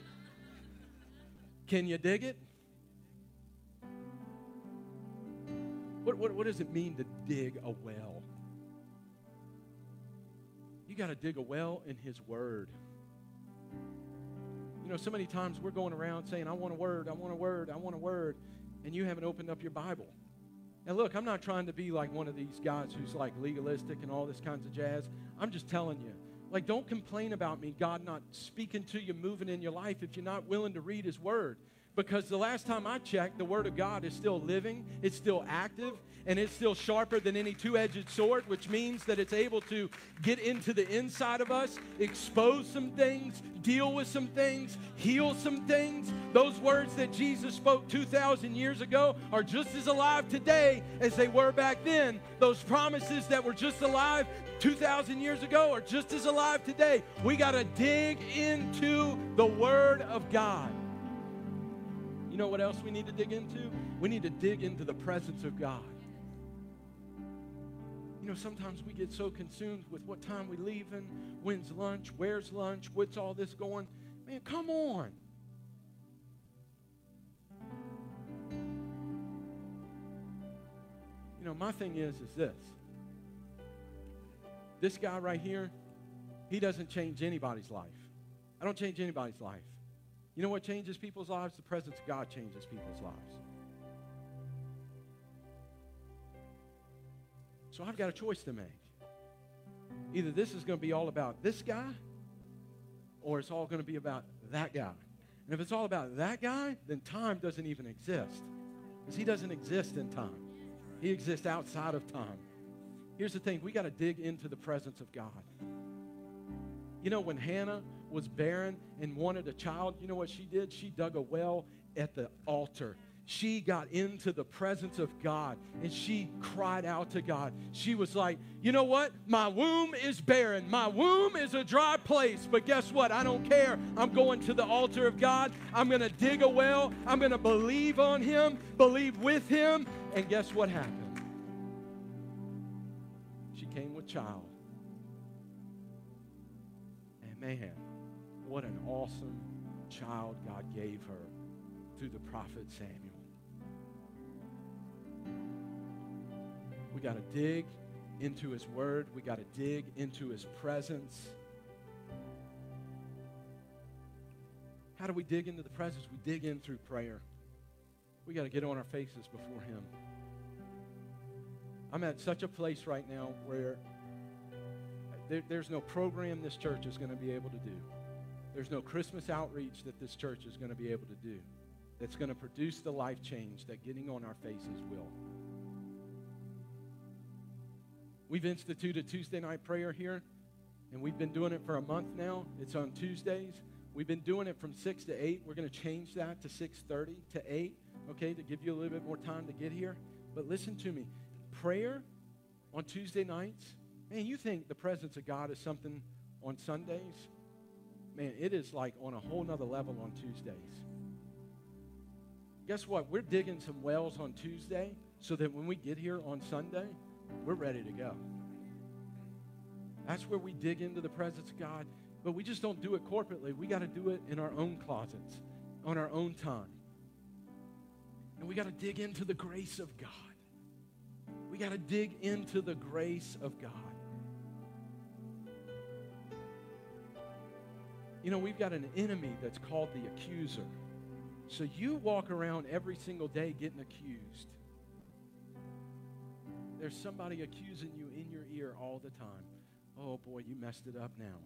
Can 1.68 1.88
you 1.88 1.98
dig 1.98 2.24
it? 2.24 2.38
What, 6.04 6.18
what, 6.18 6.34
what 6.34 6.48
does 6.48 6.60
it 6.60 6.74
mean 6.74 6.96
to 6.96 7.06
dig 7.28 7.58
a 7.64 7.72
well? 7.84 8.24
You 10.88 10.96
got 10.96 11.08
to 11.08 11.16
dig 11.16 11.38
a 11.38 11.42
well 11.42 11.82
in 11.88 11.96
His 11.96 12.20
Word 12.28 12.70
You 14.84 14.90
know, 14.90 14.98
so 14.98 15.12
many 15.12 15.26
times 15.26 15.60
we're 15.60 15.72
going 15.72 15.94
around 15.94 16.26
saying, 16.26 16.48
I 16.48 16.54
want 16.54 16.74
a 16.74 16.78
word, 16.78 17.08
I 17.08 17.14
want 17.14 17.32
a 17.32 17.36
word, 17.36 17.70
I 17.70 17.78
want 17.78 17.96
a 17.96 18.00
word, 18.00 18.36
and 18.84 18.94
you 18.96 19.06
haven't 19.06 19.24
opened 19.24 19.50
up 19.50 19.62
your 19.62 19.72
Bible. 19.72 20.08
And 20.88 20.98
look, 20.98 21.16
I'm 21.16 21.26
not 21.26 21.42
trying 21.42 21.68
to 21.68 21.74
be 21.74 21.92
like 21.92 22.12
one 22.12 22.28
of 22.28 22.36
these 22.36 22.60
guys 22.64 22.96
who's 22.98 23.14
like 23.14 23.34
legalistic 23.40 24.00
and 24.02 24.12
all 24.12 24.26
this 24.26 24.40
kinds 24.40 24.66
of 24.66 24.74
jazz. 24.74 25.10
I'm 25.40 25.52
just 25.52 25.68
telling 25.68 26.00
you. 26.00 26.14
Like, 26.50 26.66
don't 26.66 26.86
complain 26.86 27.32
about 27.32 27.62
me, 27.62 27.74
God 27.80 28.04
not 28.04 28.22
speaking 28.32 28.84
to 28.86 29.02
you, 29.02 29.14
moving 29.14 29.48
in 29.48 29.62
your 29.62 29.72
life 29.72 29.98
if 30.02 30.18
you're 30.18 30.26
not 30.26 30.48
willing 30.48 30.74
to 30.74 30.82
read 30.82 31.06
His 31.06 31.18
Word. 31.18 31.58
Because 31.96 32.30
the 32.30 32.38
last 32.38 32.66
time 32.66 32.88
I 32.88 33.00
checked, 33.00 33.38
the 33.38 33.46
Word 33.46 33.68
of 33.68 33.76
God 33.76 34.06
is 34.06 34.14
still 34.14 34.40
living, 34.40 34.86
it's 35.02 35.18
still 35.18 35.44
active, 35.50 35.94
and 36.26 36.40
it's 36.40 36.54
still 36.54 36.76
sharper 36.76 37.20
than 37.20 37.36
any 37.36 37.54
two 37.54 37.78
edged 37.78 38.10
sword, 38.10 38.48
which 38.48 38.70
means 38.70 39.04
that 39.06 39.20
it's 39.20 39.34
able 39.34 39.62
to 39.62 39.90
get 40.22 40.40
into 40.40 40.74
the 40.74 40.88
inside 40.90 41.42
of 41.42 41.52
us, 41.52 41.80
expose 42.00 42.68
some 42.68 42.92
things, 42.92 43.42
deal 43.62 43.94
with 43.94 44.08
some 44.08 44.28
things, 44.28 44.78
heal 44.96 45.34
some 45.36 45.66
things. 45.68 46.12
Those 46.34 46.58
words 46.60 46.96
that 46.96 47.12
Jesus 47.12 47.56
spoke 47.56 47.88
2,000 47.90 48.56
years 48.56 48.82
ago 48.82 49.16
are 49.34 49.44
just 49.44 49.76
as 49.76 49.88
alive 49.88 50.30
today 50.30 50.84
as 51.00 51.16
they 51.16 51.28
were 51.28 51.52
back 51.52 51.84
then. 51.84 52.20
Those 52.40 52.62
promises 52.64 53.28
that 53.28 53.44
were 53.44 53.54
just 53.54 53.82
alive 53.82 54.28
2,000 54.60 55.20
years 55.20 55.44
ago 55.44 55.72
are 55.74 55.82
just 55.82 56.14
as 56.14 56.26
alive 56.26 56.64
today. 56.64 57.04
We 57.24 57.36
got 57.36 57.52
to 57.52 57.64
dig 57.64 58.20
into 58.36 59.18
the 59.36 59.46
Word 59.46 60.04
of 60.04 60.30
God. 60.32 60.72
You 62.32 62.38
know 62.38 62.48
what 62.48 62.62
else 62.62 62.78
we 62.82 62.92
need 62.92 63.06
to 63.08 63.12
dig 63.12 63.34
into? 63.34 63.70
We 64.00 64.08
need 64.08 64.24
to 64.24 64.30
dig 64.30 64.64
into 64.64 64.86
the 64.86 64.94
presence 64.94 65.44
of 65.44 65.60
God. 65.60 65.84
You 68.22 68.30
know, 68.30 68.36
sometimes 68.36 68.84
we 68.84 68.94
get 68.94 69.12
so 69.12 69.30
consumed 69.30 69.84
with 69.92 70.02
what 70.06 70.22
time 70.22 70.48
we 70.48 70.56
leaving, 70.56 71.10
when's 71.44 71.72
lunch, 71.72 72.14
where's 72.16 72.54
lunch, 72.54 72.90
what's 72.94 73.18
all 73.18 73.34
this 73.34 73.54
going. 73.54 73.86
Man, 74.26 74.40
come 74.46 74.70
on. 74.70 75.12
You 81.40 81.46
know, 81.46 81.54
my 81.56 81.74
thing 81.74 81.98
is, 81.98 82.16
is 82.22 82.34
this. 82.34 82.56
This 84.80 84.98
guy 84.98 85.18
right 85.18 85.42
here, 85.42 85.70
he 86.50 86.60
doesn't 86.62 86.90
change 86.90 87.24
anybody's 87.24 87.70
life. 87.70 87.88
I 88.62 88.66
don't 88.66 88.78
change 88.78 89.02
anybody's 89.02 89.42
life. 89.42 89.62
You 90.36 90.44
know 90.44 90.50
what 90.50 90.64
changes 90.64 90.98
people's 90.98 91.30
lives? 91.30 91.56
The 91.56 91.62
presence 91.62 91.98
of 92.00 92.08
God 92.08 92.30
changes 92.30 92.66
people's 92.66 93.02
lives. 93.02 93.36
So 97.72 97.84
I've 97.84 97.98
got 97.98 98.10
a 98.10 98.14
choice 98.14 98.44
to 98.44 98.54
make. 98.54 98.66
Either 100.14 100.32
this 100.32 100.54
is 100.54 100.64
going 100.64 100.78
to 100.80 100.82
be 100.82 100.94
all 100.94 101.08
about 101.08 101.42
this 101.42 101.62
guy, 101.62 101.94
or 103.22 103.40
it's 103.40 103.52
all 103.52 103.66
going 103.66 103.80
to 103.80 103.86
be 103.86 103.96
about 103.96 104.24
that 104.52 104.74
guy. 104.74 104.92
And 105.46 105.54
if 105.54 105.60
it's 105.60 105.72
all 105.72 105.86
about 105.86 106.18
that 106.18 106.42
guy, 106.42 106.78
then 106.88 107.02
time 107.02 107.40
doesn't 107.40 107.66
even 107.66 107.86
exist. 107.86 108.44
Because 109.02 109.16
he 109.16 109.24
doesn't 109.24 109.52
exist 109.52 109.98
in 109.98 110.10
time, 110.10 110.36
he 111.02 111.10
exists 111.10 111.46
outside 111.46 111.96
of 111.96 112.12
time. 112.12 112.38
Here's 113.18 113.34
the 113.34 113.40
thing 113.40 113.60
we 113.62 113.72
got 113.72 113.84
to 113.84 113.92
dig 113.92 114.20
into 114.20 114.48
the 114.48 114.56
presence 114.56 115.00
of 115.02 115.12
God. 115.12 115.44
You 117.04 117.10
know, 117.10 117.20
when 117.20 117.38
Hannah 117.38 117.82
was 118.12 118.28
barren 118.28 118.78
and 119.00 119.16
wanted 119.16 119.48
a 119.48 119.54
child, 119.54 119.96
you 120.02 120.08
know 120.08 120.16
what 120.16 120.30
she 120.30 120.44
did? 120.44 120.72
She 120.72 120.90
dug 120.90 121.16
a 121.16 121.22
well 121.22 121.66
at 121.96 122.16
the 122.16 122.30
altar. 122.46 122.98
She 123.26 123.62
got 123.62 123.88
into 123.92 124.34
the 124.34 124.44
presence 124.44 125.00
of 125.00 125.10
God 125.22 125.58
and 125.82 125.94
she 125.94 126.30
cried 126.42 126.86
out 126.86 127.12
to 127.12 127.22
God. 127.22 127.54
She 127.72 127.96
was 127.96 128.16
like, 128.16 128.38
You 128.62 128.72
know 128.72 128.84
what? 128.84 129.12
My 129.28 129.48
womb 129.48 129.94
is 129.94 130.20
barren. 130.20 130.70
My 130.70 130.88
womb 130.88 131.36
is 131.36 131.54
a 131.54 131.64
dry 131.64 131.98
place. 131.98 132.48
But 132.50 132.66
guess 132.66 132.92
what? 132.92 133.12
I 133.12 133.24
don't 133.24 133.48
care. 133.48 133.80
I'm 133.96 134.12
going 134.12 134.42
to 134.42 134.54
the 134.54 134.66
altar 134.66 135.08
of 135.08 135.20
God. 135.20 135.52
I'm 135.74 135.88
going 135.88 136.02
to 136.02 136.10
dig 136.10 136.42
a 136.42 136.50
well. 136.50 136.94
I'm 137.06 137.20
going 137.20 137.32
to 137.32 137.38
believe 137.38 138.00
on 138.00 138.22
Him, 138.22 138.58
believe 138.78 139.18
with 139.20 139.48
Him. 139.48 139.88
And 140.14 140.28
guess 140.28 140.54
what 140.54 140.70
happened? 140.70 141.22
She 143.56 143.66
came 143.68 143.94
with 143.94 144.08
child. 144.08 144.44
And 147.24 147.40
man, 147.40 147.72
what 148.52 148.66
an 148.66 148.78
awesome 148.86 149.40
child 149.90 150.36
God 150.46 150.66
gave 150.76 151.00
her 151.08 151.24
through 151.98 152.10
the 152.10 152.20
prophet 152.20 152.66
Samuel. 152.68 152.98
We 156.94 157.00
got 157.00 157.16
to 157.16 157.40
dig 157.40 157.66
into 158.20 158.50
his 158.50 158.68
word. 158.68 159.08
We 159.16 159.22
got 159.22 159.38
to 159.38 159.46
dig 159.58 159.86
into 159.96 160.28
his 160.28 160.46
presence. 160.62 161.28
How 165.00 165.08
do 165.08 165.14
we 165.14 165.24
dig 165.24 165.48
into 165.48 165.64
the 165.64 165.70
presence? 165.70 166.06
We 166.12 166.18
dig 166.30 166.44
in 166.44 166.60
through 166.60 166.80
prayer. 166.90 167.22
We 168.28 168.34
got 168.34 168.44
to 168.44 168.50
get 168.50 168.66
on 168.66 168.76
our 168.76 168.84
faces 168.84 169.30
before 169.32 169.62
him. 169.62 169.82
I'm 171.94 172.04
at 172.04 172.20
such 172.20 172.44
a 172.44 172.50
place 172.50 172.86
right 172.86 173.10
now 173.10 173.30
where 173.46 173.78
there, 175.30 175.42
there's 175.48 175.70
no 175.70 175.80
program 175.80 176.42
this 176.42 176.58
church 176.58 176.86
is 176.86 176.98
going 176.98 177.12
to 177.12 177.16
be 177.16 177.32
able 177.32 177.50
to 177.50 177.58
do. 177.60 177.78
There's 178.54 178.72
no 178.72 178.82
Christmas 178.82 179.30
outreach 179.30 179.84
that 179.86 180.00
this 180.00 180.16
church 180.16 180.46
is 180.46 180.58
going 180.58 180.70
to 180.70 180.76
be 180.76 180.92
able 180.92 181.08
to 181.08 181.16
do 181.16 181.40
that's 182.00 182.16
going 182.16 182.30
to 182.30 182.36
produce 182.36 182.80
the 182.80 182.92
life 182.92 183.22
change 183.22 183.66
that 183.68 183.84
getting 183.86 184.10
on 184.10 184.26
our 184.26 184.36
faces 184.44 184.82
will. 184.90 185.08
We've 188.28 188.46
instituted 188.46 189.08
Tuesday 189.08 189.40
night 189.40 189.64
prayer 189.64 189.92
here, 189.92 190.24
and 190.92 191.02
we've 191.02 191.18
been 191.18 191.32
doing 191.32 191.54
it 191.54 191.62
for 191.66 191.78
a 191.78 191.82
month 191.82 192.08
now. 192.16 192.46
It's 192.60 192.76
on 192.76 192.92
Tuesdays. 192.92 193.54
We've 193.94 194.08
been 194.08 194.22
doing 194.22 194.48
it 194.48 194.58
from 194.60 194.74
6 194.74 195.04
to 195.06 195.14
8. 195.14 195.42
We're 195.46 195.54
going 195.54 195.70
to 195.70 195.74
change 195.74 196.14
that 196.16 196.42
to 196.42 196.48
6:30 196.48 197.16
to 197.34 197.44
8, 197.46 197.78
okay, 198.12 198.34
to 198.34 198.42
give 198.42 198.64
you 198.64 198.74
a 198.74 198.78
little 198.78 198.98
bit 198.98 199.06
more 199.06 199.18
time 199.18 199.46
to 199.48 199.54
get 199.54 199.72
here. 199.72 199.96
But 200.34 200.48
listen 200.48 200.76
to 200.78 200.92
me. 200.92 201.08
Prayer 201.52 202.02
on 202.74 202.86
Tuesday 202.86 203.26
nights, 203.26 203.76
man, 204.10 204.26
you 204.26 204.38
think 204.38 204.68
the 204.68 204.76
presence 204.76 205.18
of 205.18 205.28
God 205.28 205.52
is 205.52 205.60
something 205.60 206.02
on 206.42 206.58
Sundays? 206.58 207.28
Man, 208.16 208.34
it 208.40 208.54
is 208.54 208.74
like 208.74 208.94
on 209.02 209.14
a 209.14 209.20
whole 209.20 209.44
nother 209.44 209.66
level 209.66 209.98
on 210.02 210.12
Tuesdays. 210.12 210.82
Guess 212.68 212.88
what? 212.88 213.10
We're 213.10 213.22
digging 213.22 213.60
some 213.60 213.82
wells 213.82 214.20
on 214.20 214.34
Tuesday 214.34 214.94
so 215.20 215.36
that 215.36 215.54
when 215.54 215.68
we 215.68 215.76
get 215.76 215.98
here 215.98 216.22
on 216.26 216.42
Sunday, 216.42 216.88
we're 217.46 217.54
ready 217.54 217.84
to 217.84 217.92
go. 217.92 218.16
That's 220.08 220.24
where 220.24 220.40
we 220.40 220.54
dig 220.54 220.82
into 220.82 221.02
the 221.02 221.10
presence 221.10 221.52
of 221.52 221.60
God. 221.60 221.86
But 222.24 222.34
we 222.34 222.44
just 222.44 222.62
don't 222.62 222.82
do 222.82 222.96
it 222.96 223.04
corporately. 223.06 223.56
We 223.56 223.68
got 223.68 223.80
to 223.80 223.88
do 223.88 224.10
it 224.10 224.22
in 224.30 224.40
our 224.40 224.52
own 224.58 224.78
closets, 224.78 225.40
on 225.86 225.98
our 225.98 226.12
own 226.12 226.34
time. 226.36 226.70
And 228.40 228.48
we 228.48 228.56
got 228.56 228.66
to 228.66 228.72
dig 228.72 229.00
into 229.00 229.26
the 229.26 229.34
grace 229.34 229.80
of 229.80 229.98
God. 229.98 230.10
We 231.50 231.58
got 231.58 231.72
to 231.72 231.78
dig 231.78 232.18
into 232.22 232.62
the 232.62 232.76
grace 232.76 233.38
of 233.42 233.60
God. 233.60 233.72
You 238.24 238.32
know, 238.32 238.38
we've 238.38 238.58
got 238.58 238.74
an 238.74 238.90
enemy 238.96 239.36
that's 239.42 239.58
called 239.58 239.90
the 239.94 240.08
accuser. 240.08 240.66
So 241.48 241.68
you 241.76 241.96
walk 241.96 242.32
around 242.32 242.66
every 242.72 242.96
single 242.96 243.28
day 243.28 243.56
getting 243.60 243.80
accused. 243.80 244.48
There's 246.80 246.96
somebody 246.96 247.42
accusing 247.42 247.92
you 247.96 248.08
in 248.16 248.30
your 248.32 248.46
ear 248.54 248.76
all 248.80 249.02
the 249.04 249.10
time. 249.12 249.46
Oh 250.00 250.20
boy, 250.26 250.44
you 250.48 250.56
messed 250.60 250.88
it 250.88 250.96
up 250.96 251.12
now. 251.20 251.38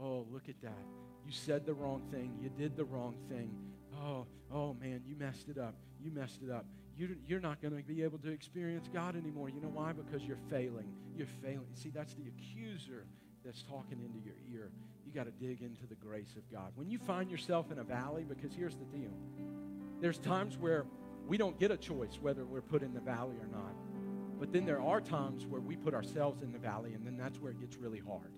Oh, 0.00 0.26
look 0.30 0.48
at 0.48 0.60
that. 0.62 0.84
You 1.26 1.32
said 1.32 1.66
the 1.66 1.74
wrong 1.74 2.02
thing. 2.10 2.38
You 2.40 2.48
did 2.48 2.76
the 2.76 2.84
wrong 2.84 3.16
thing. 3.28 3.50
Oh, 3.94 4.26
oh 4.50 4.74
man, 4.74 5.02
you 5.06 5.14
messed 5.16 5.48
it 5.48 5.58
up. 5.58 5.74
You 6.00 6.10
messed 6.10 6.40
it 6.42 6.50
up. 6.50 6.64
You, 6.96 7.16
you're 7.26 7.40
not 7.40 7.60
going 7.60 7.76
to 7.76 7.82
be 7.82 8.02
able 8.02 8.18
to 8.18 8.30
experience 8.30 8.88
God 8.92 9.16
anymore. 9.16 9.48
You 9.48 9.60
know 9.60 9.68
why? 9.68 9.92
Because 9.92 10.22
you're 10.22 10.38
failing. 10.50 10.92
You're 11.16 11.26
failing. 11.42 11.68
See, 11.74 11.90
that's 11.90 12.14
the 12.14 12.24
accuser 12.28 13.06
that's 13.44 13.62
talking 13.62 14.00
into 14.00 14.18
your 14.24 14.36
ear. 14.52 14.70
You 15.12 15.20
got 15.20 15.26
to 15.26 15.46
dig 15.46 15.60
into 15.60 15.86
the 15.86 15.94
grace 15.94 16.36
of 16.36 16.50
God. 16.50 16.72
When 16.74 16.88
you 16.88 16.98
find 16.98 17.30
yourself 17.30 17.70
in 17.70 17.78
a 17.78 17.84
valley, 17.84 18.24
because 18.26 18.54
here's 18.54 18.76
the 18.76 18.86
deal 18.86 19.10
there's 20.00 20.18
times 20.18 20.56
where 20.56 20.86
we 21.28 21.36
don't 21.36 21.58
get 21.60 21.70
a 21.70 21.76
choice 21.76 22.18
whether 22.20 22.46
we're 22.46 22.62
put 22.62 22.82
in 22.82 22.94
the 22.94 23.00
valley 23.00 23.36
or 23.36 23.46
not. 23.46 23.74
But 24.40 24.52
then 24.52 24.64
there 24.64 24.80
are 24.80 25.00
times 25.00 25.46
where 25.46 25.60
we 25.60 25.76
put 25.76 25.92
ourselves 25.92 26.42
in 26.42 26.50
the 26.50 26.58
valley, 26.58 26.94
and 26.94 27.06
then 27.06 27.18
that's 27.18 27.38
where 27.38 27.52
it 27.52 27.60
gets 27.60 27.76
really 27.76 28.00
hard. 28.00 28.32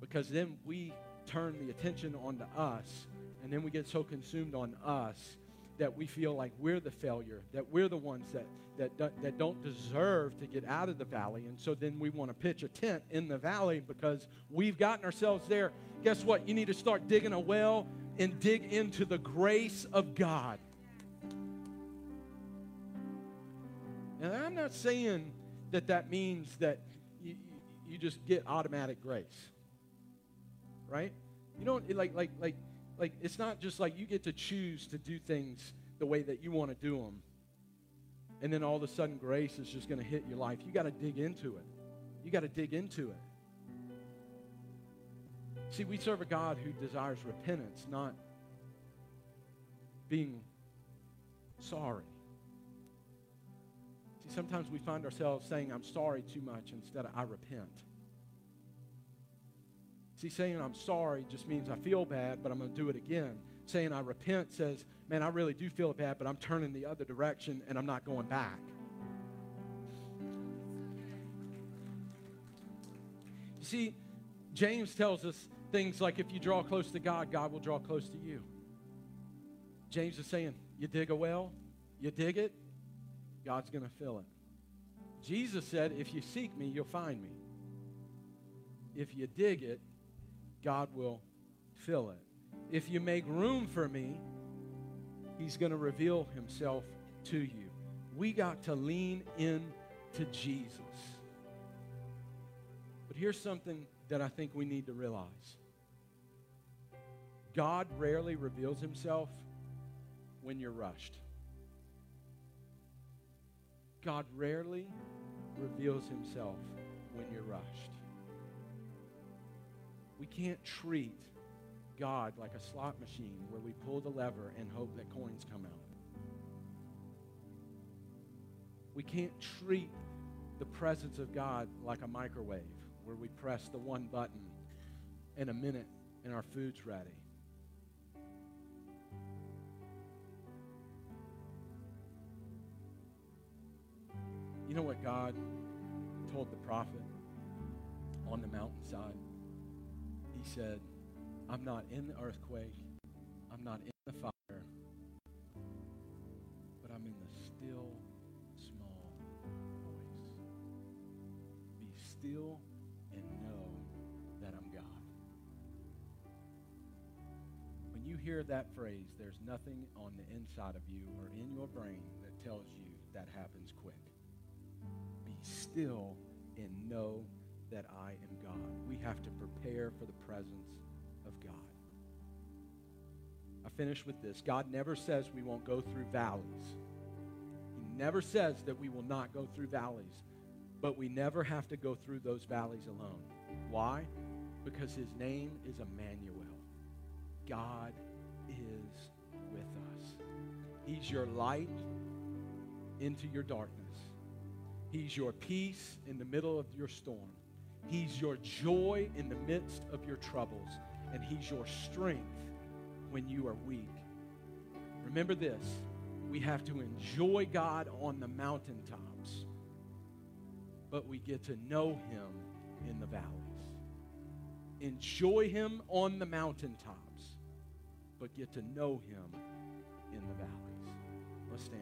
Because 0.00 0.28
then 0.28 0.58
we 0.66 0.92
turn 1.24 1.56
the 1.64 1.70
attention 1.70 2.16
onto 2.16 2.44
us, 2.56 3.06
and 3.42 3.52
then 3.52 3.62
we 3.62 3.70
get 3.70 3.86
so 3.86 4.02
consumed 4.02 4.56
on 4.56 4.74
us 4.84 5.36
that 5.78 5.96
we 5.96 6.06
feel 6.06 6.34
like 6.34 6.52
we're 6.58 6.80
the 6.80 6.90
failure, 6.90 7.42
that 7.52 7.70
we're 7.70 7.88
the 7.88 7.96
ones 7.96 8.32
that, 8.32 8.46
that, 8.98 9.22
that 9.22 9.38
don't 9.38 9.62
deserve 9.62 10.38
to 10.40 10.46
get 10.46 10.64
out 10.66 10.88
of 10.88 10.98
the 10.98 11.04
valley. 11.04 11.46
And 11.46 11.58
so 11.58 11.74
then 11.74 11.98
we 11.98 12.10
want 12.10 12.30
to 12.30 12.34
pitch 12.34 12.62
a 12.62 12.68
tent 12.68 13.02
in 13.10 13.28
the 13.28 13.38
valley 13.38 13.80
because 13.80 14.28
we've 14.50 14.78
gotten 14.78 15.04
ourselves 15.04 15.48
there. 15.48 15.72
Guess 16.02 16.24
what? 16.24 16.46
You 16.46 16.54
need 16.54 16.66
to 16.66 16.74
start 16.74 17.08
digging 17.08 17.32
a 17.32 17.40
well 17.40 17.86
and 18.18 18.38
dig 18.40 18.72
into 18.72 19.04
the 19.04 19.18
grace 19.18 19.86
of 19.92 20.14
God. 20.14 20.58
And 24.20 24.34
I'm 24.34 24.54
not 24.54 24.74
saying 24.74 25.32
that 25.70 25.86
that 25.88 26.10
means 26.10 26.56
that 26.56 26.80
you, 27.22 27.36
you 27.88 27.98
just 27.98 28.24
get 28.26 28.42
automatic 28.46 29.00
grace, 29.00 29.26
right? 30.88 31.12
You 31.58 31.64
don't 31.64 31.88
like 31.96 32.14
like 32.14 32.30
like 32.40 32.54
like, 32.98 33.12
it's 33.20 33.38
not 33.38 33.60
just 33.60 33.78
like 33.80 33.96
you 33.98 34.06
get 34.06 34.24
to 34.24 34.32
choose 34.32 34.86
to 34.88 34.98
do 34.98 35.18
things 35.18 35.72
the 35.98 36.06
way 36.06 36.22
that 36.22 36.42
you 36.42 36.50
want 36.50 36.70
to 36.70 36.76
do 36.76 36.96
them. 36.98 37.22
And 38.42 38.52
then 38.52 38.62
all 38.62 38.76
of 38.76 38.82
a 38.82 38.88
sudden, 38.88 39.16
grace 39.16 39.58
is 39.58 39.68
just 39.68 39.88
going 39.88 40.00
to 40.00 40.04
hit 40.06 40.24
your 40.28 40.36
life. 40.36 40.58
You 40.64 40.72
got 40.72 40.84
to 40.84 40.90
dig 40.90 41.18
into 41.18 41.56
it. 41.56 41.66
You 42.24 42.30
got 42.30 42.40
to 42.40 42.48
dig 42.48 42.74
into 42.74 43.10
it. 43.10 43.16
See, 45.70 45.84
we 45.84 45.98
serve 45.98 46.20
a 46.20 46.24
God 46.24 46.58
who 46.62 46.70
desires 46.72 47.18
repentance, 47.24 47.86
not 47.90 48.14
being 50.08 50.40
sorry. 51.60 52.04
See, 54.24 54.34
sometimes 54.34 54.68
we 54.70 54.78
find 54.78 55.04
ourselves 55.04 55.46
saying, 55.48 55.72
I'm 55.72 55.84
sorry 55.84 56.22
too 56.22 56.40
much 56.40 56.72
instead 56.72 57.04
of 57.04 57.10
I 57.14 57.22
repent. 57.22 57.68
See, 60.18 60.28
saying 60.28 60.60
I'm 60.60 60.74
sorry 60.74 61.24
just 61.30 61.46
means 61.46 61.70
I 61.70 61.76
feel 61.76 62.04
bad, 62.04 62.42
but 62.42 62.50
I'm 62.50 62.58
going 62.58 62.70
to 62.70 62.76
do 62.76 62.88
it 62.88 62.96
again. 62.96 63.38
Saying 63.66 63.92
I 63.92 64.00
repent 64.00 64.52
says, 64.52 64.84
man, 65.08 65.22
I 65.22 65.28
really 65.28 65.54
do 65.54 65.70
feel 65.70 65.92
bad, 65.92 66.16
but 66.18 66.26
I'm 66.26 66.36
turning 66.36 66.72
the 66.72 66.86
other 66.86 67.04
direction 67.04 67.62
and 67.68 67.78
I'm 67.78 67.86
not 67.86 68.04
going 68.04 68.26
back. 68.26 68.58
You 73.60 73.64
see, 73.64 73.94
James 74.54 74.92
tells 74.96 75.24
us 75.24 75.48
things 75.70 76.00
like 76.00 76.18
if 76.18 76.32
you 76.32 76.40
draw 76.40 76.64
close 76.64 76.90
to 76.90 76.98
God, 76.98 77.30
God 77.30 77.52
will 77.52 77.60
draw 77.60 77.78
close 77.78 78.08
to 78.08 78.18
you. 78.18 78.42
James 79.88 80.18
is 80.18 80.26
saying, 80.26 80.54
you 80.80 80.88
dig 80.88 81.10
a 81.10 81.14
well, 81.14 81.52
you 82.00 82.10
dig 82.10 82.38
it, 82.38 82.52
God's 83.44 83.70
going 83.70 83.84
to 83.84 83.90
fill 84.00 84.18
it. 84.18 84.24
Jesus 85.24 85.64
said, 85.64 85.92
if 85.96 86.12
you 86.12 86.22
seek 86.22 86.56
me, 86.56 86.66
you'll 86.66 86.84
find 86.86 87.22
me. 87.22 87.30
If 88.96 89.14
you 89.14 89.28
dig 89.28 89.62
it, 89.62 89.80
God 90.62 90.88
will 90.94 91.20
fill 91.76 92.10
it. 92.10 92.18
If 92.70 92.90
you 92.90 93.00
make 93.00 93.24
room 93.26 93.66
for 93.66 93.88
me, 93.88 94.20
He's 95.38 95.56
going 95.56 95.70
to 95.70 95.76
reveal 95.76 96.28
Himself 96.34 96.84
to 97.24 97.38
you. 97.38 97.70
We 98.16 98.32
got 98.32 98.62
to 98.64 98.74
lean 98.74 99.22
in 99.38 99.72
to 100.14 100.24
Jesus. 100.26 100.80
But 103.06 103.16
here's 103.16 103.40
something 103.40 103.86
that 104.08 104.20
I 104.20 104.28
think 104.28 104.50
we 104.54 104.64
need 104.64 104.86
to 104.86 104.92
realize 104.92 105.56
God 107.54 107.86
rarely 107.96 108.36
reveals 108.36 108.80
Himself 108.80 109.28
when 110.42 110.58
you're 110.58 110.70
rushed. 110.70 111.18
God 114.04 114.26
rarely 114.36 114.86
reveals 115.56 116.08
Himself 116.08 116.56
when 117.14 117.26
you're 117.32 117.42
rushed. 117.42 117.97
We 120.18 120.26
can't 120.26 120.62
treat 120.64 121.14
God 121.98 122.32
like 122.38 122.52
a 122.54 122.60
slot 122.60 123.00
machine 123.00 123.44
where 123.50 123.60
we 123.60 123.72
pull 123.84 124.00
the 124.00 124.08
lever 124.08 124.52
and 124.58 124.68
hope 124.74 124.94
that 124.96 125.12
coins 125.12 125.42
come 125.50 125.64
out. 125.64 125.72
We 128.94 129.02
can't 129.02 129.32
treat 129.60 129.90
the 130.58 130.64
presence 130.64 131.18
of 131.18 131.32
God 131.32 131.68
like 131.84 132.02
a 132.02 132.08
microwave 132.08 132.62
where 133.04 133.14
we 133.14 133.28
press 133.28 133.68
the 133.68 133.78
one 133.78 134.08
button 134.10 134.40
in 135.36 135.48
a 135.48 135.54
minute 135.54 135.86
and 136.24 136.34
our 136.34 136.44
food's 136.52 136.84
ready. 136.84 137.10
You 144.68 144.74
know 144.74 144.82
what 144.82 145.02
God 145.02 145.34
told 146.32 146.50
the 146.50 146.56
prophet 146.56 147.00
on 148.30 148.40
the 148.40 148.48
mountainside? 148.48 149.14
Said, 150.54 150.80
I'm 151.50 151.62
not 151.62 151.84
in 151.90 152.06
the 152.08 152.14
earthquake, 152.20 152.72
I'm 153.52 153.62
not 153.62 153.80
in 153.84 153.90
the 154.06 154.12
fire, 154.18 154.62
but 156.82 156.90
I'm 156.90 157.04
in 157.04 157.14
the 157.20 157.28
still, 157.38 157.92
small 158.56 159.12
voice. 159.44 159.52
Be 161.78 161.92
still 161.96 162.60
and 163.12 163.22
know 163.42 163.68
that 164.40 164.54
I'm 164.56 164.72
God. 164.72 164.82
When 167.92 168.04
you 168.04 168.16
hear 168.16 168.42
that 168.44 168.66
phrase, 168.74 169.12
there's 169.18 169.38
nothing 169.46 169.86
on 169.96 170.12
the 170.16 170.24
inside 170.34 170.74
of 170.76 170.82
you 170.88 171.02
or 171.18 171.28
in 171.36 171.52
your 171.52 171.68
brain 171.68 172.02
that 172.22 172.42
tells 172.42 172.66
you 172.74 172.86
that 173.12 173.28
happens 173.36 173.72
quick. 173.82 173.94
Be 175.26 175.36
still 175.42 176.16
and 176.56 176.70
know 176.88 177.26
that 177.70 177.86
I 178.04 178.10
am 178.10 178.36
God. 178.42 178.88
We 178.88 178.98
have 179.02 179.22
to 179.22 179.30
prepare 179.30 179.92
for 179.98 180.04
the 180.04 180.12
presence 180.26 180.68
of 181.26 181.32
God. 181.40 181.52
I 183.66 183.68
finish 183.76 184.06
with 184.06 184.20
this. 184.22 184.42
God 184.44 184.70
never 184.70 184.96
says 184.96 185.26
we 185.34 185.42
won't 185.42 185.64
go 185.64 185.80
through 185.80 186.06
valleys. 186.12 186.76
He 187.76 187.84
never 187.96 188.22
says 188.22 188.62
that 188.64 188.78
we 188.78 188.88
will 188.88 189.02
not 189.02 189.32
go 189.34 189.46
through 189.54 189.66
valleys, 189.68 190.22
but 190.80 190.96
we 190.96 191.08
never 191.08 191.44
have 191.44 191.68
to 191.68 191.76
go 191.76 191.94
through 191.94 192.20
those 192.20 192.44
valleys 192.44 192.86
alone. 192.86 193.20
Why? 193.70 194.06
Because 194.64 194.94
his 194.94 195.12
name 195.18 195.52
is 195.66 195.76
Emmanuel. 195.80 196.46
God 197.48 197.92
is 198.48 199.10
with 199.50 199.62
us. 199.62 200.14
He's 200.86 201.10
your 201.10 201.26
light 201.26 201.68
into 203.00 203.26
your 203.26 203.42
darkness. 203.42 204.00
He's 204.90 205.16
your 205.16 205.32
peace 205.32 205.98
in 206.06 206.18
the 206.18 206.24
middle 206.24 206.58
of 206.58 206.66
your 206.76 206.88
storm. 206.88 207.28
He's 207.88 208.20
your 208.20 208.36
joy 208.36 209.08
in 209.16 209.28
the 209.28 209.36
midst 209.46 209.82
of 209.92 210.04
your 210.04 210.16
troubles. 210.16 210.70
And 211.12 211.24
He's 211.24 211.50
your 211.50 211.66
strength 211.66 212.22
when 213.10 213.28
you 213.28 213.48
are 213.48 213.56
weak. 213.66 213.88
Remember 215.04 215.34
this 215.34 215.64
we 216.28 216.40
have 216.40 216.62
to 216.66 216.82
enjoy 216.82 217.48
God 217.50 217.88
on 218.02 218.20
the 218.20 218.28
mountaintops, 218.28 219.46
but 220.90 221.06
we 221.06 221.18
get 221.18 221.42
to 221.44 221.56
know 221.68 221.98
Him 222.10 222.28
in 222.88 223.00
the 223.00 223.06
valleys. 223.06 223.24
Enjoy 224.80 225.48
Him 225.48 225.80
on 225.88 226.18
the 226.18 226.26
mountaintops, 226.26 227.36
but 228.20 228.36
get 228.36 228.52
to 228.52 228.62
know 228.74 229.00
Him 229.08 229.24
in 230.12 230.20
the 230.28 230.34
valleys. 230.34 230.94
Let's 231.50 231.64
stand. 231.64 231.76